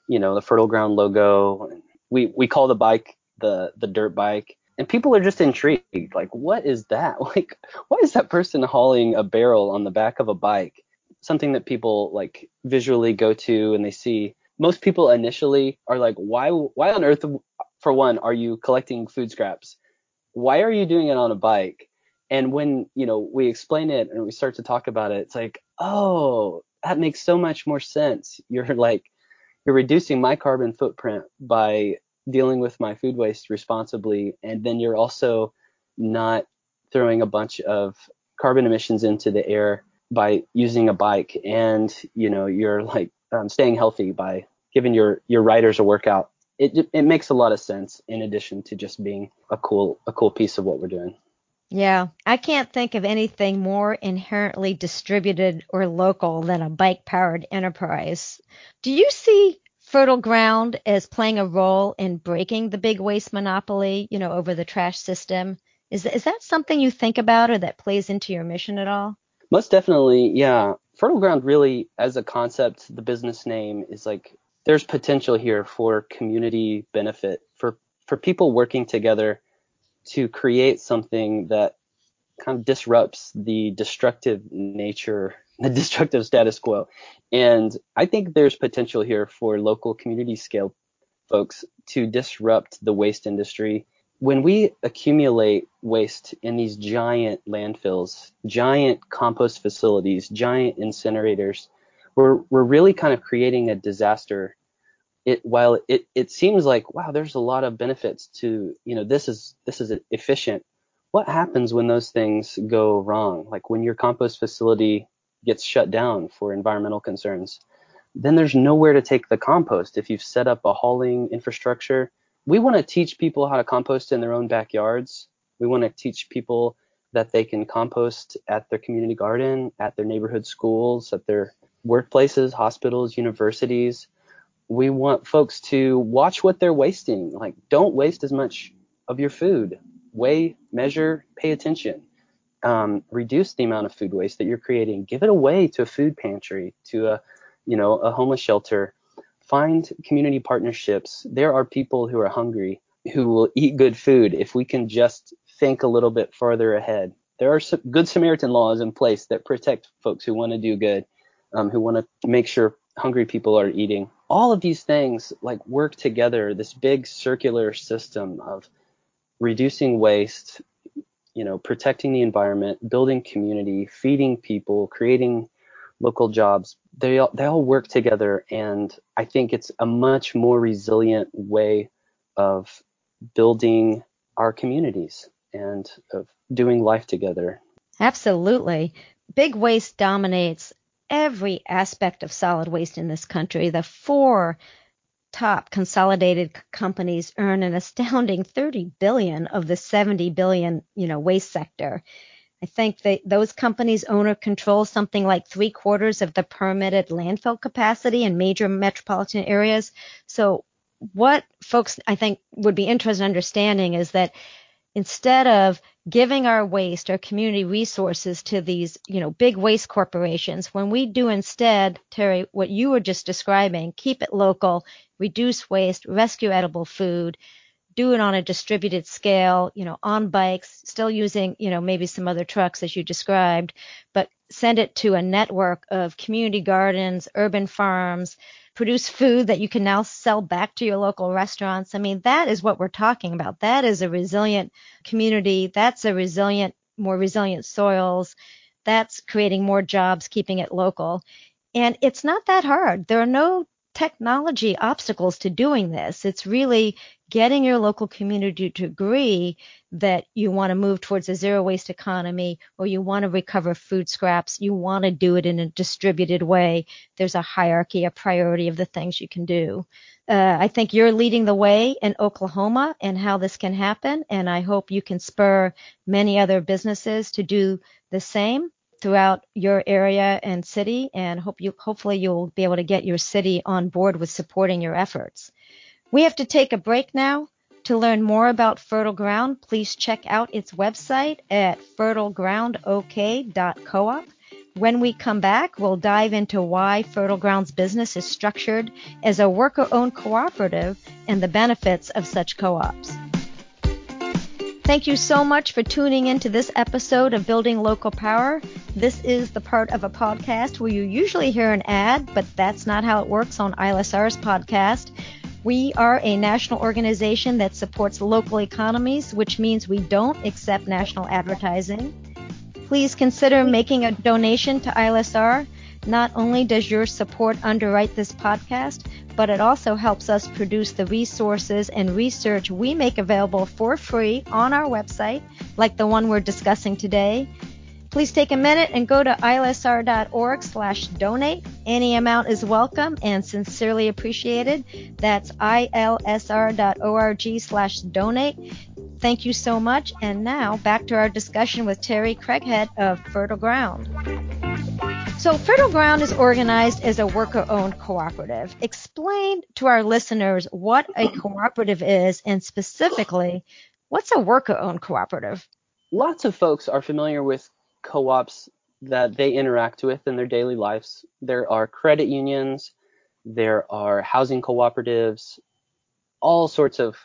you 0.08 0.18
know, 0.18 0.34
the 0.34 0.42
Fertile 0.42 0.66
Ground 0.66 0.96
logo. 0.96 1.70
We 2.10 2.32
we 2.36 2.48
call 2.48 2.68
the 2.68 2.74
bike 2.74 3.16
the 3.40 3.72
the 3.76 3.86
dirt 3.86 4.14
bike, 4.14 4.56
and 4.78 4.88
people 4.88 5.14
are 5.14 5.20
just 5.22 5.40
intrigued. 5.40 6.14
Like, 6.14 6.34
what 6.34 6.66
is 6.66 6.86
that? 6.86 7.16
Like, 7.36 7.56
why 7.88 7.98
is 8.02 8.12
that 8.14 8.30
person 8.30 8.62
hauling 8.62 9.14
a 9.14 9.22
barrel 9.22 9.70
on 9.70 9.84
the 9.84 9.90
back 9.90 10.20
of 10.20 10.28
a 10.28 10.34
bike? 10.34 10.82
Something 11.20 11.52
that 11.52 11.66
people 11.66 12.10
like 12.12 12.48
visually 12.64 13.12
go 13.12 13.34
to 13.34 13.74
and 13.74 13.84
they 13.84 13.90
see. 13.90 14.34
Most 14.60 14.82
people 14.82 15.10
initially 15.10 15.78
are 15.86 15.98
like, 15.98 16.16
why 16.16 16.50
why 16.50 16.92
on 16.92 17.04
earth, 17.04 17.24
for 17.80 17.92
one, 17.92 18.18
are 18.18 18.32
you 18.32 18.56
collecting 18.58 19.06
food 19.06 19.30
scraps? 19.30 19.76
Why 20.32 20.62
are 20.62 20.72
you 20.72 20.86
doing 20.86 21.08
it 21.08 21.16
on 21.16 21.30
a 21.30 21.36
bike? 21.36 21.88
And 22.30 22.52
when 22.52 22.86
you 22.94 23.06
know 23.06 23.28
we 23.32 23.48
explain 23.48 23.90
it 23.90 24.08
and 24.12 24.24
we 24.24 24.32
start 24.32 24.54
to 24.56 24.62
talk 24.62 24.86
about 24.88 25.12
it, 25.12 25.18
it's 25.18 25.34
like, 25.34 25.60
oh, 25.78 26.62
that 26.82 26.98
makes 26.98 27.22
so 27.22 27.38
much 27.38 27.66
more 27.66 27.80
sense. 27.80 28.40
You're 28.48 28.74
like 28.74 29.04
you're 29.68 29.74
reducing 29.74 30.18
my 30.18 30.34
carbon 30.34 30.72
footprint 30.72 31.24
by 31.38 31.98
dealing 32.30 32.58
with 32.58 32.80
my 32.80 32.94
food 32.94 33.16
waste 33.16 33.50
responsibly, 33.50 34.32
and 34.42 34.64
then 34.64 34.80
you're 34.80 34.96
also 34.96 35.52
not 35.98 36.46
throwing 36.90 37.20
a 37.20 37.26
bunch 37.26 37.60
of 37.60 37.94
carbon 38.40 38.64
emissions 38.64 39.04
into 39.04 39.30
the 39.30 39.46
air 39.46 39.84
by 40.10 40.42
using 40.54 40.88
a 40.88 40.94
bike, 40.94 41.36
and 41.44 41.94
you 42.14 42.30
know 42.30 42.46
you're 42.46 42.82
like 42.82 43.10
um, 43.30 43.50
staying 43.50 43.76
healthy 43.76 44.10
by 44.10 44.46
giving 44.72 44.94
your 44.94 45.20
your 45.28 45.42
riders 45.42 45.78
a 45.78 45.84
workout. 45.84 46.30
It 46.58 46.88
it 46.94 47.02
makes 47.02 47.28
a 47.28 47.34
lot 47.34 47.52
of 47.52 47.60
sense 47.60 48.00
in 48.08 48.22
addition 48.22 48.62
to 48.62 48.74
just 48.74 49.04
being 49.04 49.30
a 49.50 49.58
cool 49.58 50.00
a 50.06 50.14
cool 50.14 50.30
piece 50.30 50.56
of 50.56 50.64
what 50.64 50.80
we're 50.80 50.88
doing. 50.88 51.14
Yeah, 51.70 52.08
I 52.24 52.38
can't 52.38 52.72
think 52.72 52.94
of 52.94 53.04
anything 53.04 53.60
more 53.60 53.92
inherently 53.94 54.72
distributed 54.74 55.64
or 55.68 55.86
local 55.86 56.42
than 56.42 56.62
a 56.62 56.70
bike 56.70 57.04
powered 57.04 57.46
enterprise. 57.50 58.40
Do 58.82 58.90
you 58.90 59.10
see 59.10 59.60
Fertile 59.80 60.16
Ground 60.16 60.80
as 60.86 61.06
playing 61.06 61.38
a 61.38 61.46
role 61.46 61.94
in 61.98 62.16
breaking 62.16 62.70
the 62.70 62.78
big 62.78 63.00
waste 63.00 63.32
monopoly, 63.34 64.08
you 64.10 64.18
know, 64.18 64.32
over 64.32 64.54
the 64.54 64.64
trash 64.64 64.98
system? 64.98 65.58
Is 65.90 66.06
is 66.06 66.24
that 66.24 66.42
something 66.42 66.80
you 66.80 66.90
think 66.90 67.18
about 67.18 67.50
or 67.50 67.58
that 67.58 67.78
plays 67.78 68.08
into 68.08 68.32
your 68.32 68.44
mission 68.44 68.78
at 68.78 68.88
all? 68.88 69.16
Most 69.50 69.70
definitely, 69.70 70.32
yeah. 70.34 70.74
Fertile 70.96 71.20
Ground 71.20 71.44
really, 71.44 71.88
as 71.98 72.16
a 72.16 72.22
concept, 72.22 72.94
the 72.94 73.02
business 73.02 73.46
name 73.46 73.84
is 73.90 74.06
like 74.06 74.34
there's 74.64 74.84
potential 74.84 75.36
here 75.36 75.64
for 75.64 76.06
community 76.10 76.86
benefit 76.92 77.40
for 77.56 77.78
for 78.06 78.16
people 78.16 78.52
working 78.52 78.86
together 78.86 79.42
to 80.10 80.28
create 80.28 80.80
something 80.80 81.48
that 81.48 81.76
kind 82.38 82.58
of 82.58 82.64
disrupts 82.64 83.32
the 83.34 83.72
destructive 83.72 84.42
nature, 84.50 85.34
the 85.58 85.70
destructive 85.70 86.24
status 86.24 86.58
quo. 86.58 86.88
And 87.32 87.76
I 87.96 88.06
think 88.06 88.34
there's 88.34 88.56
potential 88.56 89.02
here 89.02 89.26
for 89.26 89.60
local 89.60 89.94
community 89.94 90.36
scale 90.36 90.74
folks 91.28 91.64
to 91.86 92.06
disrupt 92.06 92.82
the 92.82 92.92
waste 92.92 93.26
industry. 93.26 93.86
When 94.20 94.42
we 94.42 94.72
accumulate 94.82 95.68
waste 95.82 96.34
in 96.42 96.56
these 96.56 96.76
giant 96.76 97.40
landfills, 97.46 98.32
giant 98.46 99.08
compost 99.10 99.62
facilities, 99.62 100.28
giant 100.28 100.78
incinerators, 100.78 101.68
we're, 102.16 102.40
we're 102.50 102.64
really 102.64 102.94
kind 102.94 103.14
of 103.14 103.20
creating 103.20 103.70
a 103.70 103.76
disaster. 103.76 104.56
It, 105.28 105.40
while 105.44 105.80
it, 105.88 106.06
it 106.14 106.30
seems 106.30 106.64
like 106.64 106.94
wow, 106.94 107.12
there's 107.12 107.34
a 107.34 107.40
lot 107.40 107.64
of 107.64 107.78
benefits 107.78 108.28
to 108.40 108.74
you 108.84 108.94
know 108.94 109.04
this 109.04 109.28
is 109.28 109.54
this 109.66 109.80
is 109.80 109.92
efficient. 110.10 110.62
What 111.12 111.28
happens 111.28 111.74
when 111.74 111.86
those 111.86 112.10
things 112.10 112.58
go 112.66 113.00
wrong? 113.00 113.46
Like 113.50 113.70
when 113.70 113.82
your 113.82 113.94
compost 113.94 114.38
facility 114.38 115.08
gets 115.44 115.64
shut 115.64 115.90
down 115.90 116.28
for 116.28 116.52
environmental 116.52 117.00
concerns 117.00 117.60
then 118.14 118.34
there's 118.34 118.54
nowhere 118.54 118.92
to 118.92 119.02
take 119.02 119.28
the 119.28 119.36
compost 119.36 119.98
if 119.98 120.10
you've 120.10 120.22
set 120.22 120.48
up 120.48 120.60
a 120.64 120.72
hauling 120.72 121.28
infrastructure. 121.32 122.10
We 122.46 122.58
want 122.58 122.76
to 122.76 122.82
teach 122.82 123.18
people 123.18 123.48
how 123.48 123.56
to 123.56 123.64
compost 123.64 124.12
in 124.12 124.20
their 124.20 124.32
own 124.32 124.48
backyards. 124.48 125.28
We 125.60 125.68
want 125.68 125.84
to 125.84 125.90
teach 125.90 126.28
people 126.28 126.76
that 127.12 127.32
they 127.32 127.44
can 127.44 127.64
compost 127.64 128.36
at 128.48 128.68
their 128.70 128.78
community 128.78 129.14
garden, 129.14 129.72
at 129.78 129.96
their 129.96 130.04
neighborhood 130.04 130.46
schools, 130.46 131.12
at 131.12 131.26
their 131.26 131.54
workplaces, 131.86 132.52
hospitals, 132.52 133.16
universities. 133.16 134.08
We 134.68 134.90
want 134.90 135.26
folks 135.26 135.60
to 135.62 135.98
watch 135.98 136.44
what 136.44 136.60
they're 136.60 136.72
wasting. 136.72 137.32
Like, 137.32 137.54
don't 137.70 137.94
waste 137.94 138.24
as 138.24 138.32
much 138.32 138.72
of 139.08 139.18
your 139.18 139.30
food. 139.30 139.78
Weigh, 140.12 140.56
measure, 140.72 141.24
pay 141.36 141.52
attention. 141.52 142.02
Um, 142.62 143.04
reduce 143.10 143.54
the 143.54 143.64
amount 143.64 143.86
of 143.86 143.94
food 143.94 144.12
waste 144.12 144.38
that 144.38 144.44
you're 144.44 144.58
creating. 144.58 145.04
Give 145.04 145.22
it 145.22 145.28
away 145.28 145.68
to 145.68 145.82
a 145.82 145.86
food 145.86 146.16
pantry, 146.16 146.74
to 146.86 147.08
a 147.08 147.20
you 147.68 147.76
know, 147.76 147.98
a 147.98 148.10
homeless 148.10 148.40
shelter, 148.40 148.94
find 149.42 149.90
community 150.02 150.40
partnerships. 150.40 151.26
There 151.30 151.52
are 151.52 151.66
people 151.66 152.08
who 152.08 152.18
are 152.18 152.28
hungry 152.28 152.80
who 153.12 153.28
will 153.28 153.50
eat 153.54 153.76
good 153.76 153.96
food 153.96 154.34
if 154.34 154.54
we 154.54 154.64
can 154.64 154.88
just 154.88 155.34
think 155.60 155.82
a 155.82 155.86
little 155.86 156.10
bit 156.10 156.34
farther 156.34 156.74
ahead. 156.74 157.12
There 157.38 157.54
are 157.54 157.60
some 157.60 157.80
good 157.90 158.08
Samaritan 158.08 158.50
laws 158.50 158.80
in 158.80 158.90
place 158.92 159.26
that 159.26 159.44
protect 159.44 159.88
folks 160.02 160.24
who 160.24 160.32
want 160.32 160.52
to 160.52 160.58
do 160.58 160.76
good, 160.76 161.04
um, 161.54 161.68
who 161.68 161.78
want 161.78 161.98
to 161.98 162.28
make 162.28 162.46
sure 162.48 162.76
hungry 162.96 163.26
people 163.26 163.58
are 163.60 163.68
eating. 163.68 164.10
All 164.30 164.52
of 164.52 164.60
these 164.60 164.82
things 164.82 165.32
like 165.42 165.66
work 165.66 165.96
together, 165.96 166.54
this 166.54 166.74
big 166.74 167.06
circular 167.06 167.72
system 167.72 168.40
of 168.40 168.68
reducing 169.40 169.98
waste, 169.98 170.60
you 171.34 171.44
know, 171.44 171.58
protecting 171.58 172.12
the 172.12 172.22
environment, 172.22 172.88
building 172.88 173.22
community, 173.22 173.86
feeding 173.86 174.36
people, 174.36 174.88
creating 174.88 175.48
local 176.00 176.28
jobs, 176.28 176.76
they 176.96 177.18
all, 177.18 177.30
they 177.34 177.44
all 177.44 177.62
work 177.62 177.88
together, 177.88 178.44
and 178.50 178.94
I 179.16 179.24
think 179.24 179.52
it's 179.52 179.70
a 179.78 179.86
much 179.86 180.34
more 180.34 180.60
resilient 180.60 181.28
way 181.32 181.90
of 182.36 182.82
building 183.34 184.04
our 184.36 184.52
communities 184.52 185.28
and 185.52 185.90
of 186.12 186.28
doing 186.52 186.82
life 186.82 187.06
together. 187.06 187.60
Absolutely. 188.00 188.94
Big 189.34 189.54
waste 189.54 189.96
dominates 189.96 190.72
every 191.10 191.62
aspect 191.68 192.22
of 192.22 192.32
solid 192.32 192.68
waste 192.68 192.98
in 192.98 193.08
this 193.08 193.24
country. 193.24 193.70
The 193.70 193.82
four 193.82 194.58
top 195.32 195.70
consolidated 195.70 196.52
companies 196.72 197.32
earn 197.38 197.62
an 197.62 197.74
astounding 197.74 198.44
30 198.44 198.92
billion 198.98 199.46
of 199.46 199.66
the 199.66 199.76
70 199.76 200.30
billion, 200.30 200.82
you 200.94 201.06
know, 201.06 201.18
waste 201.18 201.52
sector. 201.52 202.02
I 202.62 202.66
think 202.66 203.02
that 203.02 203.20
those 203.24 203.52
companies 203.52 204.04
own 204.04 204.26
or 204.26 204.34
control 204.34 204.84
something 204.84 205.24
like 205.24 205.46
three 205.46 205.70
quarters 205.70 206.22
of 206.22 206.34
the 206.34 206.42
permitted 206.42 207.08
landfill 207.08 207.60
capacity 207.60 208.24
in 208.24 208.36
major 208.36 208.68
metropolitan 208.68 209.44
areas. 209.44 209.92
So 210.26 210.64
what 211.12 211.44
folks 211.62 212.00
I 212.06 212.16
think 212.16 212.40
would 212.56 212.74
be 212.74 212.86
interested 212.86 213.22
in 213.22 213.30
understanding 213.30 213.94
is 213.94 214.10
that 214.12 214.34
instead 214.94 215.46
of 215.46 215.80
giving 216.08 216.46
our 216.46 216.64
waste, 216.66 217.10
our 217.10 217.18
community 217.18 217.64
resources 217.64 218.42
to 218.44 218.60
these, 218.60 218.98
you 219.08 219.20
know, 219.20 219.30
big 219.30 219.56
waste 219.56 219.88
corporations, 219.88 220.68
when 220.74 220.90
we 220.90 221.06
do 221.06 221.28
instead, 221.28 222.00
Terry, 222.10 222.46
what 222.52 222.70
you 222.70 222.90
were 222.90 223.00
just 223.00 223.26
describing, 223.26 223.92
keep 223.96 224.22
it 224.22 224.32
local, 224.32 224.84
reduce 225.18 225.68
waste, 225.70 226.06
rescue 226.06 226.50
edible 226.50 226.84
food, 226.84 227.36
do 227.96 228.12
it 228.12 228.20
on 228.20 228.34
a 228.34 228.42
distributed 228.42 229.06
scale, 229.06 229.72
you 229.74 229.84
know, 229.84 229.98
on 230.02 230.28
bikes, 230.30 230.82
still 230.84 231.10
using, 231.10 231.56
you 231.58 231.70
know, 231.70 231.80
maybe 231.80 232.06
some 232.06 232.28
other 232.28 232.44
trucks 232.44 232.82
as 232.82 232.94
you 232.94 233.02
described, 233.02 233.72
but 234.14 234.28
send 234.50 234.78
it 234.78 234.94
to 234.94 235.14
a 235.14 235.22
network 235.22 235.84
of 235.90 236.16
community 236.16 236.60
gardens, 236.60 237.28
urban 237.34 237.66
farms, 237.66 238.36
produce 238.78 239.08
food 239.08 239.48
that 239.48 239.58
you 239.58 239.68
can 239.68 239.82
now 239.82 240.02
sell 240.02 240.40
back 240.40 240.72
to 240.72 240.84
your 240.84 240.98
local 240.98 241.32
restaurants. 241.32 241.96
I 241.96 241.98
mean, 241.98 242.20
that 242.20 242.46
is 242.46 242.62
what 242.62 242.78
we're 242.78 242.86
talking 242.86 243.32
about. 243.32 243.58
That 243.58 243.84
is 243.84 244.02
a 244.02 244.08
resilient 244.08 244.72
community. 245.02 245.66
That's 245.66 246.04
a 246.04 246.14
resilient, 246.14 246.76
more 246.96 247.18
resilient 247.18 247.64
soils. 247.64 248.36
That's 248.84 249.20
creating 249.20 249.64
more 249.64 249.82
jobs, 249.82 250.28
keeping 250.28 250.60
it 250.60 250.72
local. 250.72 251.24
And 251.74 251.98
it's 252.02 252.22
not 252.22 252.46
that 252.46 252.62
hard. 252.62 253.08
There 253.08 253.20
are 253.20 253.26
no 253.26 253.66
technology 253.98 254.78
obstacles 254.78 255.38
to 255.38 255.50
doing 255.50 255.90
this. 255.90 256.24
It's 256.24 256.46
really 256.46 256.96
getting 257.30 257.64
your 257.64 257.78
local 257.78 258.06
community 258.06 258.70
to 258.70 258.84
agree 258.84 259.56
that 259.90 260.26
you 260.36 260.52
want 260.52 260.70
to 260.70 260.76
move 260.76 261.00
towards 261.00 261.28
a 261.28 261.34
zero 261.34 261.64
waste 261.64 261.90
economy 261.90 262.60
or 262.78 262.86
you 262.86 263.02
want 263.02 263.24
to 263.24 263.28
recover 263.28 263.74
food 263.74 264.08
scraps. 264.08 264.60
You 264.60 264.72
want 264.72 265.02
to 265.02 265.10
do 265.10 265.34
it 265.34 265.46
in 265.46 265.58
a 265.58 265.66
distributed 265.66 266.42
way. 266.42 266.86
There's 267.16 267.34
a 267.34 267.42
hierarchy, 267.42 268.04
a 268.04 268.12
priority 268.12 268.68
of 268.68 268.76
the 268.76 268.84
things 268.84 269.20
you 269.20 269.28
can 269.28 269.46
do. 269.46 269.84
Uh, 270.28 270.56
I 270.60 270.68
think 270.68 270.94
you're 270.94 271.10
leading 271.10 271.44
the 271.44 271.54
way 271.54 271.96
in 272.00 272.14
Oklahoma 272.20 272.94
and 273.00 273.18
how 273.18 273.38
this 273.38 273.56
can 273.56 273.74
happen, 273.74 274.24
and 274.30 274.48
I 274.48 274.60
hope 274.60 274.92
you 274.92 275.02
can 275.02 275.18
spur 275.18 275.74
many 276.06 276.38
other 276.38 276.60
businesses 276.60 277.32
to 277.32 277.42
do 277.42 277.80
the 278.12 278.20
same 278.20 278.70
throughout 279.00 279.44
your 279.54 279.82
area 279.86 280.40
and 280.42 280.64
city 280.64 281.10
and 281.14 281.40
hope 281.40 281.60
you 281.60 281.74
hopefully 281.78 282.18
you'll 282.18 282.48
be 282.48 282.64
able 282.64 282.76
to 282.76 282.82
get 282.82 283.04
your 283.04 283.18
city 283.18 283.62
on 283.64 283.88
board 283.88 284.16
with 284.16 284.30
supporting 284.30 284.80
your 284.80 284.94
efforts. 284.94 285.52
We 286.10 286.22
have 286.22 286.36
to 286.36 286.44
take 286.44 286.72
a 286.72 286.78
break 286.78 287.14
now. 287.14 287.48
To 287.84 287.96
learn 287.96 288.22
more 288.22 288.48
about 288.48 288.80
Fertile 288.80 289.12
Ground, 289.12 289.62
please 289.62 289.96
check 289.96 290.24
out 290.26 290.54
its 290.54 290.72
website 290.72 291.38
at 291.50 291.78
fertilegroundok.coop. 291.98 294.32
When 294.74 295.00
we 295.00 295.12
come 295.12 295.40
back, 295.40 295.78
we'll 295.78 295.96
dive 295.96 296.32
into 296.32 296.60
why 296.60 297.02
Fertile 297.02 297.36
Ground's 297.36 297.70
business 297.70 298.16
is 298.16 298.24
structured 298.24 298.90
as 299.22 299.40
a 299.40 299.48
worker 299.48 299.88
owned 299.90 300.14
cooperative 300.14 300.98
and 301.26 301.42
the 301.42 301.48
benefits 301.48 302.10
of 302.10 302.26
such 302.26 302.56
co 302.56 302.76
ops. 302.76 303.12
Thank 304.88 305.06
you 305.06 305.16
so 305.16 305.44
much 305.44 305.72
for 305.72 305.82
tuning 305.82 306.28
in 306.28 306.40
to 306.40 306.48
this 306.48 306.70
episode 306.74 307.34
of 307.34 307.46
Building 307.46 307.82
Local 307.82 308.10
Power. 308.10 308.62
This 308.96 309.22
is 309.22 309.50
the 309.50 309.60
part 309.60 309.90
of 309.90 310.02
a 310.02 310.08
podcast 310.08 310.80
where 310.80 310.90
you 310.90 311.02
usually 311.02 311.50
hear 311.50 311.74
an 311.74 311.82
ad, 311.82 312.30
but 312.32 312.46
that's 312.56 312.86
not 312.86 313.04
how 313.04 313.20
it 313.20 313.28
works 313.28 313.60
on 313.60 313.74
ILSR's 313.74 314.38
podcast. 314.38 315.10
We 315.62 315.92
are 315.98 316.20
a 316.22 316.38
national 316.38 316.80
organization 316.80 317.58
that 317.58 317.76
supports 317.76 318.22
local 318.22 318.62
economies, 318.62 319.34
which 319.34 319.58
means 319.58 319.90
we 319.90 319.98
don't 319.98 320.42
accept 320.46 320.86
national 320.86 321.28
advertising. 321.28 322.14
Please 322.86 323.14
consider 323.14 323.64
making 323.64 324.06
a 324.06 324.12
donation 324.12 324.80
to 324.80 324.90
ILSR. 324.90 325.66
Not 326.06 326.30
only 326.34 326.64
does 326.64 326.90
your 326.90 327.06
support 327.06 327.56
underwrite 327.62 328.14
this 328.16 328.32
podcast, 328.32 329.04
but 329.36 329.50
it 329.50 329.60
also 329.60 329.94
helps 329.94 330.28
us 330.28 330.48
produce 330.48 330.92
the 330.92 331.06
resources 331.06 331.88
and 331.90 332.16
research 332.16 332.70
we 332.70 332.94
make 332.94 333.18
available 333.18 333.66
for 333.66 333.96
free 333.96 334.42
on 334.50 334.72
our 334.72 334.86
website, 334.86 335.42
like 335.76 335.96
the 335.96 336.06
one 336.06 336.28
we're 336.28 336.40
discussing 336.40 336.96
today. 336.96 337.48
Please 338.10 338.32
take 338.32 338.52
a 338.52 338.56
minute 338.56 338.90
and 338.92 339.06
go 339.06 339.22
to 339.22 339.36
ilsr.org 339.40 340.62
slash 340.62 341.06
donate. 341.08 341.66
Any 341.84 342.14
amount 342.14 342.48
is 342.48 342.64
welcome 342.64 343.18
and 343.22 343.44
sincerely 343.44 344.08
appreciated. 344.08 344.84
That's 345.18 345.52
ilsr.org 345.52 346.00
slash 347.60 348.00
donate. 348.00 348.56
Thank 349.20 349.44
you 349.44 349.52
so 349.52 349.78
much. 349.78 350.12
And 350.22 350.42
now 350.42 350.78
back 350.78 351.06
to 351.08 351.16
our 351.16 351.28
discussion 351.28 351.84
with 351.84 352.00
Terry 352.00 352.34
Craghead 352.34 352.88
of 352.96 353.20
Fertile 353.26 353.56
Ground. 353.58 354.08
So, 355.38 355.56
Fertile 355.56 355.92
Ground 355.92 356.20
is 356.22 356.32
organized 356.32 357.04
as 357.04 357.20
a 357.20 357.26
worker 357.26 357.64
owned 357.68 357.96
cooperative. 357.96 358.74
Explain 358.82 359.62
to 359.76 359.86
our 359.86 360.02
listeners 360.02 360.66
what 360.72 361.06
a 361.16 361.28
cooperative 361.28 362.02
is 362.02 362.42
and 362.44 362.60
specifically, 362.60 363.62
what's 364.08 364.32
a 364.34 364.40
worker 364.40 364.76
owned 364.76 365.00
cooperative? 365.00 365.66
Lots 366.10 366.44
of 366.44 366.56
folks 366.56 366.88
are 366.88 367.02
familiar 367.02 367.40
with 367.40 367.70
co 368.02 368.28
ops 368.28 368.68
that 369.02 369.36
they 369.36 369.52
interact 369.52 370.02
with 370.02 370.26
in 370.26 370.34
their 370.34 370.48
daily 370.48 370.74
lives. 370.74 371.24
There 371.40 371.70
are 371.70 371.86
credit 371.86 372.26
unions, 372.26 372.92
there 373.44 373.90
are 373.92 374.20
housing 374.22 374.60
cooperatives, 374.60 375.60
all 376.40 376.66
sorts 376.66 376.98
of 376.98 377.16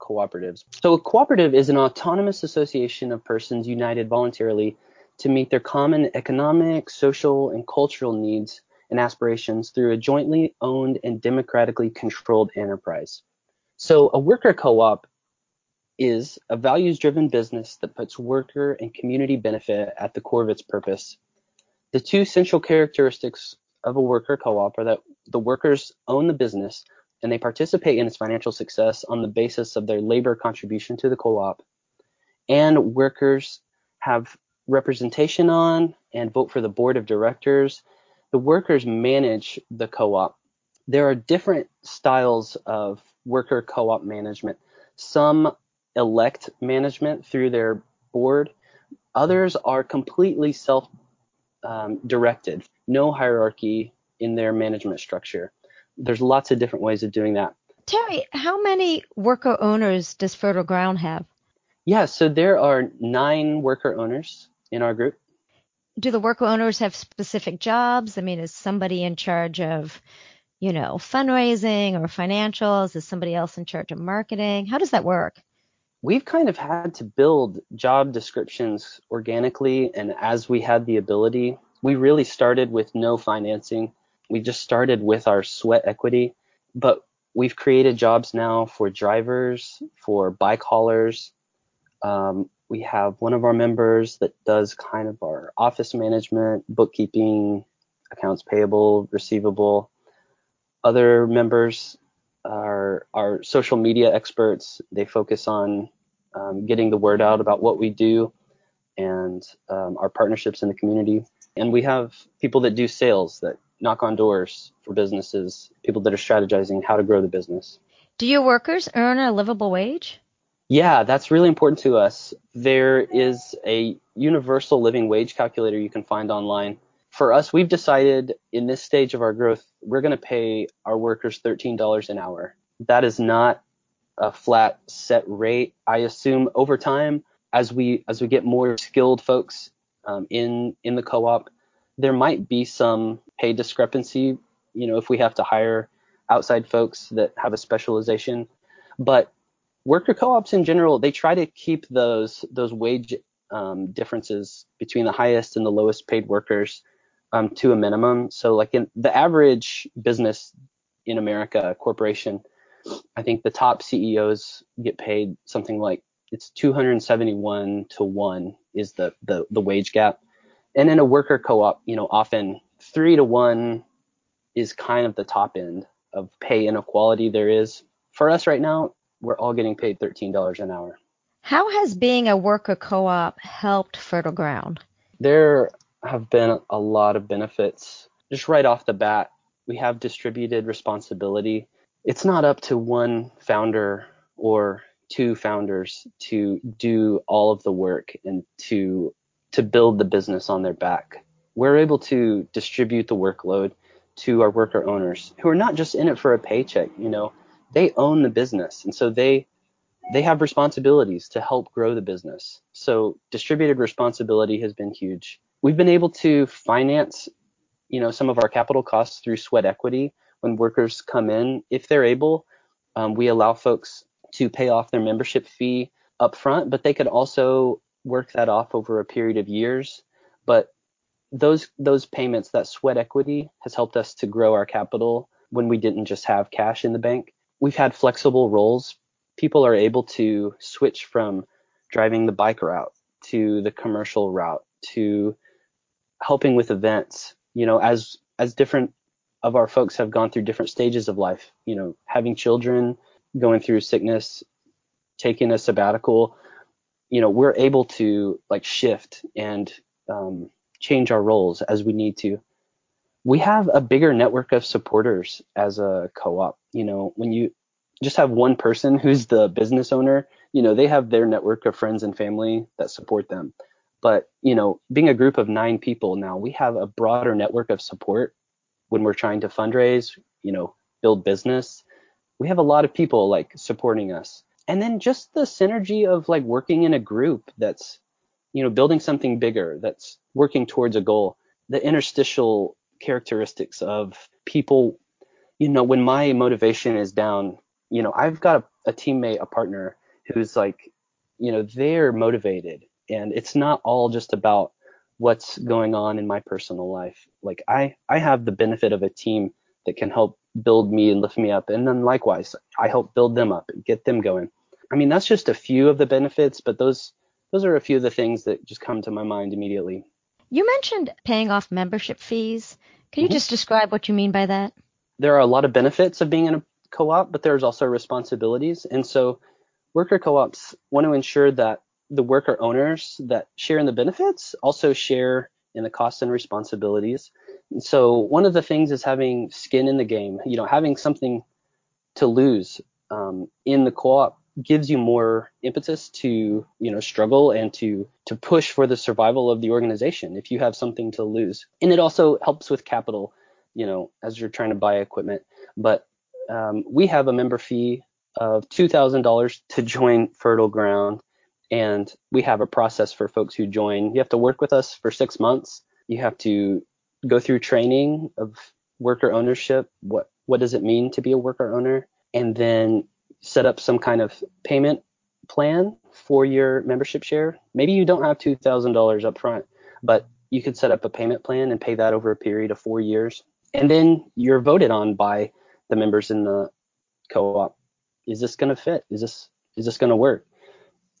cooperatives. 0.00 0.64
So 0.82 0.94
a 0.94 0.98
cooperative 0.98 1.54
is 1.54 1.68
an 1.68 1.76
autonomous 1.76 2.44
association 2.44 3.12
of 3.12 3.22
persons 3.22 3.68
united 3.68 4.08
voluntarily 4.08 4.78
to 5.22 5.28
meet 5.28 5.50
their 5.50 5.60
common 5.60 6.10
economic, 6.14 6.90
social, 6.90 7.50
and 7.50 7.64
cultural 7.68 8.12
needs 8.12 8.60
and 8.90 8.98
aspirations 8.98 9.70
through 9.70 9.92
a 9.92 9.96
jointly 9.96 10.52
owned 10.60 10.98
and 11.04 11.20
democratically 11.20 11.90
controlled 11.90 12.50
enterprise. 12.56 13.22
So 13.76 14.10
a 14.12 14.18
worker 14.18 14.52
co-op 14.52 15.06
is 15.96 16.40
a 16.50 16.56
values 16.56 16.98
driven 16.98 17.28
business 17.28 17.76
that 17.76 17.94
puts 17.94 18.18
worker 18.18 18.76
and 18.80 18.92
community 18.92 19.36
benefit 19.36 19.90
at 19.96 20.12
the 20.12 20.20
core 20.20 20.42
of 20.42 20.48
its 20.48 20.62
purpose. 20.62 21.16
The 21.92 22.00
two 22.00 22.24
central 22.24 22.60
characteristics 22.60 23.54
of 23.84 23.94
a 23.94 24.00
worker 24.00 24.36
co 24.36 24.58
op 24.58 24.76
are 24.76 24.84
that 24.84 24.98
the 25.28 25.38
workers 25.38 25.92
own 26.08 26.26
the 26.26 26.32
business 26.32 26.84
and 27.22 27.30
they 27.30 27.38
participate 27.38 27.98
in 27.98 28.08
its 28.08 28.16
financial 28.16 28.50
success 28.50 29.04
on 29.04 29.22
the 29.22 29.28
basis 29.28 29.76
of 29.76 29.86
their 29.86 30.00
labor 30.00 30.34
contribution 30.34 30.96
to 30.96 31.08
the 31.08 31.16
co 31.16 31.38
op, 31.38 31.62
and 32.48 32.94
workers 32.94 33.60
have 34.00 34.36
representation 34.66 35.50
on 35.50 35.94
and 36.14 36.32
vote 36.32 36.50
for 36.50 36.60
the 36.60 36.68
board 36.68 36.96
of 36.96 37.06
directors. 37.06 37.82
The 38.30 38.38
workers 38.38 38.86
manage 38.86 39.60
the 39.70 39.88
co 39.88 40.14
op. 40.14 40.38
There 40.88 41.08
are 41.08 41.14
different 41.14 41.68
styles 41.82 42.56
of 42.66 43.02
worker 43.24 43.62
co 43.62 43.90
op 43.90 44.04
management. 44.04 44.58
Some 44.96 45.52
elect 45.96 46.50
management 46.60 47.26
through 47.26 47.50
their 47.50 47.82
board. 48.12 48.50
Others 49.14 49.56
are 49.56 49.84
completely 49.84 50.52
self 50.52 50.88
um, 51.64 52.00
directed, 52.06 52.64
no 52.86 53.12
hierarchy 53.12 53.92
in 54.18 54.34
their 54.34 54.52
management 54.52 55.00
structure. 55.00 55.52
There's 55.98 56.20
lots 56.20 56.50
of 56.50 56.58
different 56.58 56.82
ways 56.82 57.02
of 57.02 57.12
doing 57.12 57.34
that. 57.34 57.54
Terry, 57.86 58.24
how 58.32 58.62
many 58.62 59.04
worker 59.16 59.56
owners 59.60 60.14
does 60.14 60.34
Fertile 60.34 60.64
Ground 60.64 60.98
have? 61.00 61.24
Yeah, 61.84 62.06
so 62.06 62.28
there 62.28 62.58
are 62.58 62.90
nine 63.00 63.60
worker 63.60 63.96
owners 63.98 64.48
in 64.72 64.82
our 64.82 64.94
group. 64.94 65.14
Do 66.00 66.10
the 66.10 66.18
worker 66.18 66.46
owners 66.46 66.80
have 66.80 66.96
specific 66.96 67.60
jobs? 67.60 68.18
I 68.18 68.22
mean, 68.22 68.40
is 68.40 68.52
somebody 68.52 69.04
in 69.04 69.14
charge 69.14 69.60
of, 69.60 70.02
you 70.58 70.72
know, 70.72 70.94
fundraising 70.94 71.94
or 71.94 72.08
financials? 72.08 72.96
Is 72.96 73.04
somebody 73.04 73.34
else 73.34 73.58
in 73.58 73.66
charge 73.66 73.92
of 73.92 74.00
marketing? 74.00 74.66
How 74.66 74.78
does 74.78 74.90
that 74.90 75.04
work? 75.04 75.36
we've 76.02 76.24
kind 76.24 76.48
of 76.48 76.58
had 76.58 76.94
to 76.96 77.04
build 77.04 77.60
job 77.74 78.12
descriptions 78.12 79.00
organically 79.10 79.94
and 79.94 80.12
as 80.20 80.48
we 80.48 80.60
had 80.60 80.84
the 80.84 80.96
ability. 80.96 81.56
We 81.80 81.94
really 81.94 82.24
started 82.24 82.70
with 82.70 82.94
no 82.94 83.16
financing. 83.16 83.92
We 84.28 84.40
just 84.40 84.60
started 84.60 85.00
with 85.00 85.26
our 85.28 85.42
sweat 85.42 85.82
equity, 85.86 86.34
but 86.74 87.02
we've 87.34 87.56
created 87.56 87.96
jobs 87.96 88.34
now 88.34 88.66
for 88.66 88.90
drivers, 88.90 89.82
for 90.04 90.30
bike 90.30 90.62
haulers. 90.62 91.32
Um, 92.02 92.50
we 92.72 92.80
have 92.80 93.16
one 93.18 93.34
of 93.34 93.44
our 93.44 93.52
members 93.52 94.16
that 94.16 94.32
does 94.46 94.74
kind 94.74 95.06
of 95.06 95.22
our 95.22 95.52
office 95.58 95.92
management, 95.92 96.64
bookkeeping, 96.70 97.66
accounts 98.10 98.42
payable, 98.42 99.10
receivable. 99.12 99.90
Other 100.82 101.26
members 101.26 101.98
are 102.46 103.06
our 103.12 103.42
social 103.42 103.76
media 103.76 104.14
experts. 104.14 104.80
They 104.90 105.04
focus 105.04 105.46
on 105.46 105.90
um, 106.34 106.64
getting 106.64 106.88
the 106.88 106.96
word 106.96 107.20
out 107.20 107.42
about 107.42 107.62
what 107.62 107.76
we 107.76 107.90
do 107.90 108.32
and 108.96 109.42
um, 109.68 109.98
our 109.98 110.08
partnerships 110.08 110.62
in 110.62 110.68
the 110.68 110.74
community. 110.74 111.26
And 111.58 111.74
we 111.74 111.82
have 111.82 112.14
people 112.40 112.62
that 112.62 112.74
do 112.74 112.88
sales 112.88 113.40
that 113.40 113.58
knock 113.82 114.02
on 114.02 114.16
doors 114.16 114.72
for 114.82 114.94
businesses, 114.94 115.70
people 115.84 116.00
that 116.00 116.14
are 116.14 116.16
strategizing 116.16 116.82
how 116.82 116.96
to 116.96 117.02
grow 117.02 117.20
the 117.20 117.28
business. 117.28 117.78
Do 118.16 118.26
your 118.26 118.42
workers 118.42 118.88
earn 118.94 119.18
a 119.18 119.30
livable 119.30 119.70
wage? 119.70 120.21
Yeah, 120.72 121.02
that's 121.02 121.30
really 121.30 121.48
important 121.48 121.80
to 121.80 121.98
us. 121.98 122.32
There 122.54 123.02
is 123.02 123.54
a 123.66 123.94
universal 124.16 124.80
living 124.80 125.06
wage 125.06 125.36
calculator 125.36 125.78
you 125.78 125.90
can 125.90 126.02
find 126.02 126.30
online. 126.30 126.78
For 127.10 127.34
us, 127.34 127.52
we've 127.52 127.68
decided 127.68 128.36
in 128.52 128.68
this 128.68 128.82
stage 128.82 129.12
of 129.12 129.20
our 129.20 129.34
growth, 129.34 129.62
we're 129.82 130.00
going 130.00 130.12
to 130.12 130.16
pay 130.16 130.68
our 130.86 130.96
workers 130.96 131.40
$13 131.40 132.08
an 132.08 132.16
hour. 132.16 132.56
That 132.88 133.04
is 133.04 133.20
not 133.20 133.62
a 134.16 134.32
flat 134.32 134.78
set 134.86 135.24
rate. 135.26 135.74
I 135.86 135.98
assume 135.98 136.48
over 136.54 136.78
time, 136.78 137.22
as 137.52 137.70
we 137.70 138.02
as 138.08 138.22
we 138.22 138.26
get 138.26 138.42
more 138.42 138.78
skilled 138.78 139.20
folks 139.20 139.70
um, 140.06 140.26
in 140.30 140.74
in 140.84 140.94
the 140.94 141.02
co-op, 141.02 141.50
there 141.98 142.14
might 142.14 142.48
be 142.48 142.64
some 142.64 143.20
pay 143.38 143.52
discrepancy. 143.52 144.38
You 144.72 144.86
know, 144.86 144.96
if 144.96 145.10
we 145.10 145.18
have 145.18 145.34
to 145.34 145.42
hire 145.42 145.90
outside 146.30 146.66
folks 146.66 147.10
that 147.10 147.34
have 147.36 147.52
a 147.52 147.58
specialization, 147.58 148.48
but 148.98 149.30
worker 149.84 150.14
co-ops 150.14 150.52
in 150.52 150.64
general, 150.64 150.98
they 150.98 151.10
try 151.10 151.34
to 151.34 151.46
keep 151.46 151.86
those 151.88 152.44
those 152.50 152.72
wage 152.72 153.14
um, 153.50 153.92
differences 153.92 154.66
between 154.78 155.04
the 155.04 155.12
highest 155.12 155.56
and 155.56 155.66
the 155.66 155.70
lowest 155.70 156.06
paid 156.06 156.26
workers 156.26 156.82
um, 157.32 157.50
to 157.56 157.72
a 157.72 157.76
minimum. 157.76 158.30
So 158.30 158.54
like 158.54 158.70
in 158.72 158.90
the 158.96 159.14
average 159.14 159.86
business 160.00 160.52
in 161.06 161.18
America, 161.18 161.76
corporation, 161.78 162.40
I 163.16 163.22
think 163.22 163.42
the 163.42 163.50
top 163.50 163.82
CEOs 163.82 164.62
get 164.82 164.98
paid 164.98 165.36
something 165.44 165.78
like 165.78 166.02
it's 166.30 166.50
271 166.50 167.86
to 167.90 168.04
one 168.04 168.56
is 168.74 168.92
the 168.92 169.12
the, 169.22 169.44
the 169.50 169.60
wage 169.60 169.92
gap, 169.92 170.20
and 170.74 170.88
in 170.88 170.98
a 170.98 171.04
worker 171.04 171.38
co-op, 171.38 171.82
you 171.84 171.96
know, 171.96 172.08
often 172.10 172.60
three 172.80 173.16
to 173.16 173.24
one 173.24 173.84
is 174.54 174.72
kind 174.72 175.06
of 175.06 175.14
the 175.14 175.24
top 175.24 175.56
end 175.56 175.86
of 176.12 176.28
pay 176.40 176.66
inequality 176.66 177.28
there 177.30 177.48
is. 177.48 177.82
For 178.12 178.28
us 178.28 178.46
right 178.46 178.60
now, 178.60 178.94
we're 179.22 179.38
all 179.38 179.54
getting 179.54 179.76
paid 179.76 179.98
$13 179.98 180.58
an 180.58 180.70
hour. 180.70 180.98
How 181.40 181.70
has 181.80 181.94
being 181.94 182.28
a 182.28 182.36
worker 182.36 182.76
co-op 182.76 183.40
helped 183.40 183.96
Fertile 183.96 184.32
Ground? 184.32 184.80
There 185.18 185.70
have 186.04 186.28
been 186.28 186.58
a 186.68 186.78
lot 186.78 187.16
of 187.16 187.28
benefits. 187.28 188.08
Just 188.30 188.48
right 188.48 188.64
off 188.64 188.86
the 188.86 188.92
bat, 188.92 189.30
we 189.66 189.76
have 189.76 190.00
distributed 190.00 190.66
responsibility. 190.66 191.68
It's 192.04 192.24
not 192.24 192.44
up 192.44 192.60
to 192.62 192.76
one 192.76 193.30
founder 193.40 194.06
or 194.36 194.82
two 195.08 195.34
founders 195.34 196.06
to 196.18 196.60
do 196.78 197.20
all 197.28 197.52
of 197.52 197.62
the 197.62 197.72
work 197.72 198.12
and 198.24 198.44
to 198.56 199.14
to 199.52 199.62
build 199.62 199.98
the 199.98 200.04
business 200.04 200.48
on 200.48 200.62
their 200.62 200.72
back. 200.72 201.24
We're 201.54 201.76
able 201.76 201.98
to 201.98 202.48
distribute 202.54 203.08
the 203.08 203.16
workload 203.16 203.72
to 204.16 204.40
our 204.40 204.50
worker 204.50 204.88
owners 204.88 205.34
who 205.40 205.50
are 205.50 205.54
not 205.54 205.74
just 205.74 205.94
in 205.94 206.08
it 206.08 206.18
for 206.18 206.32
a 206.32 206.38
paycheck, 206.38 206.88
you 206.98 207.10
know, 207.10 207.32
they 207.72 207.92
own 207.96 208.22
the 208.22 208.30
business 208.30 208.84
and 208.84 208.94
so 208.94 209.10
they 209.10 209.46
they 210.12 210.22
have 210.22 210.40
responsibilities 210.40 211.28
to 211.28 211.40
help 211.40 211.72
grow 211.72 211.94
the 211.94 212.02
business. 212.02 212.60
So 212.72 213.18
distributed 213.30 213.78
responsibility 213.78 214.60
has 214.60 214.72
been 214.72 214.92
huge. 214.92 215.40
We've 215.62 215.76
been 215.76 215.88
able 215.88 216.10
to 216.10 216.46
finance, 216.46 217.28
you 217.88 218.00
know, 218.00 218.10
some 218.10 218.28
of 218.28 218.38
our 218.38 218.48
capital 218.48 218.82
costs 218.82 219.20
through 219.20 219.36
sweat 219.36 219.64
equity 219.64 220.12
when 220.40 220.56
workers 220.56 221.00
come 221.00 221.30
in. 221.30 221.62
If 221.70 221.86
they're 221.86 222.04
able, 222.04 222.46
um, 222.96 223.14
we 223.14 223.28
allow 223.28 223.54
folks 223.54 224.04
to 224.32 224.50
pay 224.50 224.68
off 224.68 224.90
their 224.90 225.00
membership 225.00 225.46
fee 225.46 225.90
upfront, 226.20 226.70
but 226.70 226.82
they 226.82 226.94
could 226.94 227.06
also 227.06 227.80
work 228.04 228.32
that 228.32 228.48
off 228.48 228.74
over 228.74 228.98
a 228.98 229.04
period 229.04 229.36
of 229.36 229.48
years. 229.48 230.02
But 230.46 230.68
those 231.30 231.68
those 231.78 232.06
payments, 232.06 232.50
that 232.50 232.66
sweat 232.66 232.98
equity, 232.98 233.50
has 233.60 233.74
helped 233.74 233.96
us 233.96 234.14
to 234.14 234.26
grow 234.26 234.52
our 234.52 234.66
capital 234.66 235.28
when 235.50 235.68
we 235.68 235.78
didn't 235.78 236.06
just 236.06 236.24
have 236.24 236.50
cash 236.50 236.84
in 236.84 236.92
the 236.92 236.98
bank. 236.98 237.32
We've 237.62 237.76
had 237.76 237.94
flexible 237.94 238.50
roles. 238.50 238.96
People 239.36 239.64
are 239.64 239.74
able 239.74 240.02
to 240.18 240.52
switch 240.58 241.04
from 241.04 241.46
driving 241.92 242.26
the 242.26 242.32
bike 242.32 242.60
route 242.60 242.92
to 243.26 243.62
the 243.62 243.70
commercial 243.70 244.32
route 244.32 244.64
to 244.94 245.36
helping 246.20 246.56
with 246.56 246.72
events. 246.72 247.36
You 247.54 247.66
know, 247.66 247.78
as 247.78 248.16
as 248.40 248.54
different 248.54 248.92
of 249.44 249.54
our 249.54 249.68
folks 249.68 249.96
have 249.98 250.10
gone 250.10 250.30
through 250.30 250.42
different 250.42 250.70
stages 250.70 251.06
of 251.06 251.18
life. 251.18 251.52
You 251.64 251.76
know, 251.76 251.96
having 252.04 252.34
children, 252.34 252.98
going 253.38 253.60
through 253.60 253.82
sickness, 253.82 254.42
taking 255.16 255.52
a 255.52 255.58
sabbatical. 255.58 256.36
You 257.10 257.20
know, 257.20 257.30
we're 257.30 257.54
able 257.56 257.84
to 257.84 258.40
like 258.50 258.64
shift 258.64 259.24
and 259.36 259.72
um, 260.08 260.50
change 260.80 261.12
our 261.12 261.22
roles 261.22 261.62
as 261.62 261.84
we 261.84 261.92
need 261.92 262.16
to. 262.18 262.40
We 263.24 263.38
have 263.38 263.70
a 263.72 263.80
bigger 263.80 264.12
network 264.12 264.52
of 264.52 264.64
supporters 264.64 265.42
as 265.54 265.78
a 265.78 266.10
co-op. 266.14 266.58
You 266.72 266.84
know, 266.84 267.12
when 267.16 267.32
you 267.32 267.54
just 268.02 268.16
have 268.16 268.30
one 268.30 268.56
person 268.56 268.98
who's 268.98 269.26
the 269.26 269.48
business 269.48 269.92
owner, 269.92 270.28
you 270.52 270.62
know, 270.62 270.74
they 270.74 270.88
have 270.88 271.08
their 271.08 271.26
network 271.26 271.64
of 271.66 271.76
friends 271.76 272.02
and 272.02 272.16
family 272.16 272.66
that 272.78 272.90
support 272.90 273.28
them. 273.28 273.54
But, 274.02 274.28
you 274.42 274.56
know, 274.56 274.80
being 274.92 275.08
a 275.08 275.14
group 275.14 275.38
of 275.38 275.48
nine 275.48 275.78
people 275.78 276.16
now, 276.16 276.36
we 276.36 276.50
have 276.52 276.74
a 276.74 276.86
broader 276.88 277.34
network 277.34 277.70
of 277.70 277.80
support 277.80 278.34
when 278.88 279.04
we're 279.04 279.14
trying 279.14 279.40
to 279.40 279.48
fundraise, 279.48 280.18
you 280.42 280.52
know, 280.52 280.74
build 281.00 281.24
business, 281.24 281.84
we 282.38 282.48
have 282.48 282.58
a 282.58 282.62
lot 282.62 282.84
of 282.84 282.92
people 282.92 283.28
like 283.28 283.52
supporting 283.56 284.12
us. 284.12 284.42
And 284.68 284.82
then 284.82 284.98
just 284.98 285.32
the 285.32 285.42
synergy 285.42 286.06
of 286.06 286.28
like 286.28 286.42
working 286.42 286.82
in 286.82 286.92
a 286.92 286.98
group 286.98 287.50
that's, 287.56 287.98
you 288.52 288.62
know, 288.62 288.70
building 288.70 289.00
something 289.00 289.38
bigger 289.38 289.78
that's 289.80 290.18
working 290.34 290.66
towards 290.66 290.96
a 290.96 291.00
goal. 291.00 291.36
The 291.68 291.82
interstitial 291.82 292.76
characteristics 293.02 293.82
of 293.82 294.28
people, 294.46 294.98
you 295.58 295.68
know, 295.68 295.82
when 295.82 296.02
my 296.02 296.32
motivation 296.32 296.96
is 296.96 297.12
down, 297.12 297.58
you 297.90 298.02
know, 298.02 298.12
I've 298.16 298.40
got 298.40 298.64
a, 298.86 298.90
a 298.90 298.92
teammate, 298.92 299.40
a 299.40 299.46
partner 299.46 299.96
who's 300.32 300.56
like, 300.56 300.90
you 301.38 301.52
know, 301.52 301.62
they're 301.62 302.12
motivated 302.12 302.84
and 303.10 303.32
it's 303.34 303.54
not 303.54 303.80
all 303.84 304.08
just 304.08 304.32
about 304.32 304.72
what's 305.18 305.58
going 305.58 305.94
on 305.94 306.18
in 306.18 306.26
my 306.26 306.40
personal 306.40 306.90
life. 306.90 307.26
Like 307.42 307.62
I, 307.68 307.96
I 308.08 308.18
have 308.18 308.44
the 308.44 308.52
benefit 308.52 308.92
of 308.92 309.02
a 309.02 309.10
team 309.10 309.52
that 309.86 309.96
can 309.96 310.10
help 310.10 310.38
build 310.62 310.92
me 310.92 311.10
and 311.10 311.20
lift 311.20 311.38
me 311.38 311.50
up. 311.50 311.68
And 311.68 311.86
then 311.86 312.02
likewise, 312.02 312.54
I 312.78 312.88
help 312.88 313.14
build 313.14 313.34
them 313.34 313.52
up 313.52 313.66
and 313.68 313.84
get 313.84 314.04
them 314.04 314.20
going. 314.20 314.50
I 314.92 314.96
mean, 314.96 315.08
that's 315.08 315.26
just 315.26 315.48
a 315.48 315.54
few 315.54 315.88
of 315.88 315.98
the 315.98 316.06
benefits, 316.06 316.60
but 316.60 316.78
those 316.78 317.12
those 317.52 317.64
are 317.64 317.76
a 317.76 317.80
few 317.80 317.96
of 317.96 318.02
the 318.02 318.10
things 318.10 318.44
that 318.44 318.64
just 318.64 318.80
come 318.80 319.02
to 319.02 319.10
my 319.10 319.22
mind 319.22 319.52
immediately. 319.52 320.04
You 320.52 320.66
mentioned 320.66 321.14
paying 321.24 321.50
off 321.50 321.72
membership 321.72 322.20
fees. 322.20 322.76
Can 323.10 323.22
you 323.22 323.28
mm-hmm. 323.28 323.32
just 323.32 323.48
describe 323.48 323.90
what 323.90 324.06
you 324.06 324.12
mean 324.12 324.32
by 324.32 324.44
that? 324.44 324.74
There 325.18 325.34
are 325.34 325.40
a 325.40 325.46
lot 325.46 325.64
of 325.64 325.72
benefits 325.72 326.20
of 326.20 326.28
being 326.28 326.44
in 326.44 326.56
a 326.56 326.62
co-op, 326.90 327.32
but 327.32 327.42
there's 327.42 327.62
also 327.62 327.86
responsibilities. 327.86 328.84
And 328.84 329.06
so 329.06 329.40
worker 329.94 330.18
co-ops 330.18 330.74
want 330.90 331.06
to 331.06 331.14
ensure 331.14 331.50
that 331.52 331.80
the 332.10 332.22
worker 332.22 332.58
owners 332.60 333.18
that 333.28 333.48
share 333.56 333.78
in 333.78 333.86
the 333.86 333.92
benefits 333.92 334.54
also 334.62 334.92
share 334.92 335.48
in 335.74 335.84
the 335.84 335.90
costs 335.90 336.20
and 336.20 336.30
responsibilities. 336.30 337.30
And 337.70 337.82
so 337.82 338.18
one 338.18 338.44
of 338.44 338.52
the 338.52 338.60
things 338.60 338.92
is 338.92 339.02
having 339.02 339.50
skin 339.50 339.88
in 339.88 339.96
the 339.96 340.04
game, 340.04 340.38
you 340.44 340.58
know, 340.58 340.66
having 340.66 340.98
something 340.98 341.42
to 342.16 342.26
lose 342.26 342.78
um, 343.10 343.48
in 343.64 343.84
the 343.84 343.90
co-op 343.90 344.38
gives 344.60 344.90
you 344.90 344.98
more 344.98 345.50
impetus 345.62 346.08
to 346.10 346.66
you 346.78 346.90
know 346.90 347.00
struggle 347.00 347.50
and 347.50 347.72
to 347.72 348.08
to 348.26 348.36
push 348.36 348.70
for 348.70 348.86
the 348.86 348.96
survival 348.96 349.50
of 349.50 349.60
the 349.60 349.70
organization 349.70 350.36
if 350.36 350.50
you 350.50 350.58
have 350.58 350.76
something 350.76 351.12
to 351.12 351.24
lose. 351.24 351.66
And 351.80 351.92
it 351.92 351.98
also 351.98 352.38
helps 352.42 352.70
with 352.70 352.84
capital 352.84 353.32
you 353.74 353.86
know 353.86 354.10
as 354.22 354.38
you're 354.38 354.50
trying 354.50 354.70
to 354.70 354.76
buy 354.76 354.96
equipment. 354.96 355.42
But 355.76 356.06
um, 356.50 356.84
we 356.88 357.06
have 357.06 357.28
a 357.28 357.32
member 357.32 357.58
fee 357.58 358.02
of 358.36 358.68
$2000 358.68 359.60
to 359.70 359.82
join 359.82 360.28
fertile 360.38 360.68
ground. 360.68 361.20
And 361.70 362.12
we 362.30 362.42
have 362.42 362.60
a 362.60 362.66
process 362.66 363.12
for 363.12 363.28
folks 363.28 363.54
who 363.54 363.66
join. 363.66 364.14
You 364.14 364.20
have 364.20 364.28
to 364.30 364.38
work 364.38 364.60
with 364.60 364.72
us 364.72 364.94
for 364.94 365.10
six 365.10 365.40
months. 365.40 365.82
You 366.06 366.20
have 366.20 366.36
to 366.38 366.82
go 367.26 367.40
through 367.40 367.60
training 367.60 368.30
of 368.36 368.56
worker 368.98 369.32
ownership 369.32 369.90
what 370.00 370.30
what 370.46 370.60
does 370.60 370.74
it 370.74 370.82
mean 370.82 371.10
to 371.12 371.22
be 371.22 371.32
a 371.32 371.38
worker 371.38 371.74
owner? 371.74 372.06
And 372.34 372.54
then 372.54 373.08
set 373.42 373.66
up 373.66 373.80
some 373.80 373.98
kind 373.98 374.20
of 374.20 374.32
payment 374.64 375.02
plan 375.48 375.96
for 376.12 376.44
your 376.44 376.82
membership 376.82 377.24
share. 377.24 377.58
Maybe 377.74 377.92
you 377.92 378.04
don't 378.04 378.22
have 378.22 378.38
$2,000 378.38 379.24
up 379.24 379.38
front, 379.38 379.66
but 380.02 380.28
you 380.50 380.62
could 380.62 380.76
set 380.76 380.90
up 380.90 381.04
a 381.04 381.10
payment 381.10 381.44
plan 381.44 381.70
and 381.70 381.80
pay 381.80 381.94
that 381.96 382.14
over 382.14 382.30
a 382.30 382.36
period 382.36 382.70
of 382.70 382.78
four 382.78 383.00
years. 383.00 383.42
And 383.74 383.90
then 383.90 384.24
you're 384.36 384.60
voted 384.60 384.90
on 384.90 385.14
by 385.14 385.50
the 385.90 385.96
members 385.96 386.30
in 386.30 386.44
the 386.44 386.70
co-op. 387.32 387.76
Is 388.26 388.40
this 388.40 388.56
going 388.56 388.74
to 388.74 388.80
fit? 388.80 389.04
Is 389.10 389.20
this 389.20 389.48
is 389.76 389.86
this 389.86 389.98
going 389.98 390.10
to 390.10 390.16
work? 390.16 390.46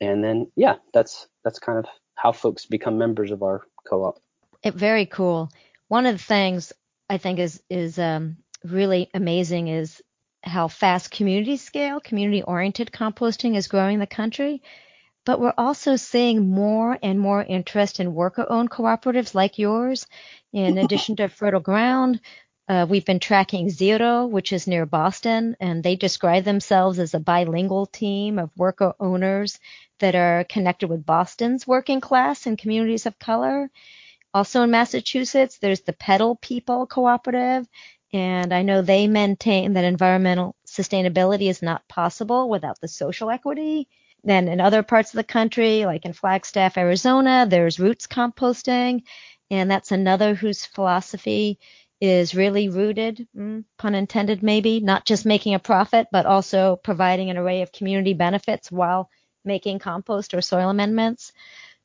And 0.00 0.22
then 0.22 0.50
yeah, 0.54 0.76
that's 0.92 1.26
that's 1.44 1.58
kind 1.58 1.78
of 1.78 1.86
how 2.14 2.32
folks 2.32 2.66
become 2.66 2.98
members 2.98 3.30
of 3.30 3.42
our 3.42 3.62
co-op. 3.88 4.20
It, 4.62 4.74
very 4.74 5.06
cool. 5.06 5.50
One 5.88 6.06
of 6.06 6.16
the 6.16 6.22
things 6.22 6.72
I 7.08 7.18
think 7.18 7.38
is 7.38 7.62
is 7.68 7.98
um, 7.98 8.36
really 8.62 9.10
amazing 9.14 9.68
is 9.68 10.02
how 10.42 10.68
fast 10.68 11.10
community 11.10 11.56
scale, 11.56 12.00
community 12.00 12.42
oriented 12.42 12.90
composting 12.92 13.56
is 13.56 13.68
growing 13.68 13.94
in 13.94 14.00
the 14.00 14.06
country. 14.06 14.62
But 15.24 15.40
we're 15.40 15.54
also 15.56 15.96
seeing 15.96 16.50
more 16.50 16.98
and 17.02 17.20
more 17.20 17.42
interest 17.42 18.00
in 18.00 18.14
worker 18.14 18.44
owned 18.48 18.70
cooperatives 18.70 19.34
like 19.34 19.58
yours. 19.58 20.06
In 20.52 20.78
addition 20.84 21.16
to 21.16 21.28
Fertile 21.28 21.60
Ground, 21.60 22.20
uh, 22.68 22.86
we've 22.88 23.04
been 23.04 23.20
tracking 23.20 23.68
CERO, 23.68 24.28
which 24.28 24.52
is 24.52 24.66
near 24.66 24.86
Boston, 24.86 25.56
and 25.60 25.82
they 25.82 25.96
describe 25.96 26.44
themselves 26.44 26.98
as 26.98 27.14
a 27.14 27.20
bilingual 27.20 27.86
team 27.86 28.38
of 28.38 28.50
worker 28.56 28.94
owners 28.98 29.58
that 29.98 30.14
are 30.14 30.44
connected 30.44 30.88
with 30.88 31.06
Boston's 31.06 31.66
working 31.66 32.00
class 32.00 32.46
and 32.46 32.58
communities 32.58 33.06
of 33.06 33.18
color. 33.18 33.70
Also 34.34 34.62
in 34.62 34.70
Massachusetts, 34.70 35.58
there's 35.58 35.82
the 35.82 35.92
Pedal 35.92 36.36
People 36.36 36.86
Cooperative, 36.86 37.68
and 38.12 38.52
I 38.52 38.62
know 38.62 38.82
they 38.82 39.06
maintain 39.06 39.72
that 39.74 39.84
environmental 39.84 40.54
sustainability 40.66 41.48
is 41.48 41.62
not 41.62 41.88
possible 41.88 42.48
without 42.48 42.80
the 42.80 42.88
social 42.88 43.30
equity. 43.30 43.88
Then 44.24 44.48
in 44.48 44.60
other 44.60 44.82
parts 44.82 45.10
of 45.12 45.16
the 45.16 45.24
country, 45.24 45.84
like 45.84 46.04
in 46.04 46.12
Flagstaff, 46.12 46.76
Arizona, 46.78 47.46
there's 47.48 47.80
roots 47.80 48.06
composting, 48.06 49.02
and 49.50 49.70
that's 49.70 49.92
another 49.92 50.34
whose 50.34 50.64
philosophy 50.64 51.58
is 52.00 52.34
really 52.34 52.68
rooted, 52.68 53.26
mm, 53.36 53.64
pun 53.78 53.94
intended 53.94 54.42
maybe, 54.42 54.80
not 54.80 55.04
just 55.06 55.24
making 55.24 55.54
a 55.54 55.58
profit, 55.58 56.08
but 56.12 56.26
also 56.26 56.76
providing 56.76 57.30
an 57.30 57.36
array 57.36 57.62
of 57.62 57.72
community 57.72 58.12
benefits 58.12 58.70
while 58.72 59.08
making 59.44 59.78
compost 59.78 60.34
or 60.34 60.40
soil 60.40 60.68
amendments. 60.70 61.32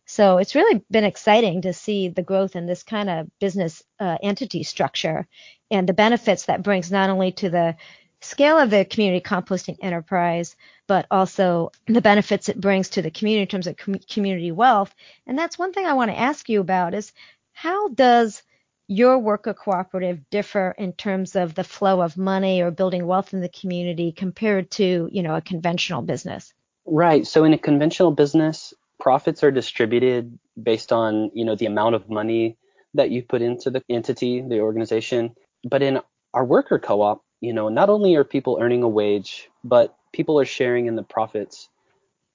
So 0.08 0.38
it's 0.38 0.56
really 0.56 0.84
been 0.90 1.04
exciting 1.04 1.64
to 1.64 1.74
see 1.74 2.08
the 2.08 2.24
growth 2.24 2.56
in 2.56 2.66
this 2.66 2.82
kind 2.82 3.10
of 3.10 3.28
business 3.40 3.84
uh, 4.00 4.18
entity 4.24 4.64
structure 4.64 5.28
and 5.70 5.88
the 5.88 5.94
benefits 5.94 6.46
that 6.46 6.64
brings 6.64 6.90
not 6.90 7.10
only 7.10 7.34
to 7.34 7.50
the 7.50 7.76
scale 8.22 8.58
of 8.58 8.70
the 8.70 8.86
community 8.86 9.22
composting 9.22 9.78
enterprise, 9.82 10.56
but 10.88 11.06
also 11.12 11.72
the 11.88 12.02
benefits 12.02 12.48
it 12.48 12.60
brings 12.60 12.90
to 12.90 13.02
the 13.02 13.12
community 13.12 13.42
in 13.42 13.48
terms 13.50 13.68
of 13.68 13.76
com- 13.76 14.00
community 14.10 14.52
wealth. 14.52 14.96
And 15.28 15.38
that's 15.38 15.60
one 15.60 15.74
thing 15.74 15.86
I 15.86 15.94
want 15.94 16.10
to 16.10 16.18
ask 16.18 16.48
you 16.48 16.62
about 16.62 16.94
is 16.94 17.12
how 17.52 17.90
does 17.90 18.42
your 18.88 19.20
worker 19.20 19.54
cooperative 19.54 20.30
differ 20.30 20.74
in 20.78 20.94
terms 20.94 21.36
of 21.36 21.54
the 21.54 21.66
flow 21.66 22.02
of 22.02 22.18
money 22.18 22.62
or 22.62 22.72
building 22.72 23.06
wealth 23.06 23.34
in 23.34 23.42
the 23.42 23.50
community 23.50 24.14
compared 24.14 24.72
to, 24.72 25.10
you 25.12 25.22
know, 25.22 25.36
a 25.36 25.42
conventional 25.42 26.02
business? 26.02 26.54
Right. 26.86 27.28
So 27.28 27.44
in 27.44 27.52
a 27.52 27.58
conventional 27.58 28.12
business, 28.12 28.74
profits 29.00 29.44
are 29.44 29.52
distributed 29.52 30.38
based 30.62 30.92
on 30.92 31.32
you 31.34 31.46
know 31.46 31.56
the 31.56 31.66
amount 31.66 31.96
of 31.96 32.10
money 32.10 32.58
that 32.94 33.12
you 33.12 33.22
put 33.24 33.42
into 33.42 33.70
the 33.70 33.84
entity, 33.90 34.42
the 34.42 34.60
organization. 34.60 35.36
But 35.64 35.82
in 35.82 36.00
our 36.34 36.46
worker 36.46 36.80
co-op, 36.80 37.24
you 37.42 37.54
know, 37.54 37.70
not 37.70 37.90
only 37.90 38.16
are 38.16 38.24
people 38.24 38.58
earning 38.62 38.84
a 38.84 38.88
wage, 38.88 39.50
but 39.64 39.96
people 40.14 40.40
are 40.40 40.46
sharing 40.46 40.88
in 40.88 40.96
the 40.96 41.04
profits 41.04 41.70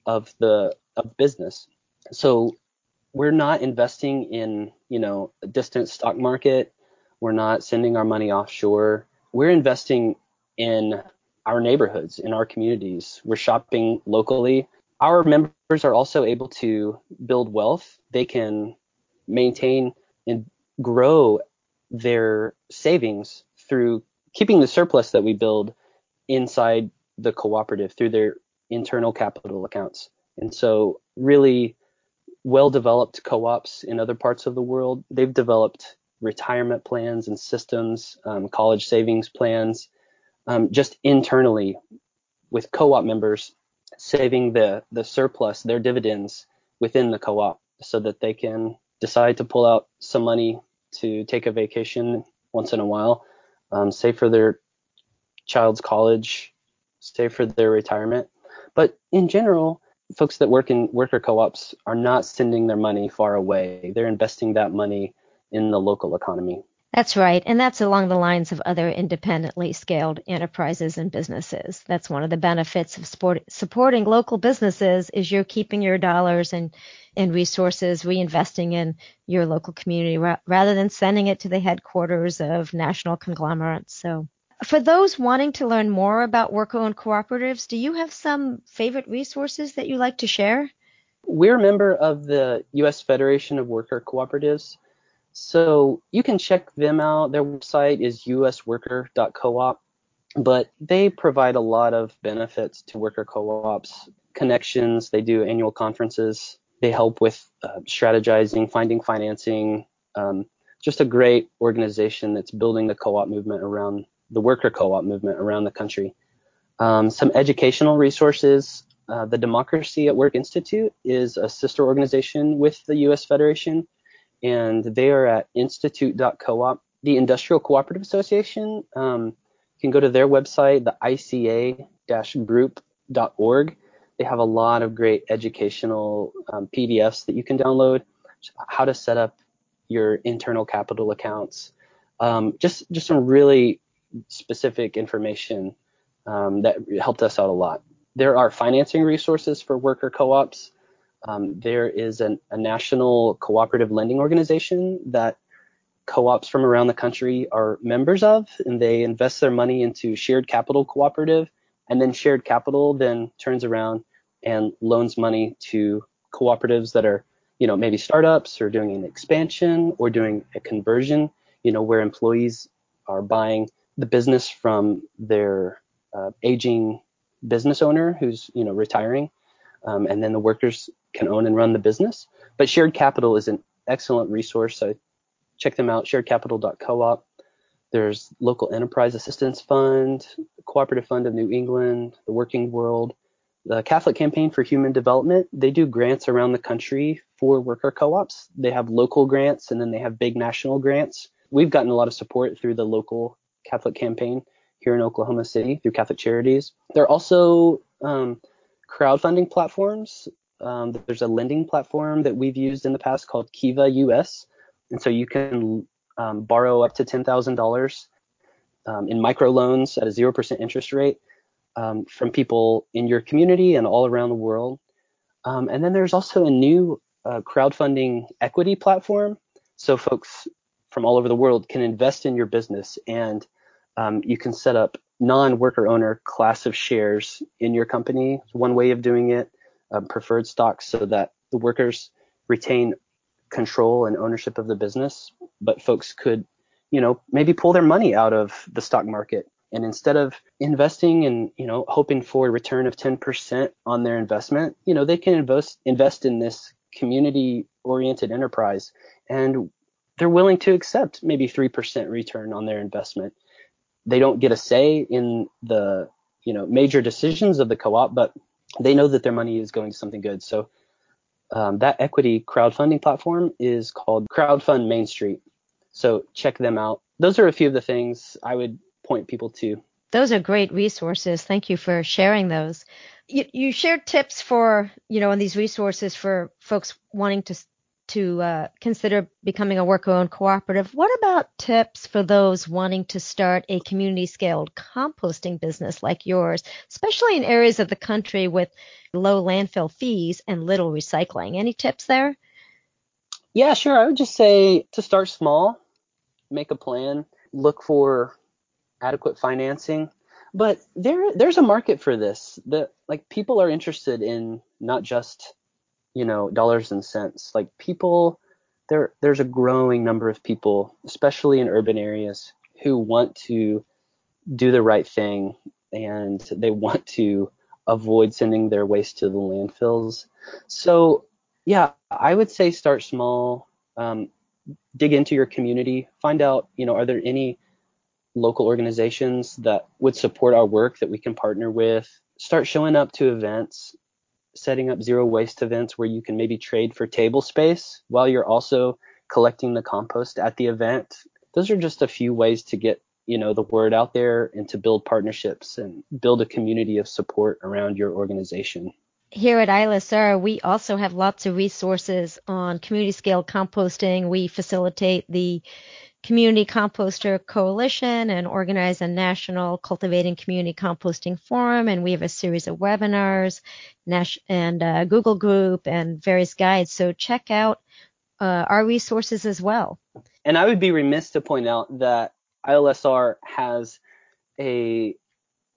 of 0.06 0.32
the 0.38 0.74
of 0.96 1.16
business. 1.16 1.66
So 2.12 2.56
we're 3.12 3.32
not 3.32 3.62
investing 3.62 4.32
in, 4.32 4.72
you 4.88 4.98
know, 4.98 5.32
a 5.42 5.46
distant 5.46 5.88
stock 5.88 6.16
market. 6.16 6.72
We're 7.20 7.32
not 7.32 7.62
sending 7.62 7.96
our 7.96 8.04
money 8.04 8.32
offshore. 8.32 9.06
We're 9.32 9.50
investing 9.50 10.16
in 10.56 11.02
our 11.46 11.60
neighborhoods, 11.60 12.18
in 12.18 12.32
our 12.32 12.46
communities. 12.46 13.20
We're 13.24 13.36
shopping 13.36 14.00
locally 14.06 14.68
our 15.02 15.24
members 15.24 15.84
are 15.84 15.92
also 15.92 16.22
able 16.22 16.48
to 16.48 16.98
build 17.26 17.52
wealth. 17.52 17.98
They 18.12 18.24
can 18.24 18.76
maintain 19.26 19.92
and 20.28 20.48
grow 20.80 21.40
their 21.90 22.54
savings 22.70 23.42
through 23.68 24.04
keeping 24.32 24.60
the 24.60 24.68
surplus 24.68 25.10
that 25.10 25.24
we 25.24 25.32
build 25.34 25.74
inside 26.28 26.90
the 27.18 27.32
cooperative 27.32 27.92
through 27.92 28.10
their 28.10 28.36
internal 28.70 29.12
capital 29.12 29.64
accounts. 29.64 30.08
And 30.38 30.54
so 30.54 31.00
really 31.16 31.74
well 32.44 32.70
developed 32.70 33.24
co-ops 33.24 33.82
in 33.82 33.98
other 33.98 34.14
parts 34.14 34.46
of 34.46 34.54
the 34.54 34.62
world, 34.62 35.04
they've 35.10 35.34
developed 35.34 35.96
retirement 36.20 36.84
plans 36.84 37.26
and 37.26 37.38
systems, 37.38 38.18
um, 38.24 38.48
college 38.48 38.86
savings 38.86 39.28
plans, 39.28 39.88
um, 40.46 40.70
just 40.70 40.96
internally 41.02 41.76
with 42.50 42.70
co-op 42.70 43.04
members 43.04 43.52
saving 43.98 44.52
the 44.52 44.82
the 44.92 45.04
surplus, 45.04 45.62
their 45.62 45.80
dividends 45.80 46.46
within 46.80 47.10
the 47.10 47.18
co-op, 47.18 47.60
so 47.80 48.00
that 48.00 48.20
they 48.20 48.34
can 48.34 48.76
decide 49.00 49.36
to 49.36 49.44
pull 49.44 49.66
out 49.66 49.88
some 49.98 50.22
money 50.22 50.60
to 50.92 51.24
take 51.24 51.46
a 51.46 51.52
vacation 51.52 52.24
once 52.52 52.72
in 52.72 52.80
a 52.80 52.86
while, 52.86 53.24
um, 53.72 53.90
save 53.90 54.18
for 54.18 54.28
their 54.28 54.60
child's 55.46 55.80
college, 55.80 56.52
save 57.00 57.32
for 57.32 57.46
their 57.46 57.70
retirement. 57.70 58.28
But 58.74 58.98
in 59.10 59.28
general, 59.28 59.80
folks 60.16 60.38
that 60.38 60.48
work 60.48 60.70
in 60.70 60.88
worker 60.92 61.20
co-ops 61.20 61.74
are 61.86 61.94
not 61.94 62.24
sending 62.24 62.66
their 62.66 62.76
money 62.76 63.08
far 63.08 63.34
away. 63.34 63.92
They're 63.94 64.06
investing 64.06 64.54
that 64.54 64.72
money 64.72 65.14
in 65.50 65.70
the 65.70 65.80
local 65.80 66.14
economy. 66.14 66.62
That's 66.92 67.16
right. 67.16 67.42
And 67.46 67.58
that's 67.58 67.80
along 67.80 68.08
the 68.08 68.18
lines 68.18 68.52
of 68.52 68.60
other 68.60 68.90
independently 68.90 69.72
scaled 69.72 70.20
enterprises 70.26 70.98
and 70.98 71.10
businesses. 71.10 71.82
That's 71.86 72.10
one 72.10 72.22
of 72.22 72.28
the 72.28 72.36
benefits 72.36 72.98
of 72.98 73.06
support, 73.06 73.42
supporting 73.48 74.04
local 74.04 74.36
businesses 74.36 75.08
is 75.08 75.32
you're 75.32 75.42
keeping 75.42 75.80
your 75.80 75.96
dollars 75.96 76.52
and, 76.52 76.74
and 77.16 77.34
resources 77.34 78.02
reinvesting 78.02 78.74
in 78.74 78.96
your 79.26 79.46
local 79.46 79.72
community 79.72 80.18
ra- 80.18 80.36
rather 80.46 80.74
than 80.74 80.90
sending 80.90 81.28
it 81.28 81.40
to 81.40 81.48
the 81.48 81.60
headquarters 81.60 82.42
of 82.42 82.74
national 82.74 83.16
conglomerates. 83.16 83.94
So 83.94 84.28
for 84.62 84.78
those 84.78 85.18
wanting 85.18 85.52
to 85.52 85.66
learn 85.66 85.88
more 85.88 86.22
about 86.22 86.52
worker-owned 86.52 86.96
cooperatives, 86.96 87.68
do 87.68 87.78
you 87.78 87.94
have 87.94 88.12
some 88.12 88.60
favorite 88.66 89.08
resources 89.08 89.74
that 89.74 89.88
you 89.88 89.96
like 89.96 90.18
to 90.18 90.26
share? 90.26 90.70
We're 91.24 91.56
a 91.56 91.62
member 91.62 91.94
of 91.94 92.26
the 92.26 92.64
U.S. 92.72 93.00
Federation 93.00 93.58
of 93.58 93.68
Worker 93.68 94.02
Cooperatives. 94.06 94.76
So 95.32 96.02
you 96.10 96.22
can 96.22 96.38
check 96.38 96.74
them 96.74 97.00
out. 97.00 97.32
Their 97.32 97.44
website 97.44 98.00
is 98.00 98.24
usworker.coop, 98.24 99.78
but 100.36 100.70
they 100.80 101.08
provide 101.10 101.56
a 101.56 101.60
lot 101.60 101.94
of 101.94 102.14
benefits 102.22 102.82
to 102.82 102.98
worker 102.98 103.24
co-ops, 103.24 104.08
connections. 104.34 105.10
They 105.10 105.22
do 105.22 105.44
annual 105.44 105.72
conferences. 105.72 106.58
They 106.80 106.90
help 106.90 107.20
with 107.20 107.48
uh, 107.62 107.80
strategizing, 107.86 108.70
finding 108.70 109.00
financing. 109.00 109.86
Um, 110.14 110.46
just 110.82 111.00
a 111.00 111.04
great 111.04 111.48
organization 111.60 112.34
that's 112.34 112.50
building 112.50 112.88
the 112.88 112.94
co-op 112.94 113.28
movement 113.28 113.62
around 113.62 114.04
the 114.30 114.40
worker 114.40 114.70
co-op 114.70 115.04
movement 115.04 115.38
around 115.38 115.64
the 115.64 115.70
country. 115.70 116.14
Um, 116.78 117.10
some 117.10 117.30
educational 117.34 117.96
resources. 117.96 118.84
Uh, 119.08 119.26
the 119.26 119.38
Democracy 119.38 120.08
at 120.08 120.16
Work 120.16 120.34
Institute 120.34 120.92
is 121.04 121.36
a 121.36 121.48
sister 121.48 121.84
organization 121.84 122.58
with 122.58 122.84
the 122.86 122.96
U.S. 122.96 123.24
Federation, 123.24 123.86
and 124.42 124.84
they 124.84 125.10
are 125.10 125.26
at 125.26 125.48
institute.coop. 125.54 126.80
The 127.04 127.16
Industrial 127.16 127.58
Cooperative 127.58 128.02
Association, 128.02 128.84
um, 128.94 129.26
you 129.26 129.34
can 129.80 129.90
go 129.90 129.98
to 130.00 130.08
their 130.08 130.28
website, 130.28 130.84
the 130.84 130.96
ICA-group.org. 131.02 133.76
They 134.18 134.24
have 134.24 134.38
a 134.38 134.44
lot 134.44 134.82
of 134.82 134.94
great 134.94 135.24
educational 135.28 136.32
um, 136.52 136.68
PDFs 136.76 137.26
that 137.26 137.34
you 137.34 137.42
can 137.42 137.58
download, 137.58 138.02
how 138.68 138.84
to 138.84 138.94
set 138.94 139.16
up 139.16 139.36
your 139.88 140.16
internal 140.16 140.64
capital 140.64 141.10
accounts, 141.10 141.72
um, 142.20 142.54
just 142.58 142.90
just 142.92 143.06
some 143.06 143.26
really 143.26 143.80
specific 144.28 144.96
information 144.96 145.74
um, 146.26 146.62
that 146.62 146.76
helped 147.00 147.22
us 147.22 147.38
out 147.38 147.48
a 147.48 147.52
lot. 147.52 147.82
There 148.14 148.36
are 148.36 148.50
financing 148.50 149.02
resources 149.02 149.62
for 149.62 149.78
worker 149.78 150.10
co-ops. 150.10 150.70
Um, 151.26 151.58
there 151.60 151.88
is 151.88 152.20
an, 152.20 152.40
a 152.50 152.56
national 152.56 153.34
cooperative 153.36 153.90
lending 153.90 154.18
organization 154.18 155.00
that 155.06 155.36
co-ops 156.06 156.48
from 156.48 156.64
around 156.64 156.88
the 156.88 156.94
country 156.94 157.48
are 157.52 157.78
members 157.82 158.22
of, 158.22 158.48
and 158.66 158.80
they 158.82 159.02
invest 159.02 159.40
their 159.40 159.50
money 159.50 159.82
into 159.82 160.16
shared 160.16 160.48
capital 160.48 160.84
cooperative, 160.84 161.48
and 161.88 162.00
then 162.00 162.12
shared 162.12 162.44
capital 162.44 162.94
then 162.94 163.30
turns 163.38 163.64
around 163.64 164.04
and 164.42 164.72
loans 164.80 165.16
money 165.16 165.56
to 165.60 166.04
cooperatives 166.32 166.92
that 166.92 167.04
are, 167.04 167.24
you 167.58 167.66
know, 167.66 167.76
maybe 167.76 167.96
startups 167.96 168.60
or 168.60 168.68
doing 168.68 168.94
an 168.94 169.04
expansion 169.04 169.94
or 169.98 170.10
doing 170.10 170.44
a 170.56 170.60
conversion, 170.60 171.30
you 171.62 171.70
know, 171.70 171.82
where 171.82 172.00
employees 172.00 172.68
are 173.06 173.22
buying 173.22 173.68
the 173.98 174.06
business 174.06 174.48
from 174.48 175.02
their 175.18 175.80
uh, 176.14 176.30
aging 176.42 177.00
business 177.46 177.82
owner 177.82 178.16
who's 178.18 178.50
you 178.54 178.64
know 178.64 178.72
retiring, 178.72 179.30
um, 179.84 180.06
and 180.06 180.22
then 180.22 180.32
the 180.32 180.38
workers 180.38 180.88
can 181.14 181.28
own 181.28 181.46
and 181.46 181.56
run 181.56 181.72
the 181.72 181.78
business. 181.78 182.26
But 182.56 182.68
shared 182.68 182.94
capital 182.94 183.36
is 183.36 183.48
an 183.48 183.62
excellent 183.88 184.30
resource. 184.30 184.78
So 184.78 184.94
check 185.58 185.76
them 185.76 185.90
out, 185.90 186.06
sharedcapital.coop. 186.06 187.24
There's 187.92 188.30
local 188.40 188.72
enterprise 188.72 189.14
assistance 189.14 189.60
fund, 189.60 190.26
cooperative 190.64 191.06
fund 191.06 191.26
of 191.26 191.34
New 191.34 191.50
England, 191.50 192.16
the 192.26 192.32
Working 192.32 192.70
World, 192.70 193.14
the 193.66 193.82
Catholic 193.82 194.16
Campaign 194.16 194.50
for 194.50 194.62
Human 194.62 194.92
Development. 194.92 195.46
They 195.52 195.70
do 195.70 195.86
grants 195.86 196.28
around 196.28 196.52
the 196.52 196.58
country 196.58 197.20
for 197.38 197.60
worker 197.60 197.90
co-ops. 197.90 198.48
They 198.56 198.70
have 198.70 198.88
local 198.88 199.26
grants 199.26 199.70
and 199.70 199.80
then 199.80 199.90
they 199.90 199.98
have 199.98 200.18
big 200.18 200.36
national 200.36 200.78
grants. 200.78 201.28
We've 201.50 201.70
gotten 201.70 201.90
a 201.90 201.94
lot 201.94 202.08
of 202.08 202.14
support 202.14 202.58
through 202.58 202.74
the 202.74 202.86
local 202.86 203.38
Catholic 203.64 203.94
campaign 203.94 204.42
here 204.80 204.94
in 204.94 205.02
Oklahoma 205.02 205.44
City 205.44 205.78
through 205.82 205.92
Catholic 205.92 206.18
Charities. 206.18 206.72
They're 206.94 207.06
also 207.06 207.82
um, 208.02 208.40
crowdfunding 208.92 209.50
platforms. 209.50 210.28
Um, 210.60 210.92
there's 211.06 211.22
a 211.22 211.26
lending 211.26 211.66
platform 211.66 212.22
that 212.22 212.36
we've 212.36 212.56
used 212.56 212.86
in 212.86 212.92
the 212.92 212.98
past 212.98 213.26
called 213.26 213.52
Kiva 213.52 213.88
US, 213.88 214.46
and 214.90 215.00
so 215.00 215.10
you 215.10 215.26
can 215.26 215.86
um, 216.18 216.42
borrow 216.42 216.82
up 216.82 216.94
to 216.96 217.04
$10,000 217.04 218.06
um, 218.86 219.08
in 219.08 219.18
microloans 219.18 220.00
at 220.00 220.06
a 220.06 220.12
zero 220.12 220.32
percent 220.32 220.60
interest 220.60 220.92
rate 220.92 221.18
um, 221.76 222.04
from 222.04 222.30
people 222.30 222.86
in 222.94 223.08
your 223.08 223.20
community 223.20 223.74
and 223.74 223.86
all 223.86 224.06
around 224.06 224.28
the 224.28 224.34
world. 224.34 224.78
Um, 225.44 225.68
and 225.68 225.82
then 225.82 225.92
there's 225.92 226.12
also 226.12 226.46
a 226.46 226.50
new 226.50 227.00
uh, 227.24 227.40
crowdfunding 227.40 228.26
equity 228.40 228.76
platform, 228.76 229.38
so 229.76 229.96
folks 229.96 230.46
from 230.90 231.04
all 231.04 231.16
over 231.16 231.28
the 231.28 231.34
world 231.34 231.68
can 231.68 231.80
invest 231.80 232.26
in 232.26 232.36
your 232.36 232.46
business 232.46 232.98
and 233.08 233.46
um, 233.96 234.20
you 234.24 234.36
can 234.36 234.52
set 234.52 234.76
up 234.76 234.98
non-worker 235.22 235.86
owner 235.86 236.20
class 236.24 236.66
of 236.66 236.76
shares 236.76 237.42
in 237.60 237.74
your 237.74 237.84
company. 237.84 238.42
One 238.52 238.74
way 238.74 238.90
of 238.90 239.00
doing 239.00 239.30
it, 239.30 239.50
um, 239.92 240.06
preferred 240.06 240.46
stocks, 240.46 240.86
so 240.86 241.06
that 241.06 241.32
the 241.52 241.58
workers 241.58 242.10
retain 242.48 242.94
control 243.50 244.06
and 244.06 244.16
ownership 244.16 244.58
of 244.58 244.66
the 244.66 244.74
business, 244.74 245.30
but 245.60 245.80
folks 245.80 246.12
could, 246.12 246.44
you 246.90 247.00
know, 247.00 247.20
maybe 247.30 247.52
pull 247.52 247.72
their 247.72 247.82
money 247.82 248.14
out 248.14 248.32
of 248.32 248.68
the 248.72 248.80
stock 248.80 249.06
market. 249.06 249.46
And 249.70 249.84
instead 249.84 250.16
of 250.16 250.34
investing 250.60 251.24
and 251.24 251.50
you 251.56 251.66
know 251.66 251.84
hoping 251.88 252.20
for 252.20 252.48
a 252.48 252.50
return 252.50 252.86
of 252.86 252.96
10% 252.96 253.70
on 253.86 254.02
their 254.02 254.18
investment, 254.18 254.76
you 254.84 254.92
know, 254.92 255.04
they 255.04 255.16
can 255.16 255.34
invest 255.34 255.78
invest 255.84 256.26
in 256.26 256.40
this 256.40 256.74
community 256.94 257.66
oriented 257.84 258.32
enterprise. 258.32 258.92
And 259.30 259.70
they're 260.18 260.28
willing 260.28 260.58
to 260.58 260.74
accept 260.74 261.22
maybe 261.22 261.48
3% 261.48 262.10
return 262.10 262.52
on 262.52 262.66
their 262.66 262.80
investment 262.80 263.32
they 264.06 264.18
don't 264.18 264.40
get 264.40 264.52
a 264.52 264.56
say 264.56 264.98
in 264.98 265.48
the 265.62 266.08
you 266.44 266.52
know 266.52 266.66
major 266.66 267.02
decisions 267.02 267.58
of 267.58 267.68
the 267.68 267.76
co-op, 267.76 268.14
but 268.14 268.32
they 268.80 268.94
know 268.94 269.08
that 269.08 269.22
their 269.22 269.32
money 269.32 269.58
is 269.58 269.70
going 269.70 269.90
to 269.90 269.96
something 269.96 270.20
good. 270.20 270.42
So 270.42 270.68
um, 271.52 271.78
that 271.78 271.96
equity 272.00 272.42
crowdfunding 272.46 273.02
platform 273.02 273.52
is 273.58 273.90
called 273.90 274.26
Crowdfund 274.28 274.88
Main 274.88 275.06
Street. 275.06 275.40
So 275.92 276.24
check 276.32 276.58
them 276.58 276.78
out. 276.78 277.02
Those 277.18 277.38
are 277.38 277.46
a 277.46 277.52
few 277.52 277.68
of 277.68 277.74
the 277.74 277.82
things 277.82 278.36
I 278.42 278.54
would 278.54 278.78
point 279.06 279.28
people 279.28 279.50
to. 279.50 279.82
Those 280.10 280.32
are 280.32 280.40
great 280.40 280.72
resources. 280.72 281.42
Thank 281.42 281.70
you 281.70 281.76
for 281.76 282.02
sharing 282.02 282.48
those. 282.48 282.84
You, 283.28 283.44
you 283.52 283.72
shared 283.72 284.06
tips 284.06 284.40
for, 284.40 284.90
you 285.08 285.20
know, 285.20 285.30
on 285.30 285.38
these 285.38 285.56
resources 285.56 286.14
for 286.14 286.52
folks 286.60 286.94
wanting 287.12 287.42
to 287.44 287.54
to 288.08 288.42
uh, 288.42 288.68
consider 288.80 289.28
becoming 289.42 289.78
a 289.78 289.84
worker-owned 289.84 290.30
cooperative. 290.30 290.92
What 290.92 291.10
about 291.18 291.56
tips 291.58 292.06
for 292.06 292.22
those 292.22 292.68
wanting 292.68 293.04
to 293.06 293.20
start 293.20 293.64
a 293.68 293.80
community-scaled 293.80 294.74
composting 294.74 295.60
business 295.60 296.02
like 296.02 296.26
yours, 296.26 296.62
especially 296.90 297.36
in 297.36 297.44
areas 297.44 297.80
of 297.80 297.88
the 297.88 297.96
country 297.96 298.48
with 298.48 298.68
low 299.14 299.42
landfill 299.42 299.90
fees 299.90 300.40
and 300.46 300.66
little 300.66 300.90
recycling? 300.90 301.58
Any 301.58 301.72
tips 301.72 302.06
there? 302.06 302.36
Yeah, 303.54 303.74
sure. 303.74 303.98
I 303.98 304.06
would 304.06 304.16
just 304.16 304.34
say 304.34 304.86
to 304.92 305.02
start 305.02 305.28
small, 305.28 305.78
make 306.50 306.70
a 306.70 306.76
plan, 306.76 307.26
look 307.52 307.82
for 307.82 308.36
adequate 309.00 309.38
financing. 309.38 310.10
But 310.54 310.80
there, 310.94 311.32
there's 311.34 311.58
a 311.58 311.62
market 311.62 312.00
for 312.00 312.16
this. 312.16 312.58
The 312.66 312.90
like 313.08 313.28
people 313.28 313.60
are 313.60 313.70
interested 313.70 314.22
in 314.22 314.60
not 314.80 315.02
just 315.02 315.54
you 316.14 316.24
know 316.24 316.50
dollars 316.50 316.92
and 316.92 317.04
cents. 317.04 317.52
Like 317.54 317.68
people 317.78 318.40
there 318.88 319.12
there's 319.20 319.40
a 319.40 319.44
growing 319.44 320.04
number 320.04 320.28
of 320.28 320.42
people 320.42 320.96
especially 321.04 321.60
in 321.60 321.68
urban 321.68 321.98
areas 321.98 322.52
who 322.82 322.98
want 322.98 323.34
to 323.36 323.84
do 324.56 324.72
the 324.72 324.82
right 324.82 325.06
thing 325.06 325.54
and 325.92 326.40
they 326.56 326.70
want 326.70 327.06
to 327.06 327.50
avoid 327.86 328.34
sending 328.34 328.68
their 328.68 328.86
waste 328.86 329.18
to 329.18 329.28
the 329.28 329.38
landfills. 329.38 330.26
So 330.66 331.24
yeah 331.64 331.92
i 332.10 332.34
would 332.34 332.50
say 332.50 332.72
start 332.72 333.04
small 333.04 333.68
um, 333.96 334.28
dig 334.96 335.12
into 335.12 335.36
your 335.36 335.46
community 335.46 336.08
find 336.20 336.42
out 336.42 336.68
you 336.74 336.84
know 336.84 336.96
are 336.96 337.06
there 337.06 337.22
any 337.24 337.56
local 338.34 338.66
organizations 338.66 339.56
that 339.56 339.86
would 339.98 340.16
support 340.16 340.54
our 340.54 340.66
work 340.66 340.98
that 340.98 341.10
we 341.10 341.18
can 341.18 341.34
partner 341.34 341.70
with? 341.70 342.08
Start 342.38 342.66
showing 342.66 342.96
up 342.96 343.12
to 343.12 343.32
events 343.32 343.94
setting 344.54 344.90
up 344.90 345.02
zero 345.02 345.24
waste 345.24 345.62
events 345.62 345.96
where 345.96 346.08
you 346.08 346.22
can 346.22 346.36
maybe 346.36 346.58
trade 346.58 346.94
for 346.94 347.06
table 347.06 347.40
space 347.40 348.02
while 348.08 348.28
you're 348.28 348.46
also 348.46 348.98
collecting 349.30 349.74
the 349.74 349.82
compost 349.82 350.38
at 350.38 350.56
the 350.56 350.66
event. 350.66 351.14
Those 351.54 351.70
are 351.70 351.76
just 351.76 352.02
a 352.02 352.08
few 352.08 352.34
ways 352.34 352.62
to 352.64 352.76
get 352.76 353.02
you 353.26 353.38
know 353.38 353.54
the 353.54 353.62
word 353.62 353.94
out 353.94 354.14
there 354.14 354.50
and 354.54 354.68
to 354.68 354.78
build 354.78 355.04
partnerships 355.04 355.78
and 355.78 356.02
build 356.20 356.42
a 356.42 356.46
community 356.46 356.98
of 356.98 357.08
support 357.08 357.58
around 357.62 357.96
your 357.96 358.12
organization. 358.12 358.92
Here 359.30 359.58
at 359.60 359.68
ILSR, 359.68 360.38
we 360.38 360.60
also 360.60 360.96
have 360.96 361.14
lots 361.14 361.46
of 361.46 361.56
resources 361.56 362.38
on 362.46 362.78
community 362.78 363.12
scale 363.12 363.42
composting. 363.42 364.28
We 364.28 364.46
facilitate 364.46 365.24
the 365.28 365.62
Community 366.22 366.64
Composter 366.64 367.44
Coalition 367.44 368.30
and 368.30 368.46
organize 368.46 369.00
a 369.00 369.08
national 369.08 369.78
cultivating 369.78 370.36
community 370.36 370.72
composting 370.72 371.38
forum. 371.38 371.88
And 371.88 372.04
we 372.04 372.12
have 372.12 372.22
a 372.22 372.28
series 372.28 372.68
of 372.68 372.78
webinars 372.78 373.60
and 374.48 374.82
uh, 374.82 375.04
Google 375.04 375.34
group 375.34 375.86
and 375.86 376.22
various 376.22 376.54
guides. 376.54 376.92
So 376.92 377.12
check 377.12 377.50
out 377.50 377.80
uh, 378.40 378.66
our 378.68 378.84
resources 378.84 379.46
as 379.46 379.60
well. 379.60 379.98
And 380.44 380.56
I 380.56 380.64
would 380.64 380.80
be 380.80 380.90
remiss 380.90 381.30
to 381.30 381.40
point 381.40 381.66
out 381.66 381.98
that 381.98 382.34
ILSR 382.66 383.36
has 383.44 383.98
a 384.60 385.14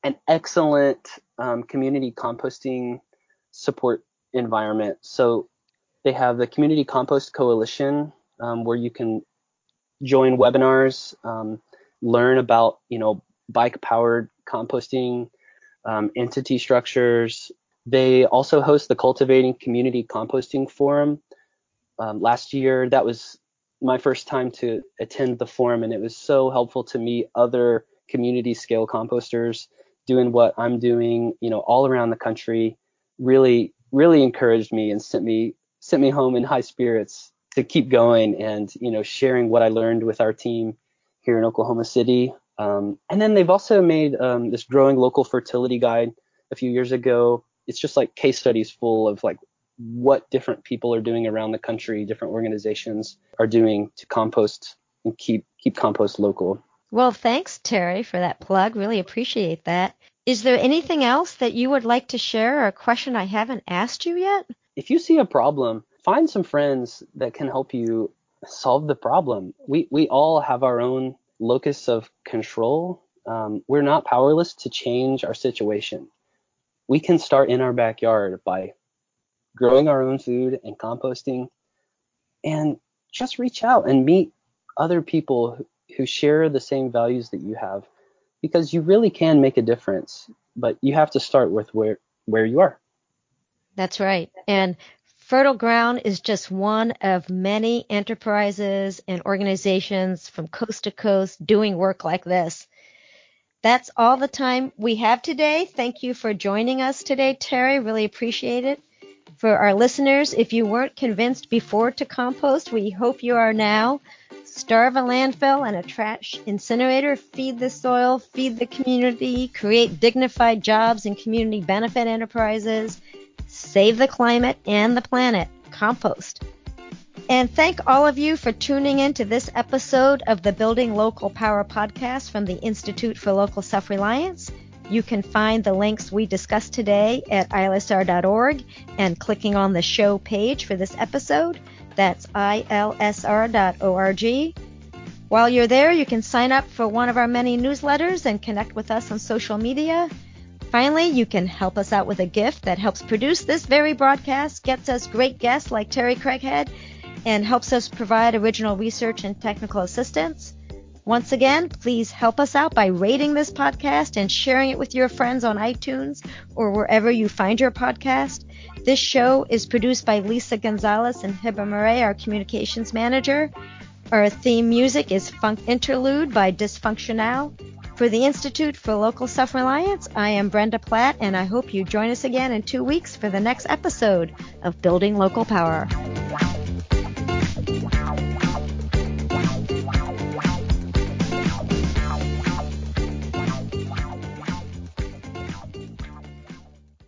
an 0.03 0.15
excellent 0.27 1.09
um, 1.39 1.63
community 1.63 2.11
composting 2.11 3.01
support 3.49 4.03
environment. 4.33 4.99
So 5.01 5.49
they 6.03 6.11
have 6.11 6.37
the 6.37 6.45
Community 6.45 6.83
Compost 6.83 7.33
Coalition, 7.33 8.13
um, 8.39 8.63
where 8.63 8.77
you 8.77 8.91
can 8.91 9.23
join 10.03 10.37
webinars, 10.37 11.15
um, 11.23 11.61
learn 12.01 12.37
about 12.37 12.79
you 12.89 12.99
know 12.99 13.21
bike 13.49 13.81
powered 13.81 14.29
composting 14.47 15.29
um, 15.85 16.11
entity 16.15 16.57
structures. 16.57 17.51
They 17.85 18.25
also 18.25 18.61
host 18.61 18.87
the 18.87 18.95
Cultivating 18.95 19.53
Community 19.53 20.03
Composting 20.03 20.69
Forum. 20.69 21.21
Um, 21.99 22.19
last 22.21 22.53
year, 22.53 22.89
that 22.89 23.05
was 23.05 23.37
my 23.81 23.97
first 23.97 24.27
time 24.27 24.49
to 24.49 24.81
attend 24.99 25.39
the 25.39 25.47
forum, 25.47 25.83
and 25.83 25.93
it 25.93 26.01
was 26.01 26.17
so 26.17 26.49
helpful 26.49 26.83
to 26.85 26.97
meet 26.97 27.29
other 27.35 27.85
community 28.09 28.53
scale 28.53 28.87
composters 28.87 29.67
doing 30.07 30.31
what 30.31 30.53
I'm 30.57 30.79
doing, 30.79 31.33
you 31.41 31.49
know, 31.49 31.59
all 31.59 31.87
around 31.87 32.09
the 32.09 32.15
country. 32.15 32.77
Really, 33.19 33.73
really 33.91 34.23
encouraged 34.23 34.73
me 34.73 34.91
and 34.91 35.01
sent 35.01 35.23
me 35.23 35.55
sent 35.79 36.01
me 36.01 36.09
home 36.09 36.35
in 36.35 36.43
high 36.43 36.61
spirits 36.61 37.31
to 37.55 37.63
keep 37.63 37.89
going 37.89 38.41
and 38.41 38.73
you 38.75 38.91
know 38.91 39.03
sharing 39.03 39.49
what 39.49 39.63
I 39.63 39.69
learned 39.69 40.03
with 40.03 40.21
our 40.21 40.33
team 40.33 40.77
here 41.21 41.37
in 41.37 41.43
Oklahoma 41.43 41.85
City. 41.85 42.33
Um, 42.57 42.99
and 43.09 43.21
then 43.21 43.33
they've 43.33 43.49
also 43.49 43.81
made 43.81 44.15
um, 44.15 44.51
this 44.51 44.63
growing 44.63 44.95
local 44.95 45.23
fertility 45.23 45.79
guide 45.79 46.11
a 46.51 46.55
few 46.55 46.71
years 46.71 46.91
ago. 46.91 47.43
It's 47.67 47.79
just 47.79 47.97
like 47.97 48.15
case 48.15 48.39
studies 48.39 48.71
full 48.71 49.07
of 49.07 49.23
like 49.23 49.37
what 49.77 50.29
different 50.29 50.63
people 50.63 50.93
are 50.93 51.01
doing 51.01 51.27
around 51.27 51.51
the 51.51 51.57
country, 51.57 52.05
different 52.05 52.33
organizations 52.33 53.17
are 53.39 53.47
doing 53.47 53.91
to 53.97 54.05
compost 54.05 54.75
and 55.03 55.17
keep 55.17 55.45
keep 55.59 55.75
compost 55.75 56.19
local. 56.19 56.63
Well, 56.91 57.11
thanks 57.11 57.59
Terry 57.63 58.03
for 58.03 58.19
that 58.19 58.39
plug. 58.39 58.75
Really 58.75 58.99
appreciate 58.99 59.65
that. 59.65 59.95
Is 60.25 60.43
there 60.43 60.57
anything 60.57 61.03
else 61.03 61.35
that 61.35 61.53
you 61.53 61.69
would 61.69 61.85
like 61.85 62.09
to 62.09 62.17
share 62.17 62.63
or 62.63 62.67
a 62.67 62.71
question 62.71 63.15
I 63.15 63.25
haven't 63.25 63.63
asked 63.67 64.05
you 64.05 64.15
yet? 64.17 64.49
If 64.75 64.89
you 64.89 64.99
see 64.99 65.17
a 65.17 65.25
problem, 65.25 65.83
find 66.05 66.29
some 66.29 66.43
friends 66.43 67.03
that 67.15 67.33
can 67.33 67.47
help 67.47 67.73
you 67.73 68.11
solve 68.45 68.87
the 68.87 68.95
problem. 68.95 69.53
We 69.67 69.87
we 69.89 70.07
all 70.07 70.39
have 70.39 70.63
our 70.63 70.79
own 70.79 71.15
locus 71.39 71.89
of 71.89 72.09
control. 72.23 73.01
Um, 73.25 73.63
we're 73.67 73.81
not 73.81 74.05
powerless 74.05 74.53
to 74.53 74.69
change 74.69 75.25
our 75.25 75.33
situation. 75.33 76.07
We 76.87 76.99
can 76.99 77.17
start 77.17 77.49
in 77.49 77.59
our 77.59 77.73
backyard 77.73 78.39
by 78.45 78.73
growing 79.57 79.87
our 79.87 80.03
own 80.03 80.19
food 80.19 80.59
and 80.63 80.77
composting, 80.77 81.49
and 82.43 82.77
just 83.11 83.39
reach 83.39 83.63
out 83.63 83.89
and 83.89 84.05
meet 84.05 84.31
other 84.77 85.01
people 85.01 85.65
who 85.97 86.05
share 86.05 86.49
the 86.49 86.59
same 86.59 86.91
values 86.91 87.29
that 87.29 87.41
you 87.41 87.55
have, 87.55 87.83
because 88.41 88.73
you 88.73 88.81
really 88.81 89.09
can 89.09 89.41
make 89.41 89.57
a 89.57 89.63
difference. 89.63 90.29
But 90.55 90.77
you 90.81 90.93
have 90.93 91.11
to 91.11 91.19
start 91.19 91.49
with 91.49 91.73
where 91.73 91.97
where 92.25 92.45
you 92.45 92.59
are. 92.59 92.79
That's 93.75 93.99
right. 93.99 94.31
And 94.47 94.77
Fertile 95.25 95.55
Ground 95.55 96.03
is 96.05 96.19
just 96.19 96.51
one 96.51 96.91
of 97.01 97.31
many 97.31 97.83
enterprises 97.89 99.01
and 99.07 99.23
organizations 99.23 100.29
from 100.29 100.47
coast 100.47 100.83
to 100.83 100.91
coast 100.91 101.43
doing 101.43 101.77
work 101.77 102.03
like 102.03 102.23
this. 102.23 102.67
That's 103.63 103.89
all 103.97 104.17
the 104.17 104.27
time 104.27 104.71
we 104.77 104.97
have 104.97 105.23
today. 105.23 105.65
Thank 105.65 106.03
you 106.03 106.13
for 106.13 106.35
joining 106.35 106.79
us 106.79 107.01
today, 107.01 107.35
Terry. 107.39 107.79
Really 107.79 108.05
appreciate 108.05 108.65
it. 108.65 108.79
For 109.37 109.57
our 109.57 109.73
listeners, 109.73 110.35
if 110.35 110.53
you 110.53 110.67
weren't 110.67 110.95
convinced 110.95 111.49
before 111.49 111.89
to 111.93 112.05
compost, 112.05 112.71
we 112.71 112.91
hope 112.91 113.23
you 113.23 113.35
are 113.35 113.51
now. 113.51 114.01
Starve 114.43 114.95
a 114.95 115.01
landfill 115.01 115.67
and 115.67 115.75
a 115.75 115.81
trash 115.81 116.39
incinerator, 116.45 117.15
feed 117.15 117.57
the 117.57 117.71
soil, 117.71 118.19
feed 118.19 118.59
the 118.59 118.67
community, 118.67 119.47
create 119.47 119.99
dignified 119.99 120.61
jobs 120.61 121.07
and 121.07 121.17
community 121.17 121.61
benefit 121.61 122.05
enterprises, 122.05 123.01
save 123.55 123.97
the 123.97 124.07
climate 124.07 124.57
and 124.65 124.95
the 124.95 125.01
planet, 125.01 125.47
compost. 125.71 126.43
And 127.29 127.49
thank 127.49 127.87
all 127.87 128.05
of 128.05 128.17
you 128.17 128.37
for 128.37 128.51
tuning 128.51 128.99
in 128.99 129.13
to 129.15 129.25
this 129.25 129.49
episode 129.55 130.21
of 130.27 130.43
the 130.43 130.51
Building 130.51 130.93
Local 130.93 131.29
Power 131.29 131.63
podcast 131.63 132.29
from 132.29 132.45
the 132.45 132.59
Institute 132.59 133.17
for 133.17 133.31
Local 133.31 133.61
Self 133.61 133.89
Reliance. 133.89 134.51
You 134.89 135.01
can 135.01 135.23
find 135.23 135.63
the 135.63 135.73
links 135.73 136.11
we 136.11 136.27
discussed 136.27 136.73
today 136.73 137.23
at 137.31 137.49
ilsr.org 137.49 138.63
and 138.99 139.19
clicking 139.19 139.55
on 139.55 139.73
the 139.73 139.81
show 139.81 140.19
page 140.19 140.65
for 140.65 140.75
this 140.75 140.95
episode. 140.97 141.59
That's 141.95 142.27
ilsr.org. 142.27 143.05
While 145.27 145.49
you're 145.49 145.65
there, 145.67 145.91
you 145.91 146.05
can 146.05 146.21
sign 146.21 146.51
up 146.51 146.69
for 146.69 146.87
one 146.87 147.09
of 147.09 147.17
our 147.17 147.27
many 147.27 147.57
newsletters 147.57 148.27
and 148.27 148.39
connect 148.39 148.75
with 148.75 148.91
us 148.91 149.09
on 149.09 149.17
social 149.17 149.57
media. 149.57 150.07
Finally, 150.75 151.05
you 151.05 151.25
can 151.25 151.47
help 151.47 151.77
us 151.77 151.93
out 151.93 152.05
with 152.05 152.19
a 152.19 152.25
gift 152.25 152.65
that 152.65 152.77
helps 152.77 153.01
produce 153.01 153.45
this 153.45 153.65
very 153.65 153.93
broadcast, 153.93 154.61
gets 154.61 154.89
us 154.89 155.07
great 155.07 155.37
guests 155.37 155.71
like 155.71 155.89
Terry 155.89 156.15
Craghead, 156.17 156.67
and 157.25 157.45
helps 157.45 157.71
us 157.71 157.87
provide 157.87 158.35
original 158.35 158.75
research 158.75 159.23
and 159.23 159.41
technical 159.41 159.79
assistance. 159.79 160.53
Once 161.05 161.31
again, 161.31 161.69
please 161.69 162.11
help 162.11 162.41
us 162.41 162.55
out 162.55 162.75
by 162.75 162.87
rating 162.87 163.33
this 163.33 163.53
podcast 163.53 164.17
and 164.17 164.29
sharing 164.29 164.69
it 164.69 164.77
with 164.77 164.93
your 164.93 165.07
friends 165.07 165.45
on 165.45 165.55
iTunes 165.55 166.21
or 166.55 166.71
wherever 166.71 167.09
you 167.09 167.29
find 167.29 167.57
your 167.61 167.71
podcast. 167.71 168.43
This 168.83 168.99
show 168.99 169.45
is 169.49 169.65
produced 169.65 170.05
by 170.05 170.19
Lisa 170.19 170.57
Gonzalez 170.57 171.23
and 171.23 171.33
Hiba 171.35 171.65
Murray, 171.65 172.03
our 172.03 172.15
communications 172.15 172.91
manager. 172.91 173.49
Our 174.11 174.27
theme 174.27 174.67
music 174.67 175.09
is 175.13 175.29
Funk 175.29 175.61
Interlude 175.67 176.33
by 176.33 176.51
Dysfunctional. 176.51 177.57
For 177.95 178.09
the 178.09 178.25
Institute 178.25 178.75
for 178.75 178.93
Local 178.93 179.25
Self 179.25 179.55
Reliance, 179.55 180.09
I 180.15 180.31
am 180.31 180.49
Brenda 180.49 180.79
Platt, 180.79 181.15
and 181.21 181.35
I 181.35 181.45
hope 181.45 181.73
you 181.73 181.85
join 181.85 182.09
us 182.09 182.25
again 182.25 182.51
in 182.51 182.61
two 182.61 182.83
weeks 182.83 183.15
for 183.15 183.29
the 183.29 183.39
next 183.39 183.67
episode 183.69 184.33
of 184.63 184.81
Building 184.81 185.17
Local 185.17 185.45
Power. 185.45 185.87